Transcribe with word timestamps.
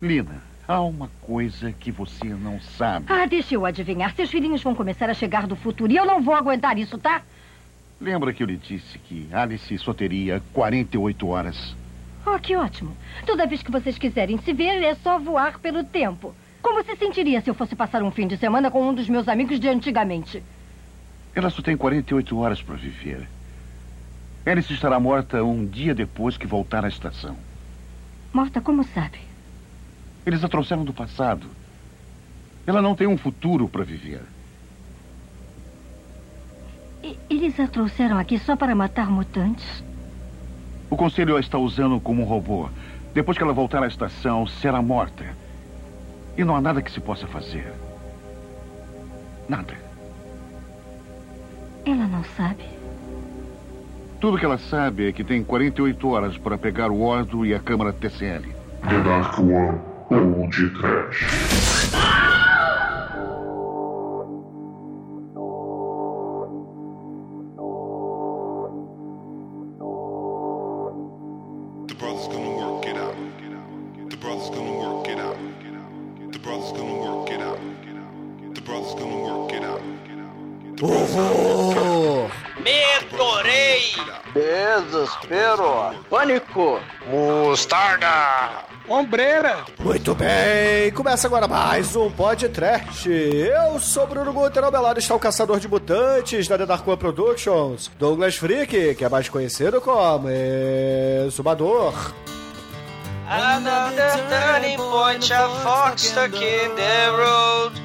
Lina, 0.00 0.40
há 0.68 0.80
uma 0.80 1.10
coisa 1.20 1.72
que 1.72 1.90
você 1.90 2.26
não 2.26 2.60
sabe. 2.60 3.06
Ah, 3.08 3.26
deixa 3.26 3.56
eu 3.56 3.66
adivinhar. 3.66 4.14
Seus 4.14 4.30
filhinhos 4.30 4.62
vão 4.62 4.72
começar 4.72 5.10
a 5.10 5.14
chegar 5.14 5.44
do 5.44 5.56
futuro 5.56 5.90
e 5.90 5.96
eu 5.96 6.06
não 6.06 6.22
vou 6.22 6.36
aguentar 6.36 6.78
isso, 6.78 6.96
tá? 6.96 7.22
Lembra 8.00 8.32
que 8.32 8.40
eu 8.40 8.46
lhe 8.46 8.56
disse 8.56 8.96
que 8.96 9.28
Alice 9.32 9.76
só 9.78 9.92
teria 9.92 10.40
48 10.52 11.26
horas? 11.26 11.74
Oh, 12.24 12.38
que 12.38 12.54
ótimo. 12.54 12.96
Toda 13.26 13.44
vez 13.44 13.60
que 13.60 13.72
vocês 13.72 13.98
quiserem 13.98 14.38
se 14.38 14.52
ver, 14.52 14.80
é 14.84 14.94
só 14.94 15.18
voar 15.18 15.58
pelo 15.58 15.82
tempo. 15.82 16.32
Como 16.62 16.84
se 16.84 16.94
sentiria 16.94 17.40
se 17.40 17.50
eu 17.50 17.54
fosse 17.54 17.74
passar 17.74 18.00
um 18.00 18.12
fim 18.12 18.28
de 18.28 18.36
semana 18.36 18.70
com 18.70 18.88
um 18.88 18.94
dos 18.94 19.08
meus 19.08 19.26
amigos 19.26 19.58
de 19.58 19.68
antigamente? 19.68 20.40
Ela 21.34 21.50
só 21.50 21.60
tem 21.60 21.76
48 21.76 22.38
horas 22.38 22.62
para 22.62 22.76
viver. 22.76 23.28
Alice 24.46 24.72
estará 24.72 25.00
morta 25.00 25.42
um 25.42 25.66
dia 25.66 25.92
depois 25.92 26.36
que 26.36 26.46
voltar 26.46 26.84
à 26.84 26.88
estação. 26.88 27.36
Morta, 28.32 28.60
como 28.60 28.84
sabe? 28.84 29.26
Eles 30.28 30.44
a 30.44 30.48
trouxeram 30.48 30.84
do 30.84 30.92
passado. 30.92 31.46
Ela 32.66 32.82
não 32.82 32.94
tem 32.94 33.06
um 33.06 33.16
futuro 33.16 33.66
para 33.66 33.82
viver. 33.82 34.20
E- 37.02 37.16
eles 37.30 37.58
a 37.58 37.66
trouxeram 37.66 38.18
aqui 38.18 38.38
só 38.38 38.54
para 38.54 38.74
matar 38.74 39.10
mutantes? 39.10 39.82
O 40.90 40.96
conselho 40.98 41.34
a 41.34 41.40
está 41.40 41.56
usando 41.56 41.98
como 41.98 42.20
um 42.20 42.26
robô. 42.26 42.68
Depois 43.14 43.38
que 43.38 43.42
ela 43.42 43.54
voltar 43.54 43.82
à 43.82 43.86
estação, 43.86 44.46
será 44.46 44.82
morta. 44.82 45.24
E 46.36 46.44
não 46.44 46.54
há 46.54 46.60
nada 46.60 46.82
que 46.82 46.92
se 46.92 47.00
possa 47.00 47.26
fazer. 47.26 47.72
Nada. 49.48 49.72
Ela 51.86 52.06
não 52.06 52.22
sabe. 52.36 52.64
Tudo 54.20 54.36
que 54.36 54.44
ela 54.44 54.58
sabe 54.58 55.08
é 55.08 55.12
que 55.12 55.24
tem 55.24 55.42
48 55.42 56.06
horas 56.06 56.36
para 56.36 56.58
pegar 56.58 56.90
o 56.90 57.00
Ordo 57.00 57.46
e 57.46 57.54
a 57.54 57.58
Câmara 57.58 57.94
TCL. 57.94 58.54
The 58.82 59.00
Dark 59.02 59.38
One 59.38 59.87
ou 60.10 60.48
de 60.48 60.70
Trash. 60.70 61.26
The 71.86 71.94
brother's 71.94 72.28
gonna 72.28 72.50
work 72.56 72.86
it 72.86 72.96
out. 72.96 73.16
The 74.08 74.16
brother's 74.16 74.50
gonna 74.50 74.72
work 74.72 75.08
it 75.08 75.18
out. 75.18 75.36
The 76.32 76.38
brother's 76.38 76.72
gonna 76.72 76.94
work 76.94 77.30
it 77.30 77.40
out. 77.40 77.58
The 78.54 78.60
brother's 78.62 78.94
gonna 78.94 79.22
work 79.22 79.52
it 79.52 79.62
out. 79.62 79.82
Horror! 80.80 82.30
Mentorei! 82.62 83.94
Desespero. 84.32 85.94
Pânico. 86.08 86.80
Mostarda! 87.10 88.67
Ombreira! 88.88 89.64
Muito 89.78 90.14
bem, 90.14 90.90
começa 90.92 91.26
agora 91.26 91.46
mais 91.46 91.94
um 91.94 92.10
podcast. 92.10 93.08
Eu 93.10 93.78
sou 93.78 94.06
Bruno 94.06 94.32
Guter, 94.32 94.64
ao 94.64 94.72
meu 94.72 94.80
lado 94.80 94.98
está 94.98 95.14
o 95.14 95.18
caçador 95.18 95.60
de 95.60 95.68
mutantes 95.68 96.48
da 96.48 96.56
The 96.56 96.64
Dark 96.64 96.88
One 96.88 96.96
Productions, 96.96 97.90
Douglas 97.98 98.36
Freak, 98.36 98.94
que 98.94 99.04
é 99.04 99.08
mais 99.08 99.28
conhecido 99.28 99.80
como 99.82 100.28
Exumador. 101.26 101.92
Another 103.28 104.10
turning 104.30 104.78
point, 104.78 105.30
a 105.34 105.48
fox 105.62 106.04
stuck 106.06 106.34
in 106.34 106.74
the 106.74 107.10
road. 107.10 107.78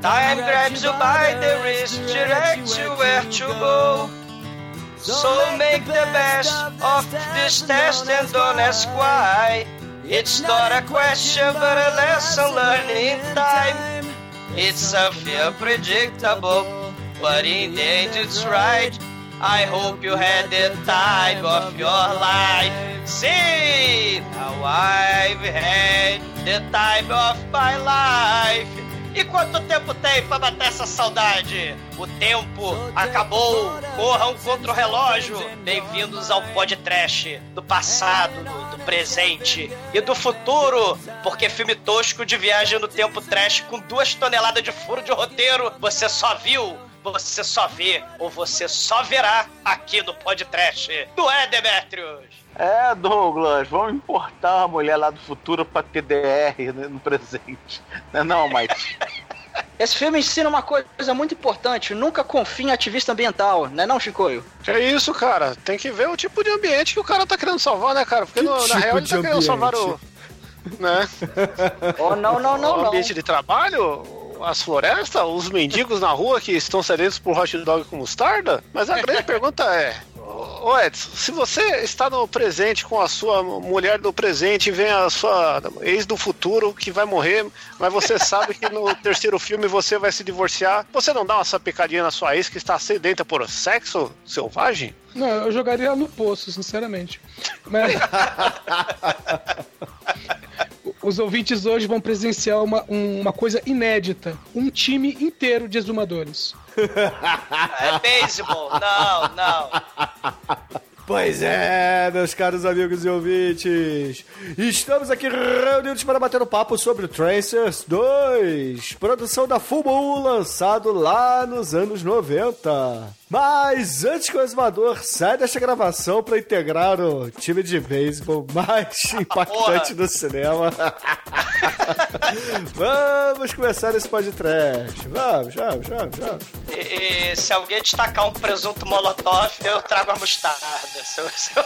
Time 0.00 0.36
grabs 0.42 0.82
you 0.82 0.92
by 0.92 1.34
the 1.38 1.60
wrist, 1.62 2.00
directs 2.06 2.78
you 2.78 2.88
where 2.96 3.22
to 3.30 3.46
go. 3.58 4.08
So 4.96 5.56
make 5.58 5.84
the 5.84 6.06
best 6.12 6.50
of 6.80 7.06
this 7.34 7.60
test 7.60 8.08
and 8.08 8.32
don't 8.32 8.58
ask 8.58 8.88
why. 8.96 9.66
It's 10.08 10.40
not 10.40 10.70
a 10.70 10.82
question, 10.86 11.52
but 11.54 11.76
a 11.76 11.96
lesson 11.96 12.54
learned 12.54 12.90
in 12.90 13.18
time. 13.34 14.06
It's 14.54 14.78
something 14.78 15.34
unpredictable, 15.34 16.94
but 17.20 17.44
in 17.44 17.74
the 17.74 17.82
end 17.82 18.14
it's 18.14 18.44
right. 18.46 18.96
I 19.40 19.64
hope 19.64 20.04
you 20.04 20.14
had 20.14 20.48
the 20.50 20.78
time 20.86 21.44
of 21.44 21.76
your 21.76 21.90
life. 21.90 22.72
See, 23.04 24.20
now 24.30 24.62
I've 24.62 25.42
had 25.42 26.20
the 26.46 26.62
time 26.70 27.10
of 27.10 27.36
my 27.50 27.76
life. 27.76 28.68
E 29.16 29.24
quanto 29.24 29.58
tempo 29.60 29.94
tem 29.94 30.22
pra 30.28 30.38
matar 30.38 30.68
essa 30.68 30.86
saudade? 30.86 31.74
O 31.96 32.06
tempo 32.06 32.76
acabou. 32.94 33.72
Corram 33.96 34.34
contra 34.44 34.70
o 34.70 34.74
relógio. 34.74 35.38
Bem-vindos 35.64 36.30
ao 36.30 36.42
podcast 36.52 37.40
do 37.54 37.62
passado, 37.62 38.34
do, 38.44 38.44
do 38.44 38.65
presente 38.86 39.70
e 39.92 40.00
do 40.00 40.14
futuro. 40.14 40.96
Porque 41.22 41.50
filme 41.50 41.74
tosco 41.74 42.24
de 42.24 42.38
viagem 42.38 42.78
no 42.78 42.88
tempo 42.88 43.20
trash 43.20 43.60
com 43.68 43.78
duas 43.80 44.14
toneladas 44.14 44.62
de 44.62 44.72
furo 44.72 45.02
de 45.02 45.12
roteiro 45.12 45.72
você 45.78 46.08
só 46.08 46.36
viu 46.36 46.78
você 47.12 47.44
só 47.44 47.68
vê 47.68 48.02
ou 48.18 48.28
você 48.28 48.66
só 48.66 49.02
verá 49.04 49.46
aqui 49.64 50.02
no 50.02 50.12
podcast. 50.14 51.08
Não 51.16 51.30
é, 51.30 51.46
Demetrius? 51.46 52.24
É, 52.56 52.94
Douglas, 52.94 53.68
vamos 53.68 53.94
importar 53.94 54.62
a 54.62 54.68
mulher 54.68 54.96
lá 54.96 55.10
do 55.10 55.20
futuro 55.20 55.64
pra 55.64 55.82
TDR 55.82 56.72
né, 56.74 56.88
no 56.88 56.98
presente. 56.98 57.82
Não 58.12 58.20
é 58.20 58.24
não, 58.24 58.48
Mike? 58.48 58.74
Esse 59.78 59.96
filme 59.96 60.18
ensina 60.18 60.48
uma 60.48 60.62
coisa 60.62 61.14
muito 61.14 61.34
importante: 61.34 61.94
nunca 61.94 62.22
confie 62.24 62.64
em 62.66 62.70
ativista 62.72 63.12
ambiental, 63.12 63.66
né, 63.68 63.86
não, 63.86 64.00
Chicoio? 64.00 64.44
É 64.66 64.78
isso, 64.80 65.12
cara? 65.14 65.54
Tem 65.64 65.78
que 65.78 65.90
ver 65.90 66.08
o 66.08 66.16
tipo 66.16 66.42
de 66.42 66.50
ambiente 66.50 66.94
que 66.94 67.00
o 67.00 67.04
cara 67.04 67.26
tá 67.26 67.36
querendo 67.36 67.58
salvar, 67.58 67.94
né, 67.94 68.04
cara? 68.04 68.26
Porque 68.26 68.40
Que 68.40 68.46
no- 68.46 68.54
na 68.56 68.62
tipo 68.64 68.78
real 68.78 68.98
ele 68.98 69.08
tá 69.08 69.20
querendo 69.20 69.42
salvar 69.42 69.74
o. 69.74 69.82
ambiente? 69.82 70.00
Né? 70.80 71.08
Oh, 71.98 72.16
não, 72.16 72.40
não, 72.40 72.58
não, 72.58 72.74
o 72.74 72.82
não. 72.82 72.86
ambiente 72.88 73.14
de 73.14 73.22
trabalho, 73.22 74.02
as 74.42 74.60
florestas, 74.62 75.22
os 75.22 75.48
mendigos 75.48 76.00
na 76.00 76.10
rua 76.10 76.40
que 76.40 76.52
estão 76.52 76.82
sedentos 76.82 77.18
por 77.18 77.38
hot 77.38 77.56
dog 77.58 77.84
com 77.84 77.96
mostarda. 77.96 78.62
Mas 78.72 78.90
a 78.90 79.00
grande 79.00 79.22
pergunta 79.24 79.62
é. 79.64 79.96
Ô 80.60 80.76
Edson, 80.80 81.10
se 81.14 81.30
você 81.30 81.62
está 81.84 82.10
no 82.10 82.26
presente 82.26 82.84
com 82.84 83.00
a 83.00 83.06
sua 83.06 83.44
mulher 83.44 83.98
do 84.00 84.12
presente 84.12 84.68
e 84.68 84.72
vem 84.72 84.90
a 84.90 85.08
sua 85.08 85.62
ex 85.82 86.04
do 86.04 86.16
futuro 86.16 86.74
que 86.74 86.90
vai 86.90 87.04
morrer, 87.04 87.46
mas 87.78 87.92
você 87.92 88.18
sabe 88.18 88.54
que 88.54 88.68
no 88.68 88.94
terceiro 88.96 89.38
filme 89.38 89.66
você 89.66 89.98
vai 89.98 90.10
se 90.12 90.22
divorciar, 90.24 90.86
você 90.92 91.12
não 91.12 91.24
dá 91.26 91.36
uma 91.36 91.44
sapecadinha 91.44 92.02
na 92.02 92.10
sua 92.10 92.36
ex 92.36 92.48
que 92.48 92.58
está 92.58 92.78
sedenta 92.78 93.24
por 93.24 93.48
sexo 93.48 94.12
selvagem? 94.24 94.94
Não, 95.14 95.26
eu 95.26 95.52
jogaria 95.52 95.94
no 95.96 96.08
poço, 96.08 96.50
sinceramente. 96.52 97.20
Mas... 97.66 97.92
Os 101.02 101.18
ouvintes 101.20 101.66
hoje 101.66 101.86
vão 101.86 102.00
presenciar 102.00 102.62
uma, 102.62 102.84
um- 102.88 103.20
uma 103.20 103.32
coisa 103.32 103.62
inédita: 103.64 104.36
um 104.54 104.68
time 104.70 105.16
inteiro 105.20 105.68
de 105.68 105.78
exumadores. 105.78 106.54
É 106.76 107.98
beisebol. 108.00 108.70
Não, 108.80 109.28
não. 109.34 109.70
Pois 111.06 111.40
é, 111.40 112.10
meus 112.12 112.34
caros 112.34 112.64
amigos 112.64 113.04
e 113.04 113.08
ouvintes. 113.08 114.24
Estamos 114.58 115.08
aqui 115.08 115.28
reunidos 115.28 116.02
para 116.02 116.18
bater 116.18 116.42
um 116.42 116.46
papo 116.46 116.76
sobre 116.76 117.06
Tracers 117.06 117.84
2, 117.86 118.94
produção 118.94 119.46
da 119.46 119.60
Full 119.60 119.84
Moon, 119.84 120.24
lançado 120.24 120.90
lá 120.90 121.46
nos 121.46 121.76
anos 121.76 122.02
90. 122.02 123.14
Mas 123.28 124.04
antes 124.04 124.30
que 124.30 124.36
o 124.36 124.40
exumador 124.40 125.02
saia 125.02 125.36
desta 125.36 125.58
gravação 125.58 126.22
para 126.22 126.38
integrar 126.38 127.00
o 127.00 127.28
time 127.28 127.60
de 127.60 127.80
beisebol 127.80 128.46
mais 128.54 129.02
impactante 129.20 129.94
do 129.94 130.06
cinema, 130.06 130.70
vamos 132.74 133.52
começar 133.52 133.92
esse 133.96 134.08
podcast. 134.08 135.08
Vamos, 135.08 135.54
vamos, 135.56 135.88
vamos, 135.88 136.16
vamos. 136.16 136.44
E, 136.72 137.32
e 137.32 137.36
se 137.36 137.52
alguém 137.52 137.82
destacar 137.82 138.28
um 138.28 138.32
presunto 138.32 138.86
molotov, 138.86 139.50
eu 139.64 139.82
trago 139.82 140.12
a 140.12 140.16
mostarda. 140.16 140.64
Se 141.04 141.20
eu- 141.20 141.28
se 141.30 141.50
eu- 141.56 141.64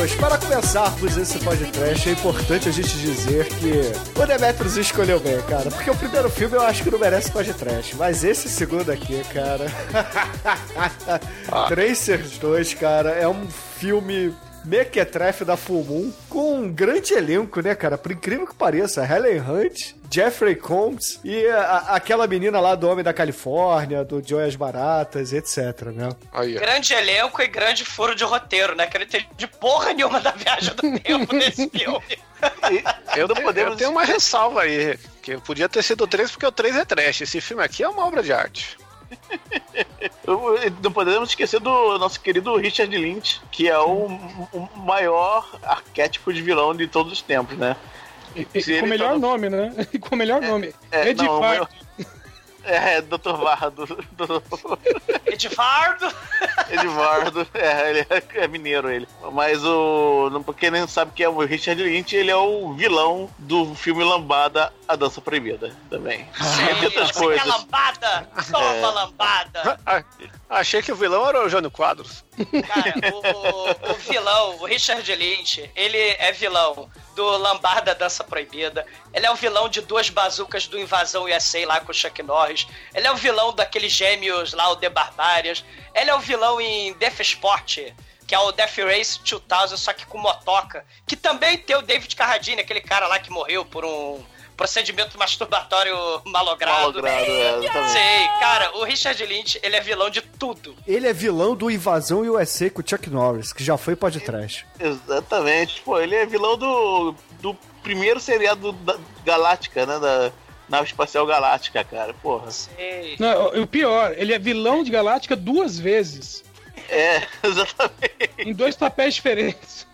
amigos, 0.00 0.14
para 0.14 0.38
começarmos 0.38 1.16
esse 1.16 1.38
podcast, 1.40 2.08
é 2.08 2.12
importante 2.12 2.68
a 2.68 2.72
gente 2.72 2.96
dizer 2.98 3.46
que 3.48 4.18
o 4.18 4.26
Demetrius 4.26 4.76
escolheu 4.76 5.20
bem, 5.20 5.40
cara. 5.42 5.70
Porque 5.70 5.90
o 5.90 5.94
primeiro 5.94 6.30
filme 6.30 6.56
eu 6.56 6.62
acho 6.62 6.82
que 6.82 6.90
não 6.90 6.98
merece 6.98 7.30
podcast. 7.30 7.94
Mas 7.96 8.24
esse 8.24 8.48
segundo 8.48 8.90
aqui, 8.90 9.22
cara. 9.24 9.66
Tracers 11.68 12.38
2, 12.38 12.74
cara, 12.74 13.10
é 13.10 13.28
um 13.28 13.46
filme 13.78 14.34
Mequetrefe 14.64 15.44
da 15.44 15.56
Full 15.56 15.84
Moon, 15.84 16.12
com 16.28 16.54
um 16.54 16.72
grande 16.72 17.14
elenco, 17.14 17.60
né, 17.60 17.74
cara? 17.74 17.96
Por 17.98 18.12
incrível 18.12 18.46
que 18.46 18.54
pareça, 18.54 19.04
Helen 19.04 19.40
Hunt, 19.40 19.94
Jeffrey 20.12 20.54
Combs 20.56 21.20
e 21.24 21.46
a- 21.46 21.86
aquela 21.90 22.26
menina 22.26 22.60
lá 22.60 22.74
do 22.74 22.88
Homem 22.88 23.04
da 23.04 23.12
Califórnia, 23.12 24.04
do 24.04 24.22
Joias 24.26 24.56
Baratas, 24.56 25.32
etc, 25.32 25.86
né? 25.94 26.08
Aí. 26.32 26.54
Grande 26.54 26.92
elenco 26.94 27.40
e 27.40 27.46
grande 27.46 27.84
furo 27.84 28.14
de 28.14 28.24
roteiro, 28.24 28.74
né? 28.74 28.86
Que 28.86 28.96
eu 28.96 29.00
não 29.00 29.06
entendi 29.06 29.46
porra 29.46 29.92
nenhuma 29.92 30.20
da 30.20 30.32
viagem 30.32 30.74
do 30.74 30.82
tempo 31.00 31.34
nesse 31.34 31.68
filme. 31.70 32.18
Eu, 33.16 33.28
Não 33.28 33.36
podemos- 33.36 33.72
eu 33.72 33.76
tenho 33.76 33.90
uma 33.90 34.04
ressalva 34.04 34.62
aí, 34.62 34.98
que 35.22 35.36
podia 35.38 35.68
ter 35.68 35.82
sido 35.82 36.04
o 36.04 36.06
3 36.06 36.30
porque 36.30 36.46
o 36.46 36.52
3 36.52 36.74
é 36.76 36.84
trash. 36.84 37.20
Esse 37.22 37.40
filme 37.40 37.62
aqui 37.62 37.82
é 37.82 37.88
uma 37.88 38.06
obra 38.06 38.22
de 38.22 38.32
arte. 38.32 38.78
Não 40.82 40.92
podemos 40.92 41.30
esquecer 41.30 41.60
do 41.60 41.98
nosso 41.98 42.20
querido 42.20 42.56
Richard 42.56 42.96
Lynch, 42.96 43.40
que 43.50 43.68
é 43.68 43.78
o, 43.78 44.06
o 44.52 44.68
maior 44.76 45.48
arquétipo 45.62 46.32
de 46.32 46.40
vilão 46.42 46.74
de 46.74 46.86
todos 46.86 47.12
os 47.12 47.22
tempos, 47.22 47.56
né? 47.58 47.76
E- 48.36 48.46
e 48.54 48.78
com 48.80 48.86
o 48.86 48.88
melhor 48.88 49.08
tá 49.08 49.14
no- 49.14 49.20
nome, 49.20 49.50
né? 49.50 49.72
Com 50.00 50.14
o 50.14 50.18
melhor 50.18 50.40
nome. 50.40 50.72
É, 50.92 51.08
Ed 51.08 51.20
não, 51.22 51.38
o 51.38 51.40
Farr. 51.40 51.68
meu- 52.64 52.74
É, 52.74 53.00
Dr. 53.00 53.32
Vardo. 53.32 53.86
Edivardo. 55.26 56.12
Edivardo. 56.70 57.46
É, 57.54 57.90
ele 57.90 58.06
é, 58.10 58.22
é 58.44 58.48
mineiro 58.48 58.90
ele. 58.90 59.08
Mas 59.32 59.64
o. 59.64 60.30
quem 60.58 60.70
nem 60.70 60.86
sabe 60.86 61.12
que 61.12 61.22
é 61.22 61.28
o 61.28 61.38
Richard 61.44 61.82
Lynch, 61.82 62.14
ele 62.14 62.30
é 62.30 62.36
o 62.36 62.72
vilão 62.74 63.30
do 63.38 63.74
filme 63.74 64.02
Lambada, 64.04 64.72
A 64.88 64.96
Dança 64.96 65.20
Proibida 65.20 65.74
também. 65.88 66.28
Entre 66.70 66.86
outras 66.86 67.08
Você 67.08 67.12
quer 67.12 67.20
coisas. 67.20 67.46
lambada? 67.46 68.28
Toma 68.50 68.74
É. 68.74 68.80
lambada. 68.86 69.80
Ah, 69.86 70.02
Achei 70.48 70.82
que 70.82 70.90
o 70.92 70.96
vilão 70.96 71.28
era 71.28 71.44
o 71.44 71.48
Jânio 71.48 71.70
Quadros. 71.70 72.24
Cara, 72.66 72.94
o, 73.14 73.92
o 73.92 73.94
vilão, 73.94 74.56
o 74.60 74.64
Richard 74.66 75.14
Lynch, 75.14 75.70
ele 75.76 75.96
é 76.18 76.32
vilão 76.32 76.88
do 77.14 77.24
Lambarda 77.36 77.94
Dança 77.94 78.24
Proibida. 78.24 78.86
Ele 79.12 79.26
é 79.26 79.30
o 79.30 79.34
vilão 79.34 79.68
de 79.68 79.80
duas 79.80 80.08
bazucas 80.10 80.66
do 80.66 80.78
Invasão 80.78 81.24
USA 81.24 81.66
lá 81.66 81.80
com 81.80 81.90
o 81.90 81.94
Chuck 81.94 82.22
Norris. 82.22 82.66
Ele 82.94 83.06
é 83.06 83.12
o 83.12 83.16
vilão 83.16 83.52
daqueles 83.52 83.92
gêmeos 83.92 84.52
lá, 84.52 84.68
o 84.70 84.76
The 84.76 84.88
Barbarians. 84.88 85.64
Ele 85.94 86.10
é 86.10 86.14
o 86.14 86.20
vilão 86.20 86.60
em 86.60 86.92
Death 86.94 87.20
Sport, 87.20 87.78
que 88.26 88.34
é 88.34 88.38
o 88.38 88.52
Death 88.52 88.78
Race 88.78 89.18
2000, 89.18 89.76
só 89.76 89.92
que 89.92 90.06
com 90.06 90.18
motoca. 90.18 90.84
Que 91.06 91.16
também 91.16 91.58
tem 91.58 91.76
o 91.76 91.82
David 91.82 92.14
Carradine, 92.14 92.60
aquele 92.60 92.80
cara 92.80 93.06
lá 93.06 93.18
que 93.18 93.30
morreu 93.30 93.64
por 93.64 93.84
um 93.84 94.24
procedimento 94.60 95.18
masturbatório 95.18 95.96
malogrado. 96.26 97.00
Malogrado, 97.02 97.64
é. 97.64 97.88
Sei, 97.88 98.28
cara, 98.38 98.76
o 98.76 98.84
Richard 98.84 99.24
Lynch, 99.24 99.58
ele 99.62 99.74
é 99.74 99.80
vilão 99.80 100.10
de 100.10 100.20
tudo. 100.20 100.76
Ele 100.86 101.08
é 101.08 101.14
vilão 101.14 101.56
do 101.56 101.70
Invasão 101.70 102.20
USA 102.20 102.68
com 102.68 102.82
o 102.82 102.84
Chuck 102.86 103.08
Norris, 103.08 103.54
que 103.54 103.64
já 103.64 103.78
foi 103.78 103.96
podcast. 103.96 104.66
Exatamente. 104.78 105.80
Pô, 105.80 105.98
ele 105.98 106.14
é 106.14 106.26
vilão 106.26 106.58
do, 106.58 107.14
do 107.40 107.56
primeiro 107.82 108.20
seriado 108.20 108.72
da 108.72 108.98
Galáctica, 109.24 109.86
né? 109.86 109.98
Da 109.98 110.30
nave 110.68 110.88
espacial 110.88 111.24
Galáctica, 111.24 111.82
cara. 111.82 112.12
Porra. 112.12 112.50
Sei. 112.50 113.16
Não, 113.18 113.62
o 113.62 113.66
pior, 113.66 114.12
ele 114.14 114.34
é 114.34 114.38
vilão 114.38 114.84
de 114.84 114.90
Galáctica 114.90 115.34
duas 115.34 115.78
vezes. 115.78 116.44
É, 116.90 117.22
exatamente. 117.42 118.30
Em 118.36 118.52
dois 118.52 118.76
papéis 118.76 119.14
diferentes. 119.14 119.86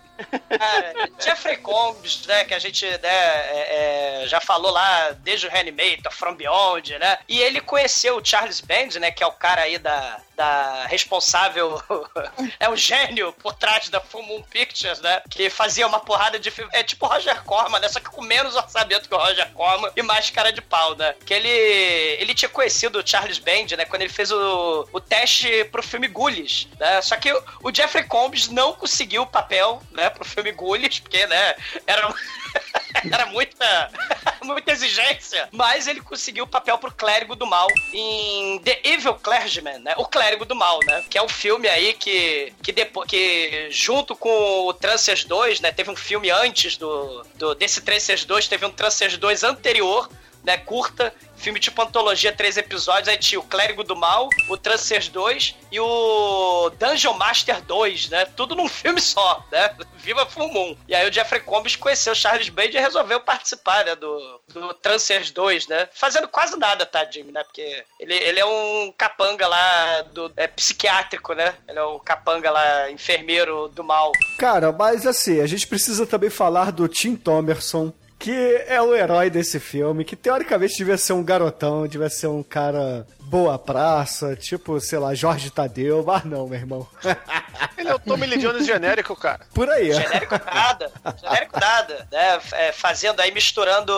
Cara, 0.59 1.11
Jeffrey 1.19 1.57
Combs, 1.59 2.27
né, 2.27 2.45
que 2.45 2.55
a 2.55 2.59
gente 2.59 2.87
né, 2.87 2.99
é, 3.03 4.23
é, 4.23 4.27
já 4.27 4.41
falou 4.41 4.71
lá 4.71 5.11
desde 5.11 5.47
o 5.47 5.51
Reanimator, 5.51 6.13
From 6.13 6.35
Beyond, 6.35 6.99
né? 6.99 7.19
E 7.29 7.41
ele 7.41 7.61
conheceu 7.61 8.17
o 8.17 8.25
Charles 8.25 8.61
Band, 8.61 8.99
né, 9.01 9.11
que 9.11 9.23
é 9.23 9.27
o 9.27 9.33
cara 9.33 9.63
aí 9.63 9.79
da, 9.79 10.21
da 10.37 10.87
responsável, 10.87 11.83
é 12.61 12.69
o 12.69 12.77
gênio 12.77 13.33
por 13.33 13.55
trás 13.55 13.89
da 13.89 14.01
Full 14.01 14.23
Moon 14.23 14.43
Pictures, 14.43 15.01
né? 15.01 15.23
Que 15.31 15.49
fazia 15.49 15.87
uma 15.87 16.01
porrada 16.01 16.39
de 16.39 16.51
filme. 16.51 16.71
É 16.75 16.83
tipo 16.83 17.07
Roger 17.07 17.43
Corman, 17.43 17.81
né? 17.81 17.89
Só 17.89 17.99
que 17.99 18.11
com 18.11 18.23
menos 18.23 18.55
orçamento 18.55 19.09
que 19.09 19.15
o 19.15 19.19
Roger 19.19 19.51
Corman 19.53 19.91
e 19.97 20.03
mais 20.03 20.31
cara 20.31 20.53
de 20.53 20.61
pau, 20.61 20.95
né? 20.95 21.15
Que 21.25 21.33
ele, 21.33 21.49
ele 21.49 22.35
tinha 22.35 22.49
conhecido 22.49 22.99
o 22.99 23.07
Charles 23.07 23.39
Band, 23.39 23.77
né? 23.77 23.85
Quando 23.87 24.03
ele 24.03 24.13
fez 24.13 24.31
o, 24.31 24.89
o 24.93 25.01
teste 25.01 25.65
pro 25.65 25.83
filme 25.83 26.07
Ghoulies, 26.09 26.69
né? 26.79 27.01
Só 27.01 27.17
que 27.17 27.33
o, 27.33 27.75
Jeffrey 27.75 28.05
Combs 28.05 28.49
não 28.49 28.75
conseguiu 28.75 29.23
o 29.23 29.27
papel, 29.27 29.83
né? 29.91 30.11
Pro 30.11 30.25
filme 30.25 30.53
Ghoulies, 30.53 31.01
porque, 31.01 31.27
né? 31.27 31.55
Era... 31.87 32.15
Era 33.11 33.27
muita, 33.27 33.91
muita 34.43 34.73
exigência, 34.73 35.49
mas 35.53 35.87
ele 35.87 36.01
conseguiu 36.01 36.45
o 36.45 36.49
papel 36.49 36.79
pro 36.79 36.93
clérigo 36.93 37.35
do 37.35 37.47
mal 37.47 37.69
em 37.93 38.59
The 38.61 38.81
Evil 38.85 39.15
Clergyman, 39.15 39.79
né? 39.79 39.95
O 39.97 40.05
clérigo 40.05 40.45
do 40.45 40.55
mal, 40.55 40.81
né? 40.85 41.05
Que 41.09 41.19
é 41.19 41.23
um 41.23 41.29
filme 41.29 41.69
aí 41.69 41.93
que, 41.95 42.53
que 42.63 42.73
depois 42.73 43.09
que 43.09 43.69
junto 43.71 44.17
com 44.17 44.67
o 44.67 44.73
Trancers 44.73 45.25
2, 45.25 45.61
né? 45.61 45.73
Teve 45.73 45.91
um 45.91 45.97
filme 45.97 46.31
antes 46.31 46.77
do, 46.77 47.25
do 47.35 47.55
desse 47.55 47.81
Trancers 47.81 48.25
2, 48.25 48.49
teve 48.49 48.67
um 48.67 48.71
Trancers 48.71 49.17
2 49.17 49.45
anterior, 49.45 50.09
né? 50.47 50.57
Curta, 50.57 51.13
filme 51.37 51.59
tipo 51.59 51.83
antologia, 51.83 52.33
três 52.33 52.57
episódios, 52.57 53.09
aí 53.09 53.19
tinha 53.19 53.41
o 53.41 53.45
Clérigo 53.45 53.83
do 53.83 53.97
Mal, 53.97 54.31
o 54.49 54.57
Trancers 54.57 55.09
2 55.09 55.57
e 55.73 55.81
o 55.81 56.71
Dungeon 56.79 57.15
Master 57.15 57.61
2, 57.63 58.09
né? 58.11 58.25
Tudo 58.25 58.55
num 58.55 58.69
filme 58.69 59.01
só, 59.01 59.45
né? 59.51 59.75
Viva 59.99 60.25
Full 60.25 60.53
Moon. 60.53 60.77
E 60.87 60.95
aí 60.95 61.09
o 61.09 61.13
Jeffrey 61.13 61.41
Combs 61.41 61.75
conheceu 61.75 62.13
o 62.13 62.17
Charles 62.17 62.49
Band 62.49 62.67
e 62.67 62.79
resolveu 62.79 63.21
participar, 63.21 63.85
né? 63.85 63.97
Do, 63.97 64.41
do 64.49 64.73
Trancers 64.75 65.33
2, 65.33 65.67
né? 65.67 65.89
Fazendo 65.93 66.29
quase 66.29 66.57
nada, 66.57 66.87
tá, 66.87 67.05
Jimmy, 67.11 67.33
né? 67.33 67.43
Porque 67.43 67.85
ele, 67.99 68.15
ele 68.15 68.39
é 68.39 68.47
um 68.47 68.95
capanga 68.97 69.49
lá 69.49 70.03
do 70.03 70.33
é, 70.37 70.47
psiquiátrico, 70.47 71.33
né? 71.35 71.57
Ele 71.69 71.81
é 71.81 71.83
o 71.83 71.99
capanga 71.99 72.53
lá, 72.53 72.89
enfermeiro 72.89 73.67
do 73.69 73.83
mal. 73.83 74.13
Cara, 74.39 74.71
mas 74.71 75.05
assim, 75.07 75.41
a 75.41 75.47
gente 75.47 75.67
precisa 75.67 76.07
também 76.07 76.31
falar 76.31 76.71
do 76.71 76.87
Tim 76.87 77.17
Thomerson, 77.17 77.93
que 78.19 78.65
é 78.67 78.81
o 78.81 78.95
herói 78.95 79.29
desse 79.31 79.61
filme, 79.61 80.05
que 80.05 80.17
teoricamente 80.17 80.77
devia 80.77 80.97
ser 80.97 81.13
um 81.13 81.23
garotão, 81.23 81.87
devia 81.87 82.09
ser 82.09 82.29
um 82.29 82.43
cara 82.43 83.07
boa 83.21 83.59
praça, 83.59 84.35
tipo, 84.37 84.81
sei 84.81 84.99
lá, 84.99 85.15
Jorge 85.15 85.51
Tadeu, 85.51 86.03
mas 86.07 86.25
não, 86.25 86.47
meu 86.47 86.59
irmão. 86.59 86.89
Ele 87.77 87.89
é 87.89 87.95
o 87.95 87.99
Tommy 87.99 88.27
Lee 88.27 88.39
Jones 88.39 88.67
genérico, 88.67 89.15
cara. 89.17 89.41
Por 89.53 89.69
aí, 89.69 89.91
ó. 89.93 90.01
Genérico 90.01 90.35
nada, 90.47 90.93
genérico 91.23 91.61
nada, 91.61 92.09
né? 92.11 92.41
É, 92.53 92.73
fazendo 92.73 93.21
aí, 93.21 93.31
misturando 93.33 93.93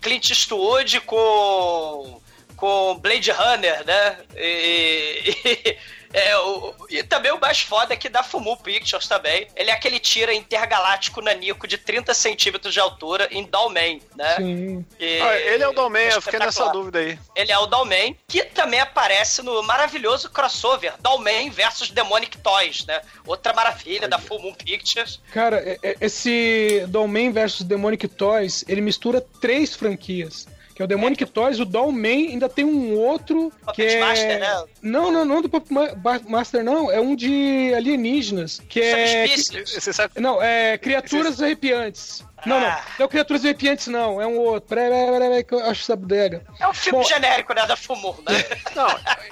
Clint 0.00 0.30
Eastwood 0.30 1.00
com, 1.02 2.20
com 2.56 2.98
Blade 2.98 3.30
Runner, 3.30 3.86
né? 3.86 4.16
E, 4.36 5.36
e- 5.44 5.78
é, 6.12 6.36
o, 6.38 6.74
e 6.88 7.02
também 7.02 7.32
o 7.32 7.40
mais 7.40 7.60
foda 7.60 7.94
é 7.94 7.96
que 7.96 8.08
da 8.08 8.22
Fumu 8.22 8.56
Pictures 8.56 9.06
também. 9.06 9.46
Ele 9.56 9.70
é 9.70 9.72
aquele 9.72 9.98
tira 9.98 10.32
intergaláctico 10.34 11.20
nanico 11.20 11.66
de 11.66 11.78
30 11.78 12.12
centímetros 12.14 12.72
de 12.74 12.80
altura 12.80 13.28
em 13.30 13.44
Dalman, 13.44 14.00
né? 14.16 14.36
Sim. 14.36 14.84
E- 14.98 15.20
Ah, 15.20 15.36
ele 15.38 15.62
é 15.62 15.68
o 15.68 15.72
Domain, 15.72 16.04
eu 16.06 16.20
fiquei 16.22 16.38
nessa 16.38 16.68
dúvida 16.68 16.98
aí. 16.98 17.18
Ele 17.36 17.52
é 17.52 17.58
o 17.58 17.66
Dalman, 17.66 18.16
que 18.28 18.42
também 18.44 18.80
aparece 18.80 19.42
no 19.42 19.62
maravilhoso 19.62 20.30
crossover 20.30 20.94
Dalman 21.00 21.50
versus 21.50 21.90
Demonic 21.90 22.38
Toys, 22.38 22.84
né? 22.86 23.00
Outra 23.26 23.52
maravilha 23.52 24.08
da 24.08 24.18
Full 24.18 24.40
Moon 24.40 24.54
Pictures. 24.54 25.20
Cara, 25.32 25.56
é- 25.58 25.78
é- 25.82 25.96
esse 26.00 26.84
Dollman 26.88 27.30
versus 27.32 27.62
Demonic 27.62 28.06
Toys, 28.08 28.64
ele 28.68 28.80
mistura 28.80 29.20
três 29.40 29.74
franquias. 29.76 30.46
Que 30.80 30.82
é 30.82 30.86
o 30.86 30.88
Demonic 30.88 31.26
Toys, 31.26 31.60
o 31.60 31.66
Dollman 31.66 32.30
ainda 32.30 32.48
tem 32.48 32.64
um 32.64 32.96
outro 32.96 33.52
que 33.74 33.82
Puppet 33.82 33.96
é... 33.96 34.00
Master, 34.00 34.40
né? 34.40 34.64
Não, 34.80 35.12
não, 35.12 35.26
não 35.26 35.42
do 35.42 35.48
Puppet 35.50 35.74
Master, 36.26 36.64
não. 36.64 36.90
É 36.90 36.98
um 36.98 37.14
de 37.14 37.70
alienígenas. 37.76 38.62
Que 38.66 38.80
é... 38.80 39.26
Subspecies. 39.26 39.74
Você 39.74 39.92
sabe 39.92 40.18
Não, 40.18 40.42
é 40.42 40.78
Criaturas 40.78 41.42
Arrepiantes. 41.42 42.24
Não, 42.46 42.58
não. 42.58 42.66
Ah. 42.66 42.82
Não 42.98 43.04
é 43.04 43.06
o 43.06 43.08
Criaturas 43.10 43.44
Arrepiantes, 43.44 43.88
não. 43.88 44.22
É 44.22 44.26
um 44.26 44.38
outro. 44.38 44.70
Peraí, 44.70 44.88
peraí, 44.88 45.18
peraí, 45.18 45.44
que 45.44 45.54
eu 45.54 45.60
acho 45.66 45.82
essa 45.82 45.94
bodega. 45.94 46.42
É 46.58 46.66
um 46.66 46.72
filme 46.72 47.00
Bom, 47.00 47.04
genérico, 47.06 47.52
né? 47.52 47.66
Da 47.66 47.76
Fumu, 47.76 48.16
né? 48.26 48.42
Não, 48.74 48.88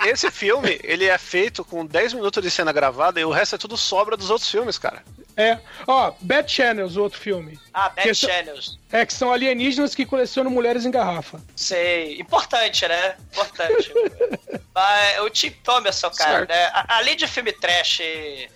esse 0.06 0.30
filme, 0.30 0.78
ele 0.84 1.06
é 1.06 1.16
feito 1.16 1.64
com 1.64 1.86
10 1.86 2.12
minutos 2.12 2.42
de 2.42 2.50
cena 2.50 2.72
gravada 2.72 3.18
e 3.18 3.24
o 3.24 3.30
resto 3.30 3.54
é 3.54 3.58
tudo 3.58 3.74
sobra 3.74 4.18
dos 4.18 4.28
outros 4.28 4.50
filmes, 4.50 4.76
cara. 4.76 5.02
É. 5.38 5.56
Ó, 5.86 6.12
Bad 6.20 6.50
Channels, 6.50 6.96
o 6.96 7.02
outro 7.02 7.18
filme. 7.18 7.58
Ah, 7.72 7.88
Bad 7.88 8.08
Que 8.08 8.12
Channels. 8.14 8.76
É, 8.87 8.87
que 9.06 9.12
são 9.12 9.32
alienígenas 9.32 9.94
que 9.94 10.06
colecionam 10.06 10.50
mulheres 10.50 10.86
em 10.86 10.90
garrafa. 10.90 11.40
Sei. 11.54 12.18
Importante, 12.20 12.86
né? 12.88 13.16
Importante. 13.32 13.92
Mas 14.74 15.20
o 15.20 15.30
Tim 15.30 15.50
Thomerson, 15.50 16.08
cara, 16.10 16.38
Certo. 16.38 16.50
né? 16.50 16.70
Além 16.86 17.16
de 17.16 17.26
filme 17.26 17.52
trash 17.52 18.00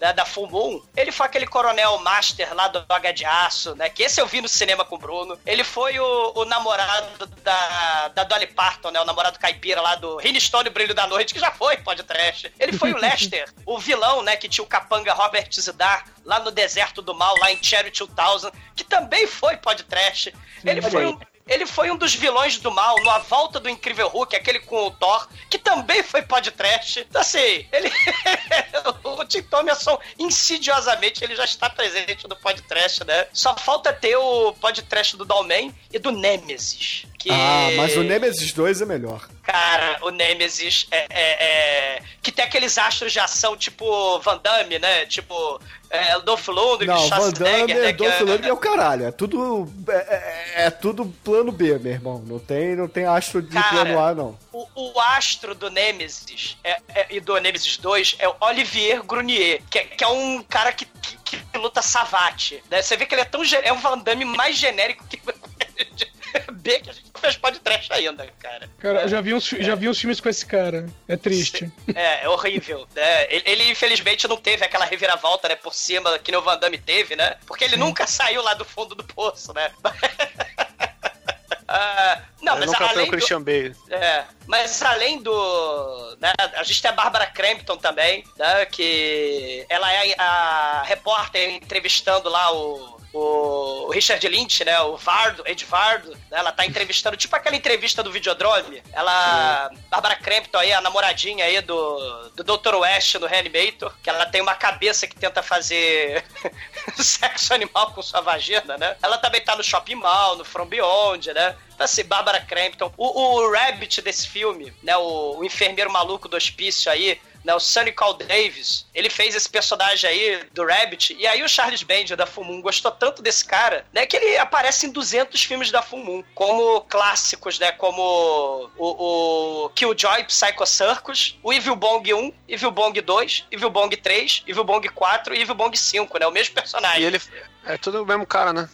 né, 0.00 0.12
da 0.12 0.24
Full 0.24 0.48
Moon, 0.48 0.80
ele 0.96 1.10
foi 1.10 1.26
aquele 1.26 1.48
coronel 1.48 1.98
master 1.98 2.54
lá 2.54 2.68
do 2.68 2.84
H 2.88 3.10
de 3.10 3.24
Aço, 3.24 3.74
né? 3.74 3.88
Que 3.88 4.04
esse 4.04 4.20
eu 4.20 4.26
vi 4.26 4.40
no 4.40 4.48
cinema 4.48 4.84
com 4.84 4.94
o 4.94 4.98
Bruno. 4.98 5.36
Ele 5.44 5.64
foi 5.64 5.98
o, 5.98 6.32
o 6.36 6.44
namorado 6.44 7.26
da, 7.42 8.08
da 8.08 8.24
Dolly 8.24 8.46
Parton, 8.46 8.92
né? 8.92 9.00
O 9.00 9.04
namorado 9.04 9.38
caipira 9.38 9.80
lá 9.80 9.96
do 9.96 10.16
Rine 10.18 10.40
Stone 10.40 10.70
Brilho 10.70 10.94
da 10.94 11.08
Noite, 11.08 11.34
que 11.34 11.40
já 11.40 11.50
foi 11.50 11.76
pode 11.78 12.04
trash. 12.04 12.46
Ele 12.58 12.72
foi 12.72 12.92
o 12.92 12.98
Lester, 13.02 13.52
o 13.66 13.76
vilão, 13.78 14.22
né? 14.22 14.36
Que 14.36 14.48
tinha 14.48 14.64
o 14.64 14.68
capanga 14.68 15.12
Robert 15.12 15.48
Zidar 15.52 16.04
lá 16.24 16.38
no 16.38 16.52
Deserto 16.52 17.02
do 17.02 17.14
Mal, 17.14 17.36
lá 17.38 17.50
em 17.50 17.58
Cherry 17.60 17.90
2000, 17.90 18.52
que 18.76 18.84
também 18.84 19.26
foi 19.26 19.56
pode 19.56 19.82
trash. 19.84 20.21
Ele 20.64 20.80
Olha 20.80 20.90
foi 20.90 21.06
um 21.06 21.18
ele 21.46 21.66
foi 21.66 21.90
um 21.90 21.96
dos 21.96 22.14
vilões 22.14 22.56
do 22.58 22.70
mal 22.70 22.96
no 23.02 23.10
A 23.10 23.18
Volta 23.18 23.58
do 23.58 23.68
Incrível 23.68 24.08
Hulk, 24.08 24.36
aquele 24.36 24.60
com 24.60 24.86
o 24.86 24.90
Thor, 24.90 25.28
que 25.50 25.58
também 25.58 26.02
foi 26.02 26.22
podcast. 26.22 27.00
Então, 27.00 27.20
assim, 27.20 27.66
ele. 27.72 27.90
o 29.02 29.24
Tim 29.24 29.42
Thomerson, 29.42 29.98
insidiosamente, 30.18 31.24
ele 31.24 31.34
já 31.34 31.44
está 31.44 31.68
presente 31.68 32.28
no 32.28 32.36
podcast, 32.36 33.04
né? 33.04 33.26
Só 33.32 33.56
falta 33.56 33.92
ter 33.92 34.16
o 34.16 34.52
podcast 34.54 35.16
do 35.16 35.24
Dalman 35.24 35.74
e 35.92 35.98
do 35.98 36.12
Nemesis. 36.12 37.06
Que... 37.22 37.30
Ah, 37.30 37.68
mas 37.76 37.96
o 37.96 38.02
Nemesis 38.02 38.52
2 38.52 38.80
é 38.82 38.84
melhor. 38.84 39.28
Cara, 39.44 39.98
o 40.02 40.10
Nemesis 40.10 40.88
é, 40.90 41.06
é- 41.08 41.96
é- 41.98 42.02
Que 42.20 42.32
tem 42.32 42.44
aqueles 42.44 42.76
astros 42.78 43.12
de 43.12 43.20
ação 43.20 43.56
tipo 43.56 44.18
Van 44.20 44.38
Damme, 44.42 44.78
né? 44.80 45.06
Tipo 45.06 45.60
é, 45.88 46.18
Dolph 46.20 46.48
Lundgren, 46.48 46.86
Não, 46.88 47.08
Van 47.08 47.30
Damme, 47.30 47.74
né? 47.74 47.92
Dolph 47.92 48.16
Que- 48.16 48.24
Lundgren 48.24 48.48
é 48.50 48.52
o 48.52 48.56
caralho. 48.56 49.06
É 49.06 49.12
tudo, 49.12 49.70
é, 49.88 49.94
é- 49.94 50.66
é 50.66 50.70
tudo 50.70 51.04
plano 51.22 51.52
B, 51.52 51.78
meu 51.78 51.92
irmão. 51.92 52.24
Não 52.26 52.38
tem, 52.40 52.74
não 52.74 52.88
tem 52.88 53.04
astro 53.06 53.40
de 53.40 53.52
Cara, 53.52 53.68
plano 53.68 54.00
A, 54.00 54.14
não. 54.14 54.38
O, 54.52 54.66
o 54.74 55.00
astro 55.00 55.54
do 55.54 55.70
Nemesis 55.70 56.56
é- 56.64 56.80
é- 56.94 57.06
e 57.10 57.20
do 57.20 57.38
Nemesis 57.38 57.76
2 57.76 58.16
é 58.18 58.28
o 58.28 58.34
Olivier 58.40 59.02
Grunier, 59.04 59.60
que, 59.70 59.78
é- 59.78 59.84
que 59.84 60.02
é 60.02 60.08
um 60.08 60.42
cara 60.42 60.72
que, 60.72 60.86
que- 60.86 61.16
que 61.36 61.58
luta 61.58 61.82
savate. 61.82 62.62
Né? 62.70 62.82
Você 62.82 62.96
vê 62.96 63.06
que 63.06 63.14
ele 63.14 63.22
é 63.22 63.26
tão 63.26 63.42
é 63.62 63.72
um 63.72 63.78
Van 63.80 63.98
Damme 63.98 64.24
mais 64.24 64.56
genérico 64.56 65.04
que 65.06 65.20
B 66.52 66.80
que 66.80 66.90
a 66.90 66.92
gente 66.92 67.10
não 67.12 67.20
fez 67.20 67.36
podcast 67.36 67.92
ainda, 67.92 68.26
cara. 68.38 68.68
Cara, 68.78 69.02
eu 69.02 69.08
já 69.08 69.20
vi, 69.20 69.34
uns, 69.34 69.48
já 69.48 69.74
vi 69.74 69.88
uns 69.88 69.98
filmes 69.98 70.20
com 70.20 70.28
esse 70.28 70.46
cara. 70.46 70.86
É 71.08 71.16
triste. 71.16 71.70
É, 71.94 72.24
é 72.24 72.28
horrível. 72.28 72.86
né? 72.94 73.24
Ele, 73.32 73.42
ele, 73.46 73.70
infelizmente 73.70 74.26
não 74.28 74.36
teve 74.36 74.64
aquela 74.64 74.84
reviravolta, 74.84 75.48
né, 75.48 75.56
por 75.56 75.74
cima 75.74 76.18
que 76.18 76.30
nem 76.30 76.40
o 76.40 76.42
Van 76.42 76.58
Damme 76.58 76.78
teve, 76.78 77.16
né? 77.16 77.36
Porque 77.46 77.64
ele 77.64 77.76
nunca 77.76 78.06
saiu 78.06 78.42
lá 78.42 78.54
do 78.54 78.64
fundo 78.64 78.94
do 78.94 79.04
poço, 79.04 79.52
né? 79.52 79.70
Ah, 81.74 82.20
não, 82.42 82.58
mas 82.58 82.66
nunca 82.66 82.78
foi 82.78 82.88
além 82.88 83.06
o 83.06 83.10
Christian 83.10 83.40
Bale. 83.40 83.74
É, 83.88 84.24
mas 84.46 84.82
além 84.82 85.22
do. 85.22 86.16
Né, 86.20 86.30
a 86.54 86.62
gente 86.62 86.82
tem 86.82 86.90
a 86.90 86.94
Bárbara 86.94 87.26
Crampton 87.26 87.78
também, 87.78 88.22
né? 88.36 88.66
Que 88.66 89.64
ela 89.70 89.90
é 89.90 90.14
a 90.18 90.82
repórter 90.84 91.54
entrevistando 91.54 92.28
lá 92.28 92.52
o. 92.52 92.91
O 93.12 93.90
Richard 93.90 94.26
Lynch, 94.26 94.64
né? 94.64 94.81
O 94.81 94.97
Vardo, 94.97 95.42
Edvardo, 95.47 96.11
né, 96.31 96.38
ela 96.38 96.50
tá 96.50 96.64
entrevistando, 96.64 97.16
tipo 97.16 97.37
aquela 97.37 97.54
entrevista 97.54 98.02
do 98.02 98.11
Videodrome. 98.11 98.83
Ela. 98.92 99.71
Bárbara 99.90 100.16
Crampton 100.16 100.59
aí, 100.59 100.73
a 100.73 100.81
namoradinha 100.81 101.45
aí 101.45 101.61
do, 101.61 102.31
do 102.31 102.42
Dr. 102.42 102.75
West 102.76 103.16
no 103.16 103.26
Reanimator, 103.26 103.92
que 104.02 104.09
ela 104.09 104.25
tem 104.26 104.40
uma 104.40 104.54
cabeça 104.54 105.07
que 105.07 105.14
tenta 105.14 105.42
fazer 105.42 106.25
sexo 106.97 107.52
animal 107.52 107.92
com 107.92 108.00
sua 108.00 108.23
vagina, 108.23 108.78
né? 108.78 108.97
Ela 109.02 109.19
também 109.19 109.42
tá 109.42 109.54
no 109.54 109.62
Shopping 109.62 109.97
Mall, 109.97 110.37
no 110.37 110.45
From 110.45 110.66
Beyond, 110.66 111.33
né? 111.35 111.54
Então, 111.75 111.85
assim, 111.85 112.04
Bárbara 112.04 112.40
Crampton. 112.40 112.92
O, 112.97 113.07
o 113.07 113.52
Rabbit 113.52 114.00
desse 114.00 114.26
filme, 114.28 114.73
né? 114.83 114.97
O, 114.97 115.38
o 115.38 115.45
enfermeiro 115.45 115.92
maluco 115.92 116.28
do 116.28 116.37
hospício 116.37 116.90
aí, 116.90 117.21
né? 117.44 117.54
O 117.54 117.61
Sonny 117.61 117.92
Call 117.92 118.14
Davis, 118.14 118.87
ele 118.94 119.11
fez 119.11 119.34
esse 119.34 119.49
personagem 119.49 120.08
aí 120.08 120.44
do 120.52 120.64
Rabbit. 120.64 121.16
E 121.18 121.26
aí 121.26 121.42
o 121.42 121.49
Charles 121.49 121.82
Band 121.82 122.16
da 122.16 122.26
Full 122.26 122.44
Moon 122.44 122.61
gostou 122.61 122.90
tanto 122.90 123.22
desse 123.22 123.44
cara, 123.44 123.84
né? 123.92 124.06
Que 124.06 124.16
ele 124.16 124.37
aparece 124.38 124.87
em 124.87 124.90
200 124.90 125.42
filmes 125.42 125.70
da 125.70 125.82
Full 125.82 126.04
Moon, 126.04 126.25
como 126.34 126.82
clássicos, 126.82 127.58
né? 127.58 127.72
Como 127.72 128.70
o, 128.76 129.64
o 129.64 129.68
Killjoy 129.70 130.25
Psycho 130.25 130.66
Circus, 130.66 131.38
o 131.42 131.52
Evil 131.52 131.76
Bong 131.76 132.12
1, 132.12 132.32
Evil 132.49 132.70
Bong 132.70 133.00
2, 133.00 133.46
Evil 133.50 133.70
Bong 133.70 133.96
3, 133.96 134.44
Evil 134.46 134.64
Bong 134.64 134.88
4 134.88 135.34
e 135.34 135.40
Evil 135.40 135.54
Bong 135.54 135.76
5, 135.76 136.18
né? 136.18 136.26
O 136.26 136.32
mesmo 136.32 136.54
personagem. 136.54 137.02
E 137.02 137.04
ele 137.04 137.20
é 137.64 137.76
tudo 137.76 138.02
o 138.02 138.06
mesmo 138.06 138.26
cara, 138.26 138.52
né? 138.52 138.68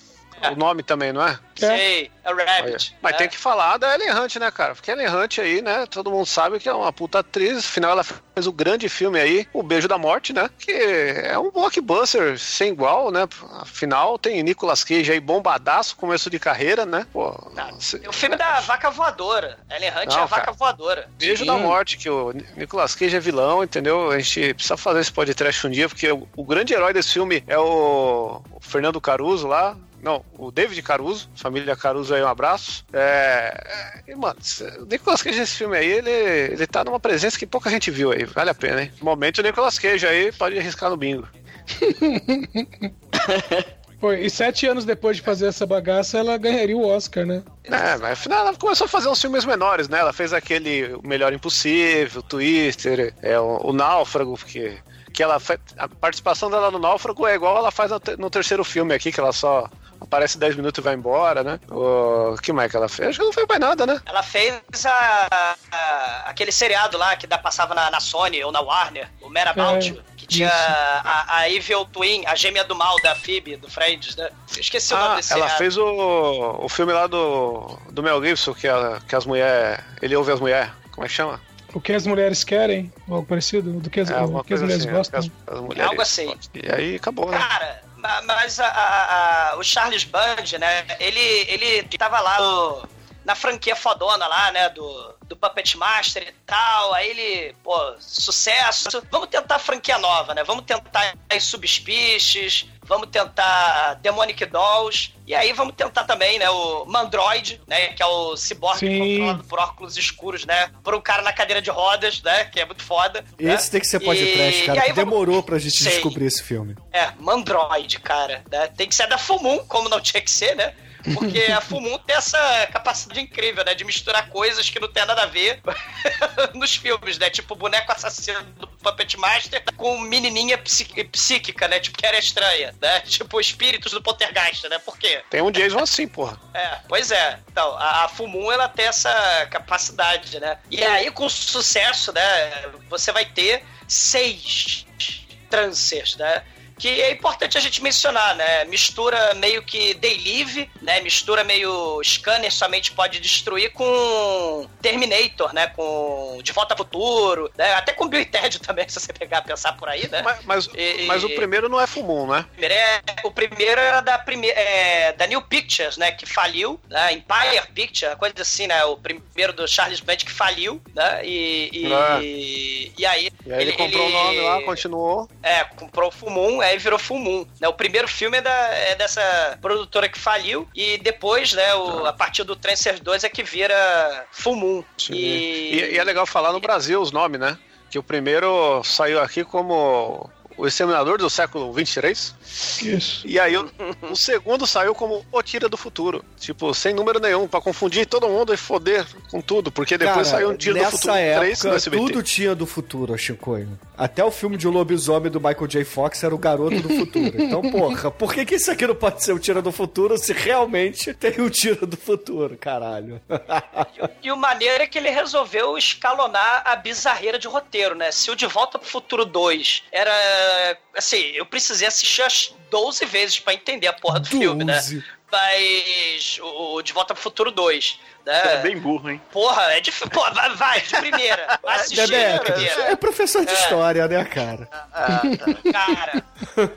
O 0.52 0.56
nome 0.56 0.82
também, 0.82 1.12
não 1.12 1.26
é? 1.26 1.38
Sei, 1.56 2.10
é 2.22 2.32
o 2.32 2.36
Rabbit. 2.36 2.96
Mas 3.02 3.12
né? 3.12 3.18
tem 3.18 3.28
que 3.28 3.36
falar 3.36 3.78
da 3.78 3.92
Ellen 3.94 4.12
Hunt, 4.12 4.36
né, 4.36 4.50
cara? 4.50 4.74
Porque 4.74 4.90
Ellen 4.90 5.08
Hunt 5.08 5.38
aí, 5.38 5.60
né? 5.60 5.86
Todo 5.86 6.10
mundo 6.10 6.24
sabe 6.26 6.58
que 6.60 6.68
é 6.68 6.72
uma 6.72 6.92
puta 6.92 7.18
atriz. 7.18 7.58
Afinal, 7.58 7.90
ela 7.92 8.04
fez 8.04 8.46
o 8.46 8.52
grande 8.52 8.88
filme 8.88 9.18
aí, 9.18 9.46
O 9.52 9.62
Beijo 9.62 9.88
da 9.88 9.98
Morte, 9.98 10.32
né? 10.32 10.48
Que 10.58 10.70
é 10.72 11.36
um 11.38 11.50
blockbuster 11.50 12.38
sem 12.38 12.70
igual, 12.70 13.10
né? 13.10 13.26
Afinal, 13.60 14.16
tem 14.18 14.40
Nicolas 14.42 14.84
Cage 14.84 15.10
aí 15.10 15.18
bombadaço, 15.18 15.96
começo 15.96 16.30
de 16.30 16.38
carreira, 16.38 16.86
né? 16.86 17.06
Pô, 17.12 17.34
cê- 17.80 18.00
É 18.04 18.08
o 18.08 18.12
filme 18.12 18.36
da 18.36 18.60
vaca 18.60 18.90
voadora. 18.90 19.58
Ellen 19.68 19.90
Hunt 19.90 20.06
Não, 20.12 20.18
é 20.18 20.22
a 20.22 20.26
vaca 20.26 20.44
cara. 20.46 20.56
voadora. 20.56 21.08
Beijo 21.18 21.44
da 21.44 21.56
Morte, 21.56 21.96
que 21.96 22.08
o 22.08 22.32
Nicolas 22.56 22.94
Cage 22.94 23.16
é 23.16 23.20
vilão, 23.20 23.64
entendeu? 23.64 24.10
A 24.12 24.18
gente 24.20 24.54
precisa 24.54 24.76
fazer 24.76 25.00
esse 25.00 25.12
podcast 25.12 25.66
um 25.66 25.70
dia, 25.70 25.88
porque 25.88 26.10
o, 26.12 26.28
o 26.36 26.44
grande 26.44 26.72
herói 26.72 26.92
desse 26.92 27.12
filme 27.14 27.42
é 27.48 27.58
o, 27.58 28.40
o 28.52 28.60
Fernando 28.60 29.00
Caruso 29.00 29.48
lá. 29.48 29.76
Não, 30.02 30.24
o 30.38 30.50
David 30.50 30.80
Caruso, 30.82 31.28
família 31.34 31.76
Caruso 31.76 32.14
aí, 32.14 32.22
um 32.22 32.28
abraço. 32.28 32.84
É. 32.92 34.02
é, 34.06 34.12
E, 34.12 34.14
mano, 34.14 34.36
o 34.80 34.84
Nicolas 34.84 35.22
Cage 35.22 35.38
nesse 35.38 35.56
filme 35.56 35.76
aí, 35.76 35.90
ele, 35.90 36.10
ele 36.10 36.66
tá 36.66 36.84
numa 36.84 37.00
presença 37.00 37.38
que 37.38 37.46
pouca 37.46 37.70
gente 37.70 37.90
viu 37.90 38.12
aí. 38.12 38.24
Vale 38.24 38.50
a 38.50 38.54
pena, 38.54 38.82
hein? 38.82 38.92
No 38.98 39.04
momento, 39.04 39.38
o 39.38 39.42
Nicolas 39.42 39.78
Cage 39.78 40.06
aí 40.06 40.32
pode 40.32 40.58
arriscar 40.58 40.90
no 40.90 40.96
bingo. 40.96 41.28
Pô, 44.00 44.12
e 44.12 44.30
sete 44.30 44.64
anos 44.64 44.84
depois 44.84 45.16
de 45.16 45.24
fazer 45.24 45.46
essa 45.46 45.66
bagaça, 45.66 46.18
ela 46.18 46.36
ganharia 46.36 46.76
o 46.76 46.86
Oscar, 46.86 47.26
né? 47.26 47.42
É, 47.64 47.96
mas 47.96 48.12
afinal 48.12 48.46
ela 48.46 48.56
começou 48.56 48.84
a 48.84 48.88
fazer 48.88 49.08
uns 49.08 49.20
filmes 49.20 49.44
menores, 49.44 49.88
né? 49.88 49.98
Ela 49.98 50.12
fez 50.12 50.32
aquele 50.32 50.94
O 50.94 51.06
Melhor 51.06 51.32
Impossível, 51.32 52.22
Twister, 52.22 53.12
é, 53.20 53.40
o, 53.40 53.60
o 53.64 53.72
Náufrago, 53.72 54.38
porque 54.38 54.78
que 55.12 55.22
ela 55.22 55.42
a 55.76 55.88
participação 55.88 56.48
dela 56.48 56.70
no 56.70 56.78
Náufrago 56.78 57.26
é 57.26 57.34
igual 57.34 57.56
ela 57.56 57.72
faz 57.72 57.90
no, 57.90 58.00
no 58.18 58.30
terceiro 58.30 58.62
filme 58.62 58.94
aqui, 58.94 59.10
que 59.10 59.18
ela 59.18 59.32
só 59.32 59.68
aparece 60.00 60.38
10 60.38 60.56
minutos 60.56 60.78
e 60.78 60.84
vai 60.84 60.94
embora, 60.94 61.42
né? 61.42 61.58
O 61.70 62.36
que 62.42 62.52
mais 62.52 62.70
que 62.70 62.76
ela 62.76 62.88
fez? 62.88 63.08
Acho 63.10 63.18
que 63.20 63.24
não 63.24 63.32
fez 63.32 63.46
mais 63.48 63.60
nada, 63.60 63.86
né? 63.86 64.00
Ela 64.06 64.22
fez 64.22 64.60
a, 64.86 65.28
a- 65.72 66.22
aquele 66.26 66.52
seriado 66.52 66.96
lá 66.98 67.16
que 67.16 67.26
dá, 67.26 67.38
passava 67.38 67.74
na, 67.74 67.90
na 67.90 68.00
Sony 68.00 68.42
ou 68.44 68.52
na 68.52 68.60
Warner, 68.60 69.08
o 69.20 69.26
About 69.26 69.90
É, 69.98 70.16
que 70.16 70.26
tinha 70.26 70.50
a, 70.50 71.38
a 71.38 71.50
Evil 71.50 71.84
Twin, 71.86 72.24
a 72.26 72.34
gêmea 72.34 72.64
do 72.64 72.74
mal 72.74 73.00
da 73.02 73.14
Phoebe, 73.14 73.56
do 73.56 73.68
Friends, 73.70 74.16
né? 74.16 74.30
Eu 74.54 74.60
esqueci 74.60 74.92
o 74.94 74.96
nome 74.96 75.12
Ah, 75.12 75.16
desse 75.16 75.32
ela 75.32 75.42
seriado. 75.48 75.58
fez 75.58 75.76
o, 75.76 76.58
o 76.64 76.68
filme 76.68 76.92
lá 76.92 77.06
do, 77.06 77.78
do 77.90 78.02
Mel 78.02 78.22
Gibson, 78.24 78.54
que, 78.54 78.66
a- 78.68 79.00
que 79.06 79.14
as 79.16 79.24
mulheres. 79.26 79.82
Ele 80.02 80.14
ouve 80.16 80.32
as 80.32 80.40
mulheres. 80.40 80.70
Como 80.92 81.04
é 81.04 81.08
que 81.08 81.14
chama? 81.14 81.40
O 81.74 81.80
que 81.80 81.92
as 81.92 82.06
mulheres 82.06 82.44
querem, 82.44 82.90
ou 83.06 83.16
algo 83.16 83.28
parecido, 83.28 83.70
do 83.72 83.90
que 83.90 84.00
as, 84.00 84.10
É, 84.10 84.14
que 84.44 84.54
as 84.54 84.62
mulheres 84.62 84.84
assim, 84.84 84.92
gostam. 84.92 85.20
as- 85.20 85.30
as 85.46 85.60
mulheres- 85.60 85.90
Algo 85.90 86.02
assim. 86.02 86.34
E 86.54 86.72
aí 86.72 86.96
acabou, 86.96 87.30
né? 87.30 87.38
Cara, 87.38 87.80
mas 88.24 88.60
a- 88.60 88.66
a- 88.68 89.50
a- 89.52 89.56
o 89.56 89.62
Charles 89.62 90.04
Band, 90.04 90.58
né? 90.58 90.86
Ele, 91.00 91.20
ele 91.48 91.82
tava 91.98 92.20
lá 92.20 92.38
no- 92.40 92.88
na 93.24 93.34
franquia 93.34 93.76
fodona 93.76 94.26
lá, 94.26 94.50
né? 94.52 94.68
Do, 94.70 95.14
do 95.24 95.36
Puppet 95.36 95.76
Master 95.76 96.22
e 96.28 96.32
tal. 96.46 96.94
Aí 96.94 97.08
ele, 97.10 97.54
pô, 97.62 97.76
sucesso. 97.98 99.02
Vamos 99.10 99.28
tentar 99.28 99.58
franquia 99.58 99.98
nova, 99.98 100.34
né? 100.34 100.42
Vamos 100.44 100.64
tentar 100.64 101.14
aí 101.28 101.40
Subspecies. 101.40 102.66
Vamos 102.88 103.08
tentar 103.10 103.94
Demonic 104.02 104.46
Dolls. 104.46 105.12
E 105.26 105.34
aí 105.34 105.52
vamos 105.52 105.74
tentar 105.74 106.04
também, 106.04 106.38
né? 106.38 106.48
O 106.48 106.86
Mandroid, 106.86 107.60
né? 107.66 107.88
Que 107.88 108.02
é 108.02 108.06
o 108.06 108.34
ciborgue 108.36 108.78
Sim. 108.80 108.98
controlado 109.18 109.44
por 109.44 109.58
óculos 109.58 109.96
escuros, 109.98 110.46
né? 110.46 110.70
Por 110.82 110.94
um 110.94 111.00
cara 111.00 111.20
na 111.22 111.32
cadeira 111.32 111.60
de 111.60 111.68
rodas, 111.70 112.22
né? 112.22 112.46
Que 112.46 112.60
é 112.60 112.64
muito 112.64 112.82
foda. 112.82 113.22
né? 113.38 113.54
Esse 113.54 113.70
tem 113.70 113.80
que 113.80 113.86
ser 113.86 114.00
podcast, 114.00 114.62
E- 114.62 114.66
cara. 114.66 114.78
e 114.78 114.92
vamos- 114.92 114.96
demorou 114.96 115.42
pra 115.42 115.58
gente 115.58 115.76
Sei. 115.82 115.92
descobrir 115.92 116.24
esse 116.26 116.42
filme. 116.42 116.74
É, 116.92 117.10
Mandroid, 117.18 117.98
cara. 118.00 118.42
né? 118.50 118.68
Tem 118.68 118.88
que 118.88 118.94
ser 118.94 119.06
da 119.06 119.18
Fumum, 119.18 119.58
como 119.66 119.88
não 119.88 120.00
tinha 120.00 120.20
que 120.22 120.30
ser, 120.30 120.56
né? 120.56 120.72
Porque 121.14 121.40
a 121.52 121.60
Fumum 121.60 121.98
tem 121.98 122.16
essa 122.16 122.66
capacidade 122.72 123.20
incrível, 123.20 123.64
né? 123.64 123.74
De 123.74 123.84
misturar 123.84 124.28
coisas 124.28 124.68
que 124.68 124.80
não 124.80 124.88
tem 124.88 125.04
nada 125.06 125.22
a 125.22 125.26
ver 125.26 125.60
nos 126.54 126.76
filmes, 126.76 127.18
né? 127.18 127.30
Tipo 127.30 127.54
o 127.54 127.56
boneco 127.56 127.90
assassino 127.92 128.42
do 128.42 128.66
Puppet 128.66 129.16
Master 129.16 129.62
com 129.76 129.98
menininha 129.98 130.58
psí- 130.58 131.04
psíquica, 131.04 131.68
né? 131.68 131.78
Tipo, 131.80 131.98
que 131.98 132.06
era 132.06 132.18
estranha, 132.18 132.74
né? 132.80 133.00
Tipo 133.08 133.40
espíritos 133.40 133.92
do 133.92 134.02
Poltergeist, 134.02 134.68
né? 134.68 134.78
Por 134.78 134.98
quê? 134.98 135.22
Tem 135.30 135.40
um 135.42 135.50
Jason 135.50 135.78
assim, 135.80 136.08
porra. 136.08 136.38
É, 136.54 136.78
pois 136.88 137.10
é. 137.10 137.38
Então, 137.50 137.76
a, 137.76 138.04
a 138.04 138.10
ela 138.52 138.68
tem 138.68 138.86
essa 138.86 139.46
capacidade, 139.50 140.40
né? 140.40 140.58
E 140.70 140.82
aí, 140.82 141.10
com 141.10 141.28
sucesso, 141.28 142.12
né, 142.12 142.22
você 142.88 143.12
vai 143.12 143.24
ter 143.24 143.64
seis 143.86 144.86
transers, 145.48 146.16
né? 146.16 146.42
Que 146.78 147.02
é 147.02 147.10
importante 147.10 147.58
a 147.58 147.60
gente 147.60 147.82
mencionar, 147.82 148.34
né? 148.36 148.64
Mistura 148.66 149.34
meio 149.34 149.62
que 149.62 149.94
Day 149.94 150.16
Live, 150.16 150.70
né? 150.80 151.00
Mistura 151.00 151.42
meio 151.44 152.00
scanner 152.04 152.52
somente 152.52 152.92
pode 152.92 153.18
destruir 153.20 153.72
com 153.72 154.68
Terminator, 154.80 155.52
né? 155.52 155.66
Com 155.68 156.38
De 156.42 156.52
Volta 156.52 156.74
ao 156.74 156.78
Futuro, 156.78 157.50
né? 157.56 157.74
Até 157.74 157.92
com 157.92 158.06
Bill 158.08 158.20
e 158.20 158.24
Ted 158.24 158.58
também, 158.62 158.88
se 158.88 158.98
você 159.00 159.12
pegar 159.12 159.42
pensar 159.42 159.72
por 159.76 159.88
aí, 159.88 160.08
né? 160.08 160.22
Mas, 160.22 160.44
mas, 160.44 160.68
E- 160.74 161.04
mas 161.06 161.24
o 161.24 161.28
primeiro 161.30 161.68
não 161.68 161.80
é 161.80 161.86
Fumum, 161.86 162.26
né? 162.28 162.46
é- 162.60 163.00
o 163.24 163.30
primeiro 163.30 163.80
era 163.80 164.00
da, 164.00 164.18
prime, 164.18 164.48
é, 164.48 165.12
da 165.12 165.26
New 165.26 165.42
Pictures, 165.42 165.96
né? 165.96 166.12
Que 166.12 166.26
faliu, 166.26 166.80
né? 166.88 167.12
Empire 167.12 167.66
Picture, 167.74 168.14
coisa 168.16 168.34
assim, 168.40 168.66
né? 168.66 168.84
O 168.84 168.96
primeiro 168.96 169.52
do 169.52 169.66
Charles 169.66 170.00
Band 170.00 170.16
que 170.16 170.30
faliu, 170.30 170.80
né? 170.94 171.22
E, 171.24 171.70
e, 171.72 171.92
Ah. 171.92 172.20
E 172.22 173.06
aí, 173.06 173.30
E 173.46 173.52
aí 173.52 173.62
ele, 173.62 173.72
comprou 173.72 174.06
o 174.06 174.10
nome 174.10 174.40
lá, 174.40 174.62
continuou. 174.62 175.28
É, 175.42 175.64
comprou 175.64 176.08
o 176.08 176.12
Full 176.12 176.30
Moon, 176.30 176.62
aí 176.68 176.78
virou 176.78 176.98
Full 176.98 177.18
Moon. 177.18 177.46
Né, 177.60 177.68
o 177.68 177.72
primeiro 177.72 178.06
filme 178.08 178.38
é, 178.38 178.40
da, 178.40 178.50
é 178.74 178.94
dessa 178.94 179.58
produtora 179.60 180.08
que 180.08 180.18
faliu, 180.18 180.68
e 180.74 180.98
depois, 180.98 181.52
né, 181.52 181.74
o, 181.74 182.06
a 182.06 182.12
partir 182.12 182.44
do 182.44 182.54
Trancers 182.56 183.00
2 183.00 183.24
é 183.24 183.28
que 183.28 183.42
vira 183.42 184.26
Full 184.32 184.56
Moon. 184.56 184.84
E, 185.10 185.14
e- 185.74 185.94
e 185.94 185.98
é 185.98 186.04
legal 186.04 186.26
falar 186.26 186.52
no 186.52 186.60
Brasil 186.60 187.00
os 187.00 187.10
nomes, 187.12 187.40
né? 187.40 187.58
Que 187.90 187.98
o 187.98 188.02
primeiro 188.02 188.82
saiu 188.84 189.20
aqui 189.20 189.42
como 189.44 190.28
o 190.58 190.66
Exterminador 190.66 191.16
do 191.16 191.30
século 191.30 191.72
23. 191.72 192.34
Isso. 192.82 193.26
E 193.26 193.38
aí 193.38 193.56
o, 193.56 193.70
o 194.10 194.16
segundo 194.16 194.66
saiu 194.66 194.94
como 194.94 195.24
O 195.32 195.42
Tira 195.42 195.68
do 195.68 195.76
Futuro. 195.76 196.24
Tipo, 196.36 196.74
sem 196.74 196.92
número 196.92 197.20
nenhum, 197.20 197.46
pra 197.46 197.60
confundir 197.60 198.06
todo 198.06 198.28
mundo 198.28 198.52
e 198.52 198.56
foder 198.56 199.06
com 199.30 199.40
tudo. 199.40 199.70
Porque 199.70 199.96
depois 199.96 200.28
Cara, 200.28 200.38
saiu 200.38 200.50
um 200.50 200.56
Tira 200.56 200.78
do 200.78 200.90
Futuro 200.90 201.12
3 201.12 201.34
no 201.38 201.46
época, 201.46 201.76
SBT. 201.76 202.02
tudo 202.02 202.22
tinha 202.22 202.54
do 202.54 202.66
futuro, 202.66 203.16
Chicoio. 203.16 203.78
Até 203.96 204.24
o 204.24 204.30
filme 204.30 204.56
de 204.56 204.66
lobisomem 204.66 205.30
do 205.30 205.40
Michael 205.40 205.66
J. 205.66 205.84
Fox 205.84 206.22
era 206.22 206.34
o 206.34 206.38
garoto 206.38 206.80
do 206.80 206.88
futuro. 206.88 207.28
Então, 207.48 207.62
porra, 207.62 208.10
por 208.10 208.34
que, 208.34 208.44
que 208.44 208.56
isso 208.56 208.70
aqui 208.70 208.86
não 208.86 208.94
pode 208.94 209.24
ser 209.24 209.32
o 209.32 209.38
Tira 209.38 209.62
do 209.62 209.72
Futuro 209.72 210.18
se 210.18 210.32
realmente 210.32 211.14
tem 211.14 211.40
o 211.40 211.48
Tira 211.48 211.86
do 211.86 211.96
Futuro, 211.96 212.56
caralho? 212.58 213.20
E 214.22 214.30
o 214.30 214.36
maneiro 214.36 214.82
é 214.82 214.86
que 214.86 214.98
ele 214.98 215.08
resolveu 215.08 215.78
escalonar 215.78 216.62
a 216.64 216.76
bizarreira 216.76 217.38
de 217.38 217.46
roteiro, 217.48 217.94
né? 217.94 218.10
Se 218.12 218.30
o 218.30 218.36
De 218.36 218.46
Volta 218.46 218.78
pro 218.78 218.88
Futuro 218.88 219.24
2 219.24 219.84
era. 219.90 220.10
Assim, 220.96 221.32
eu 221.34 221.46
precisei 221.46 221.86
assistir 221.86 222.22
as 222.22 222.54
12 222.70 223.04
vezes 223.06 223.38
pra 223.40 223.54
entender 223.54 223.86
a 223.86 223.92
porra 223.92 224.20
do 224.20 224.28
filme, 224.28 224.64
né? 224.64 224.74
12. 224.74 225.04
Mas 225.30 226.38
o 226.40 226.58
o 226.76 226.82
De 226.82 226.92
Volta 226.92 227.14
pro 227.14 227.22
Futuro 227.22 227.50
2. 227.50 227.98
Né? 228.28 228.42
É 228.44 228.56
bem 228.58 228.78
burro, 228.78 229.08
hein? 229.08 229.18
Porra, 229.32 229.62
é 229.72 229.80
difícil. 229.80 230.10
Pô, 230.10 230.20
vai, 230.34 230.54
vai, 230.54 230.80
de 230.82 230.94
primeira. 230.96 231.58
Vai 231.62 231.76
assistir 231.76 232.04
de 232.06 232.12
Bebeca, 232.12 232.52
primeira. 232.52 232.82
é 232.92 232.96
professor 232.96 233.44
de 233.44 233.50
É. 233.50 233.54
história, 233.54 234.06
né, 234.06 234.22
cara? 234.26 234.68
Ah, 234.92 235.20
tá. 235.38 235.72
Cara, 235.72 236.24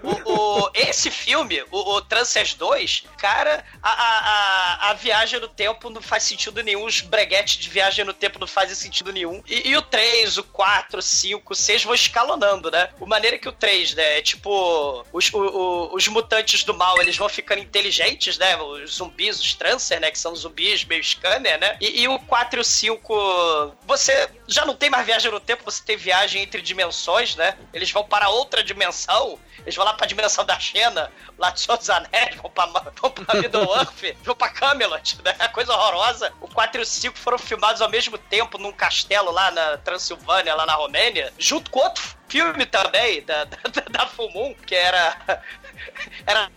o, 0.01 0.31
o- 0.33 0.71
esse 0.73 1.11
filme, 1.11 1.61
o, 1.71 1.95
o 1.95 2.01
Transcers 2.01 2.53
2, 2.53 3.03
cara, 3.17 3.63
a, 3.83 3.89
a, 3.89 4.85
a, 4.87 4.89
a 4.91 4.93
viagem 4.93 5.39
no 5.41 5.47
tempo 5.49 5.89
não 5.89 6.01
faz 6.01 6.23
sentido 6.23 6.61
nenhum, 6.63 6.85
os 6.85 7.01
breguetes 7.01 7.57
de 7.57 7.69
viagem 7.69 8.05
no 8.05 8.13
tempo 8.13 8.39
não 8.39 8.47
fazem 8.47 8.75
sentido 8.75 9.11
nenhum. 9.11 9.43
E, 9.47 9.69
e 9.69 9.77
o 9.77 9.81
3, 9.81 10.37
o 10.37 10.43
4, 10.45 10.99
o 10.99 11.01
5, 11.01 11.51
o 11.53 11.55
6 11.55 11.83
vão 11.83 11.93
escalonando, 11.93 12.71
né? 12.71 12.89
O 12.99 13.05
maneiro 13.05 13.35
é 13.35 13.39
que 13.39 13.49
o 13.49 13.51
3, 13.51 13.93
né, 13.95 14.19
é 14.19 14.21
tipo, 14.21 15.05
os, 15.11 15.31
o- 15.33 15.37
o- 15.37 15.95
os 15.95 16.07
mutantes 16.07 16.63
do 16.63 16.73
mal, 16.73 16.99
eles 17.01 17.17
vão 17.17 17.27
ficando 17.27 17.59
inteligentes, 17.61 18.37
né? 18.37 18.55
Os 18.57 18.95
zumbis, 18.95 19.37
os 19.39 19.53
Transcers, 19.53 19.99
né, 20.01 20.09
que 20.11 20.19
são 20.19 20.33
zumbis 20.35 20.85
meio 20.85 21.01
né? 21.41 21.77
E, 21.81 22.01
e 22.01 22.07
o 22.07 22.19
4 22.19 22.59
e 22.59 22.61
o 22.61 22.63
5, 22.63 23.75
você 23.85 24.29
já 24.47 24.65
não 24.65 24.75
tem 24.75 24.89
mais 24.89 25.05
viagem 25.05 25.31
no 25.31 25.39
tempo, 25.39 25.63
você 25.63 25.81
tem 25.83 25.97
viagem 25.97 26.41
entre 26.41 26.61
dimensões, 26.61 27.35
né? 27.35 27.57
Eles 27.73 27.91
vão 27.91 28.03
para 28.03 28.29
outra 28.29 28.63
dimensão, 28.63 29.39
eles 29.59 29.75
vão 29.75 29.85
lá 29.85 29.93
pra 29.93 30.07
dimensão 30.07 30.45
da 30.45 30.59
Xena, 30.59 31.11
lá 31.37 31.51
de 31.51 31.61
Senhor 31.61 31.77
dos 31.77 31.89
Anéis, 31.89 32.35
vão 32.35 32.49
pra, 32.49 32.65
vão 32.65 33.11
pra 33.11 33.39
Middle-earth, 33.39 34.15
vão 34.23 34.35
pra 34.35 34.49
Camelot, 34.49 35.17
né? 35.23 35.33
Coisa 35.53 35.73
horrorosa. 35.73 36.31
O 36.41 36.47
4 36.47 36.81
e 36.81 36.83
o 36.83 36.85
5 36.85 37.17
foram 37.17 37.37
filmados 37.37 37.81
ao 37.81 37.89
mesmo 37.89 38.17
tempo 38.17 38.57
num 38.57 38.71
castelo 38.71 39.31
lá 39.31 39.51
na 39.51 39.77
Transilvânia, 39.77 40.55
lá 40.55 40.65
na 40.65 40.73
Romênia, 40.73 41.33
junto 41.37 41.69
com 41.71 41.79
outro 41.79 42.03
filme 42.27 42.65
também, 42.65 43.21
da, 43.23 43.43
da, 43.45 43.57
da 43.89 44.07
Full 44.07 44.31
Moon, 44.31 44.53
que 44.65 44.75
era... 44.75 45.43
Era 46.25 46.49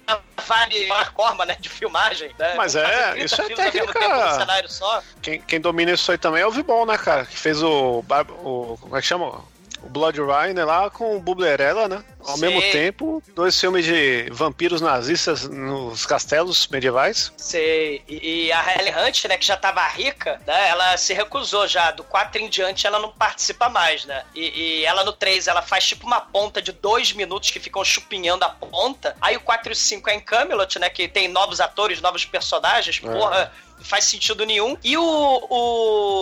Vale 0.46 0.88
Corma, 1.14 1.44
né, 1.44 1.56
de 1.58 1.68
filmagem. 1.68 2.30
Né? 2.38 2.54
Mas 2.56 2.76
é, 2.76 3.12
30 3.12 3.24
isso 3.24 3.40
é 3.42 3.48
técnica- 3.48 3.92
tempo. 3.92 5.04
Quem, 5.22 5.40
quem 5.40 5.60
domina 5.60 5.92
isso 5.92 6.10
aí 6.10 6.18
também 6.18 6.42
é 6.42 6.46
o 6.46 6.50
Vibon, 6.50 6.86
né, 6.86 6.98
cara? 6.98 7.24
Que 7.24 7.36
fez 7.36 7.62
o. 7.62 8.04
O 8.42 8.78
como 8.80 8.96
é 8.96 9.00
que 9.00 9.06
chama? 9.06 9.42
O 9.84 9.88
Blood 9.88 10.18
Rhino 10.20 10.64
lá 10.64 10.88
com 10.88 11.16
o 11.16 11.20
Bublerella, 11.20 11.88
né? 11.88 12.02
Ao 12.26 12.36
Sim. 12.36 12.40
mesmo 12.40 12.60
tempo, 12.72 13.22
dois 13.34 13.58
filmes 13.58 13.84
de 13.84 14.28
vampiros 14.30 14.80
nazistas 14.80 15.46
nos 15.46 16.06
castelos 16.06 16.66
medievais. 16.68 17.32
Sei. 17.36 18.02
E, 18.08 18.46
e 18.46 18.52
a 18.52 18.74
Helen 18.74 18.94
Hunt, 18.96 19.24
né, 19.26 19.36
que 19.36 19.44
já 19.44 19.56
tava 19.56 19.86
rica, 19.88 20.40
né, 20.46 20.68
ela 20.68 20.96
se 20.96 21.12
recusou 21.12 21.68
já. 21.68 21.90
Do 21.90 22.02
4 22.02 22.40
em 22.40 22.48
diante 22.48 22.86
ela 22.86 22.98
não 22.98 23.12
participa 23.12 23.68
mais, 23.68 24.06
né? 24.06 24.24
E, 24.34 24.80
e 24.80 24.84
ela 24.86 25.04
no 25.04 25.12
3, 25.12 25.48
ela 25.48 25.60
faz 25.60 25.86
tipo 25.86 26.06
uma 26.06 26.20
ponta 26.20 26.62
de 26.62 26.72
dois 26.72 27.12
minutos 27.12 27.50
que 27.50 27.60
ficam 27.60 27.84
chupinhando 27.84 28.44
a 28.44 28.48
ponta. 28.48 29.14
Aí 29.20 29.36
o 29.36 29.40
4 29.40 29.70
e 29.70 29.72
o 29.72 29.76
5 29.76 30.08
é 30.08 30.14
em 30.14 30.20
Camelot, 30.20 30.78
né, 30.78 30.88
que 30.88 31.06
tem 31.06 31.28
novos 31.28 31.60
atores, 31.60 32.00
novos 32.00 32.24
personagens. 32.24 32.98
Porra, 32.98 33.52
não 33.73 33.73
faz 33.84 34.04
sentido 34.04 34.44
nenhum. 34.44 34.76
E 34.82 34.96
o, 34.96 35.46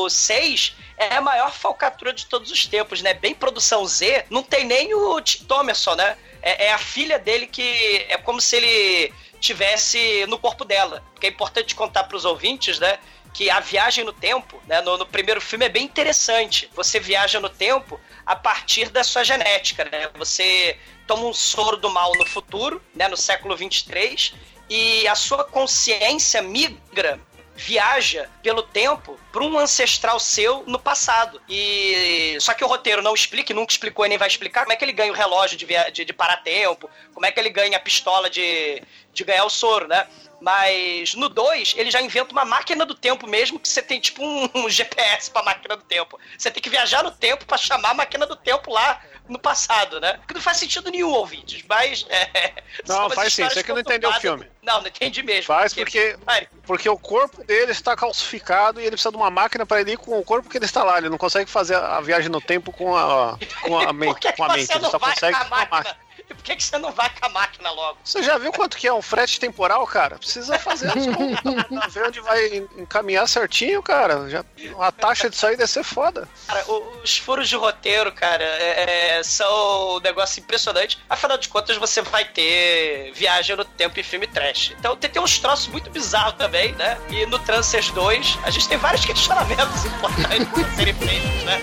o 0.05 0.11
6 0.11 0.75
é 0.97 1.17
a 1.17 1.21
maior 1.21 1.53
falcatrua 1.53 2.13
de 2.13 2.27
todos 2.27 2.51
os 2.51 2.67
tempos, 2.67 3.01
né? 3.01 3.15
Bem 3.15 3.35
produção 3.35 3.87
Z, 3.87 4.27
não 4.29 4.43
tem 4.43 4.65
nem 4.65 4.93
o 4.95 5.21
Tim 5.21 5.45
Thomerson, 5.45 5.95
né? 5.95 6.17
É, 6.43 6.67
é 6.67 6.73
a 6.73 6.79
filha 6.79 7.19
dele 7.19 7.47
que 7.47 8.05
é 8.09 8.19
como 8.19 8.41
se 8.41 8.57
ele 8.57 9.15
tivesse 9.41 10.27
no 10.27 10.39
corpo 10.39 10.65
dela. 10.65 11.03
Porque 11.13 11.27
é 11.27 11.31
importante 11.31 11.75
contar 11.75 12.05
para 12.05 12.17
os 12.17 12.25
ouvintes, 12.25 12.79
né? 12.79 12.99
Que 13.33 13.49
a 13.49 13.61
viagem 13.61 14.05
no 14.05 14.13
tempo, 14.13 14.63
né, 14.67 14.83
no, 14.83 14.99
no 14.99 15.07
primeiro 15.07 15.41
filme 15.41 15.65
é 15.65 15.69
bem 15.69 15.85
interessante. 15.85 16.69
Você 16.75 17.01
viaja 17.01 17.41
no 17.41 17.49
tempo 17.49 17.99
a 18.27 18.37
partir 18.37 18.91
da 18.91 19.03
sua 19.03 19.25
genética, 19.25 19.85
né? 19.85 20.11
Você 20.19 20.79
toma 21.07 21.25
um 21.25 21.33
soro 21.33 21.77
do 21.77 21.91
mal 21.91 22.13
no 22.15 22.27
futuro, 22.27 22.83
né, 22.95 23.09
no 23.09 23.17
século 23.17 23.57
23, 23.57 24.35
e 24.69 25.07
a 25.09 25.15
sua 25.15 25.45
consciência 25.45 26.43
migra 26.43 27.19
viaja 27.65 28.29
pelo 28.43 28.63
tempo 28.63 29.19
para 29.31 29.43
um 29.43 29.59
ancestral 29.59 30.19
seu 30.19 30.65
no 30.67 30.79
passado. 30.79 31.41
E 31.49 32.37
só 32.41 32.55
que 32.55 32.65
o 32.65 32.67
roteiro 32.67 33.03
não 33.03 33.15
explica, 33.15 33.55
nunca 33.55 33.73
explicou 33.73 34.05
e 34.05 34.09
nem 34.09 34.19
vai 34.19 34.29
explicar 34.29 34.63
como 34.63 34.73
é 34.73 34.77
que 34.77 34.85
ele 34.85 34.93
ganha 34.93 35.13
o 35.13 35.17
relógio 35.17 35.57
de, 35.57 35.65
via... 35.65 35.89
de, 35.91 36.05
de 36.05 36.13
paratempo, 36.13 36.91
como 37.15 37.25
é 37.25 37.33
que 37.33 37.39
ele 37.39 37.51
ganha 37.51 37.77
a 37.77 37.81
pistola 37.81 38.29
de, 38.29 38.83
de 39.13 39.25
ganhar 39.25 39.45
o 39.45 39.51
soro, 39.51 39.87
né? 39.87 40.07
Mas 40.41 41.15
no 41.15 41.29
2, 41.29 41.75
ele 41.77 41.89
já 41.89 42.03
inventa 42.03 42.33
uma 42.33 42.45
máquina 42.45 42.85
do 42.85 42.97
tempo 42.97 43.29
mesmo, 43.29 43.61
que 43.61 43.69
você 43.69 43.81
tem 43.81 44.01
tipo 44.01 44.25
um, 44.25 44.51
um 44.55 44.69
GPS 44.69 45.31
pra 45.31 45.43
máquina 45.45 45.77
do 45.77 45.85
tempo. 45.85 46.19
Você 46.37 46.51
tem 46.51 46.61
que 46.61 46.69
viajar 46.69 47.05
no 47.05 47.13
tempo 47.13 47.47
para 47.47 47.57
chamar 47.57 47.91
a 47.91 47.95
máquina 47.95 48.27
do 48.27 48.35
tempo 48.35 48.73
lá 48.73 49.01
no 49.29 49.39
passado, 49.39 50.01
né? 50.01 50.19
Que 50.27 50.35
não 50.35 50.41
faz 50.41 50.57
sentido 50.59 50.91
nenhum, 50.91 51.11
ouvintes, 51.11 51.65
mas... 51.69 52.05
É, 52.09 52.53
Não, 52.89 53.09
faz 53.11 53.33
sim, 53.33 53.45
você 53.45 53.63
que 53.63 53.73
não 53.73 53.81
entendeu 53.81 54.11
o 54.11 54.15
filme. 54.15 54.47
Não, 54.63 54.81
não 54.81 54.89
entendi 54.89 55.23
mesmo. 55.23 55.45
Faz 55.45 55.75
porque, 55.75 56.17
Ai, 56.27 56.49
porque 56.65 56.89
o 56.89 56.97
corpo 56.99 57.43
dele 57.45 57.73
está 57.73 57.95
calcificado 57.97 58.81
e 58.81 58.83
ele 58.83 58.93
precisa 58.93 59.11
de 59.11 59.17
uma 59.17 59.31
máquina 59.31 59.65
para 59.67 59.81
ele 59.81 59.93
ir 59.93 59.99
com 59.99 60.19
o 60.19 60.25
corpo 60.25 60.49
que 60.49 60.57
ele 60.59 60.65
está 60.65 60.83
lá. 60.83 60.99
Ele 60.99 61.09
não 61.09 61.19
consegue 61.19 61.51
fazer 61.51 61.77
a 61.77 62.01
viagem 62.01 62.29
no 62.31 62.41
tempo 62.41 62.73
com 62.73 62.97
a, 62.97 63.39
com 63.63 63.79
a, 63.79 63.93
men- 63.95 64.09
Por 64.11 64.19
que, 64.21 64.31
que 64.31 64.37
com 64.37 64.45
a 64.45 64.49
mente. 64.57 64.73
Ele 64.73 64.85
só 64.89 64.99
consegue 64.99 65.37
com 65.39 65.45
a 65.55 65.67
máquina. 65.67 65.97
E 66.33 66.35
por 66.37 66.43
que, 66.43 66.57
que 66.57 66.65
você 66.65 66.79
não 66.79 66.91
vai 66.91 67.11
com 67.11 67.27
a 67.27 67.29
máquina 67.29 67.71
logo? 67.71 67.99
Você 68.03 68.23
já 68.23 68.39
viu 68.39 68.53
quanto 68.53 68.77
que 68.77 68.87
é 68.89 68.93
um 68.93 69.03
frete 69.03 69.39
temporal, 69.39 69.87
cara? 69.87 70.19
Precisa 70.19 70.59
fazer 70.59 70.89
as 70.89 71.07
contas 71.07 71.41
pra 71.69 71.89
ver 71.89 72.07
onde 72.09 72.21
vai 72.21 72.57
encaminhar 72.79 73.29
certinho, 73.29 73.83
cara. 73.83 74.29
Já, 74.29 74.45
a 74.81 74.91
taxa 74.93 75.29
disso 75.29 75.47
aí 75.47 75.57
deve 75.57 75.71
ser 75.71 75.85
foda. 75.85 76.29
Cara, 76.47 76.65
os 77.03 77.19
furos 77.19 77.49
de 77.49 77.57
roteiro, 77.57 78.11
cara, 78.13 78.43
é- 78.45 79.19
é- 79.19 79.23
são 79.23 79.97
um 79.97 80.01
negócio 80.01 80.41
impressionante. 80.41 80.99
Afinal 81.09 81.37
de 81.39 81.49
contas, 81.49 81.77
você 81.77 82.01
vai 82.03 82.25
ter 82.25 83.13
viagem 83.15 83.57
no 83.57 83.65
tempo 83.65 83.99
e 83.99 84.03
filme 84.03 84.27
trash. 84.27 84.73
Então 84.79 84.97
tem, 84.97 85.11
tem 85.11 85.23
uns 85.23 85.39
troços 85.39 85.69
muito 85.69 85.91
bizarros 85.91 86.35
também, 86.35 86.73
né? 86.75 86.99
E 87.11 87.27
no 87.27 87.39
Transers 87.39 87.91
2, 87.91 88.39
a 88.45 88.51
gente 88.51 88.69
tem 88.69 88.79
vários 88.79 89.05
questionamentos 89.07 89.85
importantes 89.85 90.49
pra 90.49 90.71
serem 90.77 90.95
feitos, 90.95 91.45
né? 91.45 91.61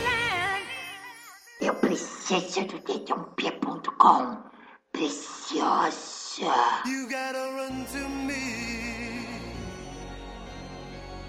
Eu 1.62 1.76
preciso 1.76 2.62
do 2.66 2.80
dedãop.com. 2.80 4.49
Preciosa. 4.92 6.10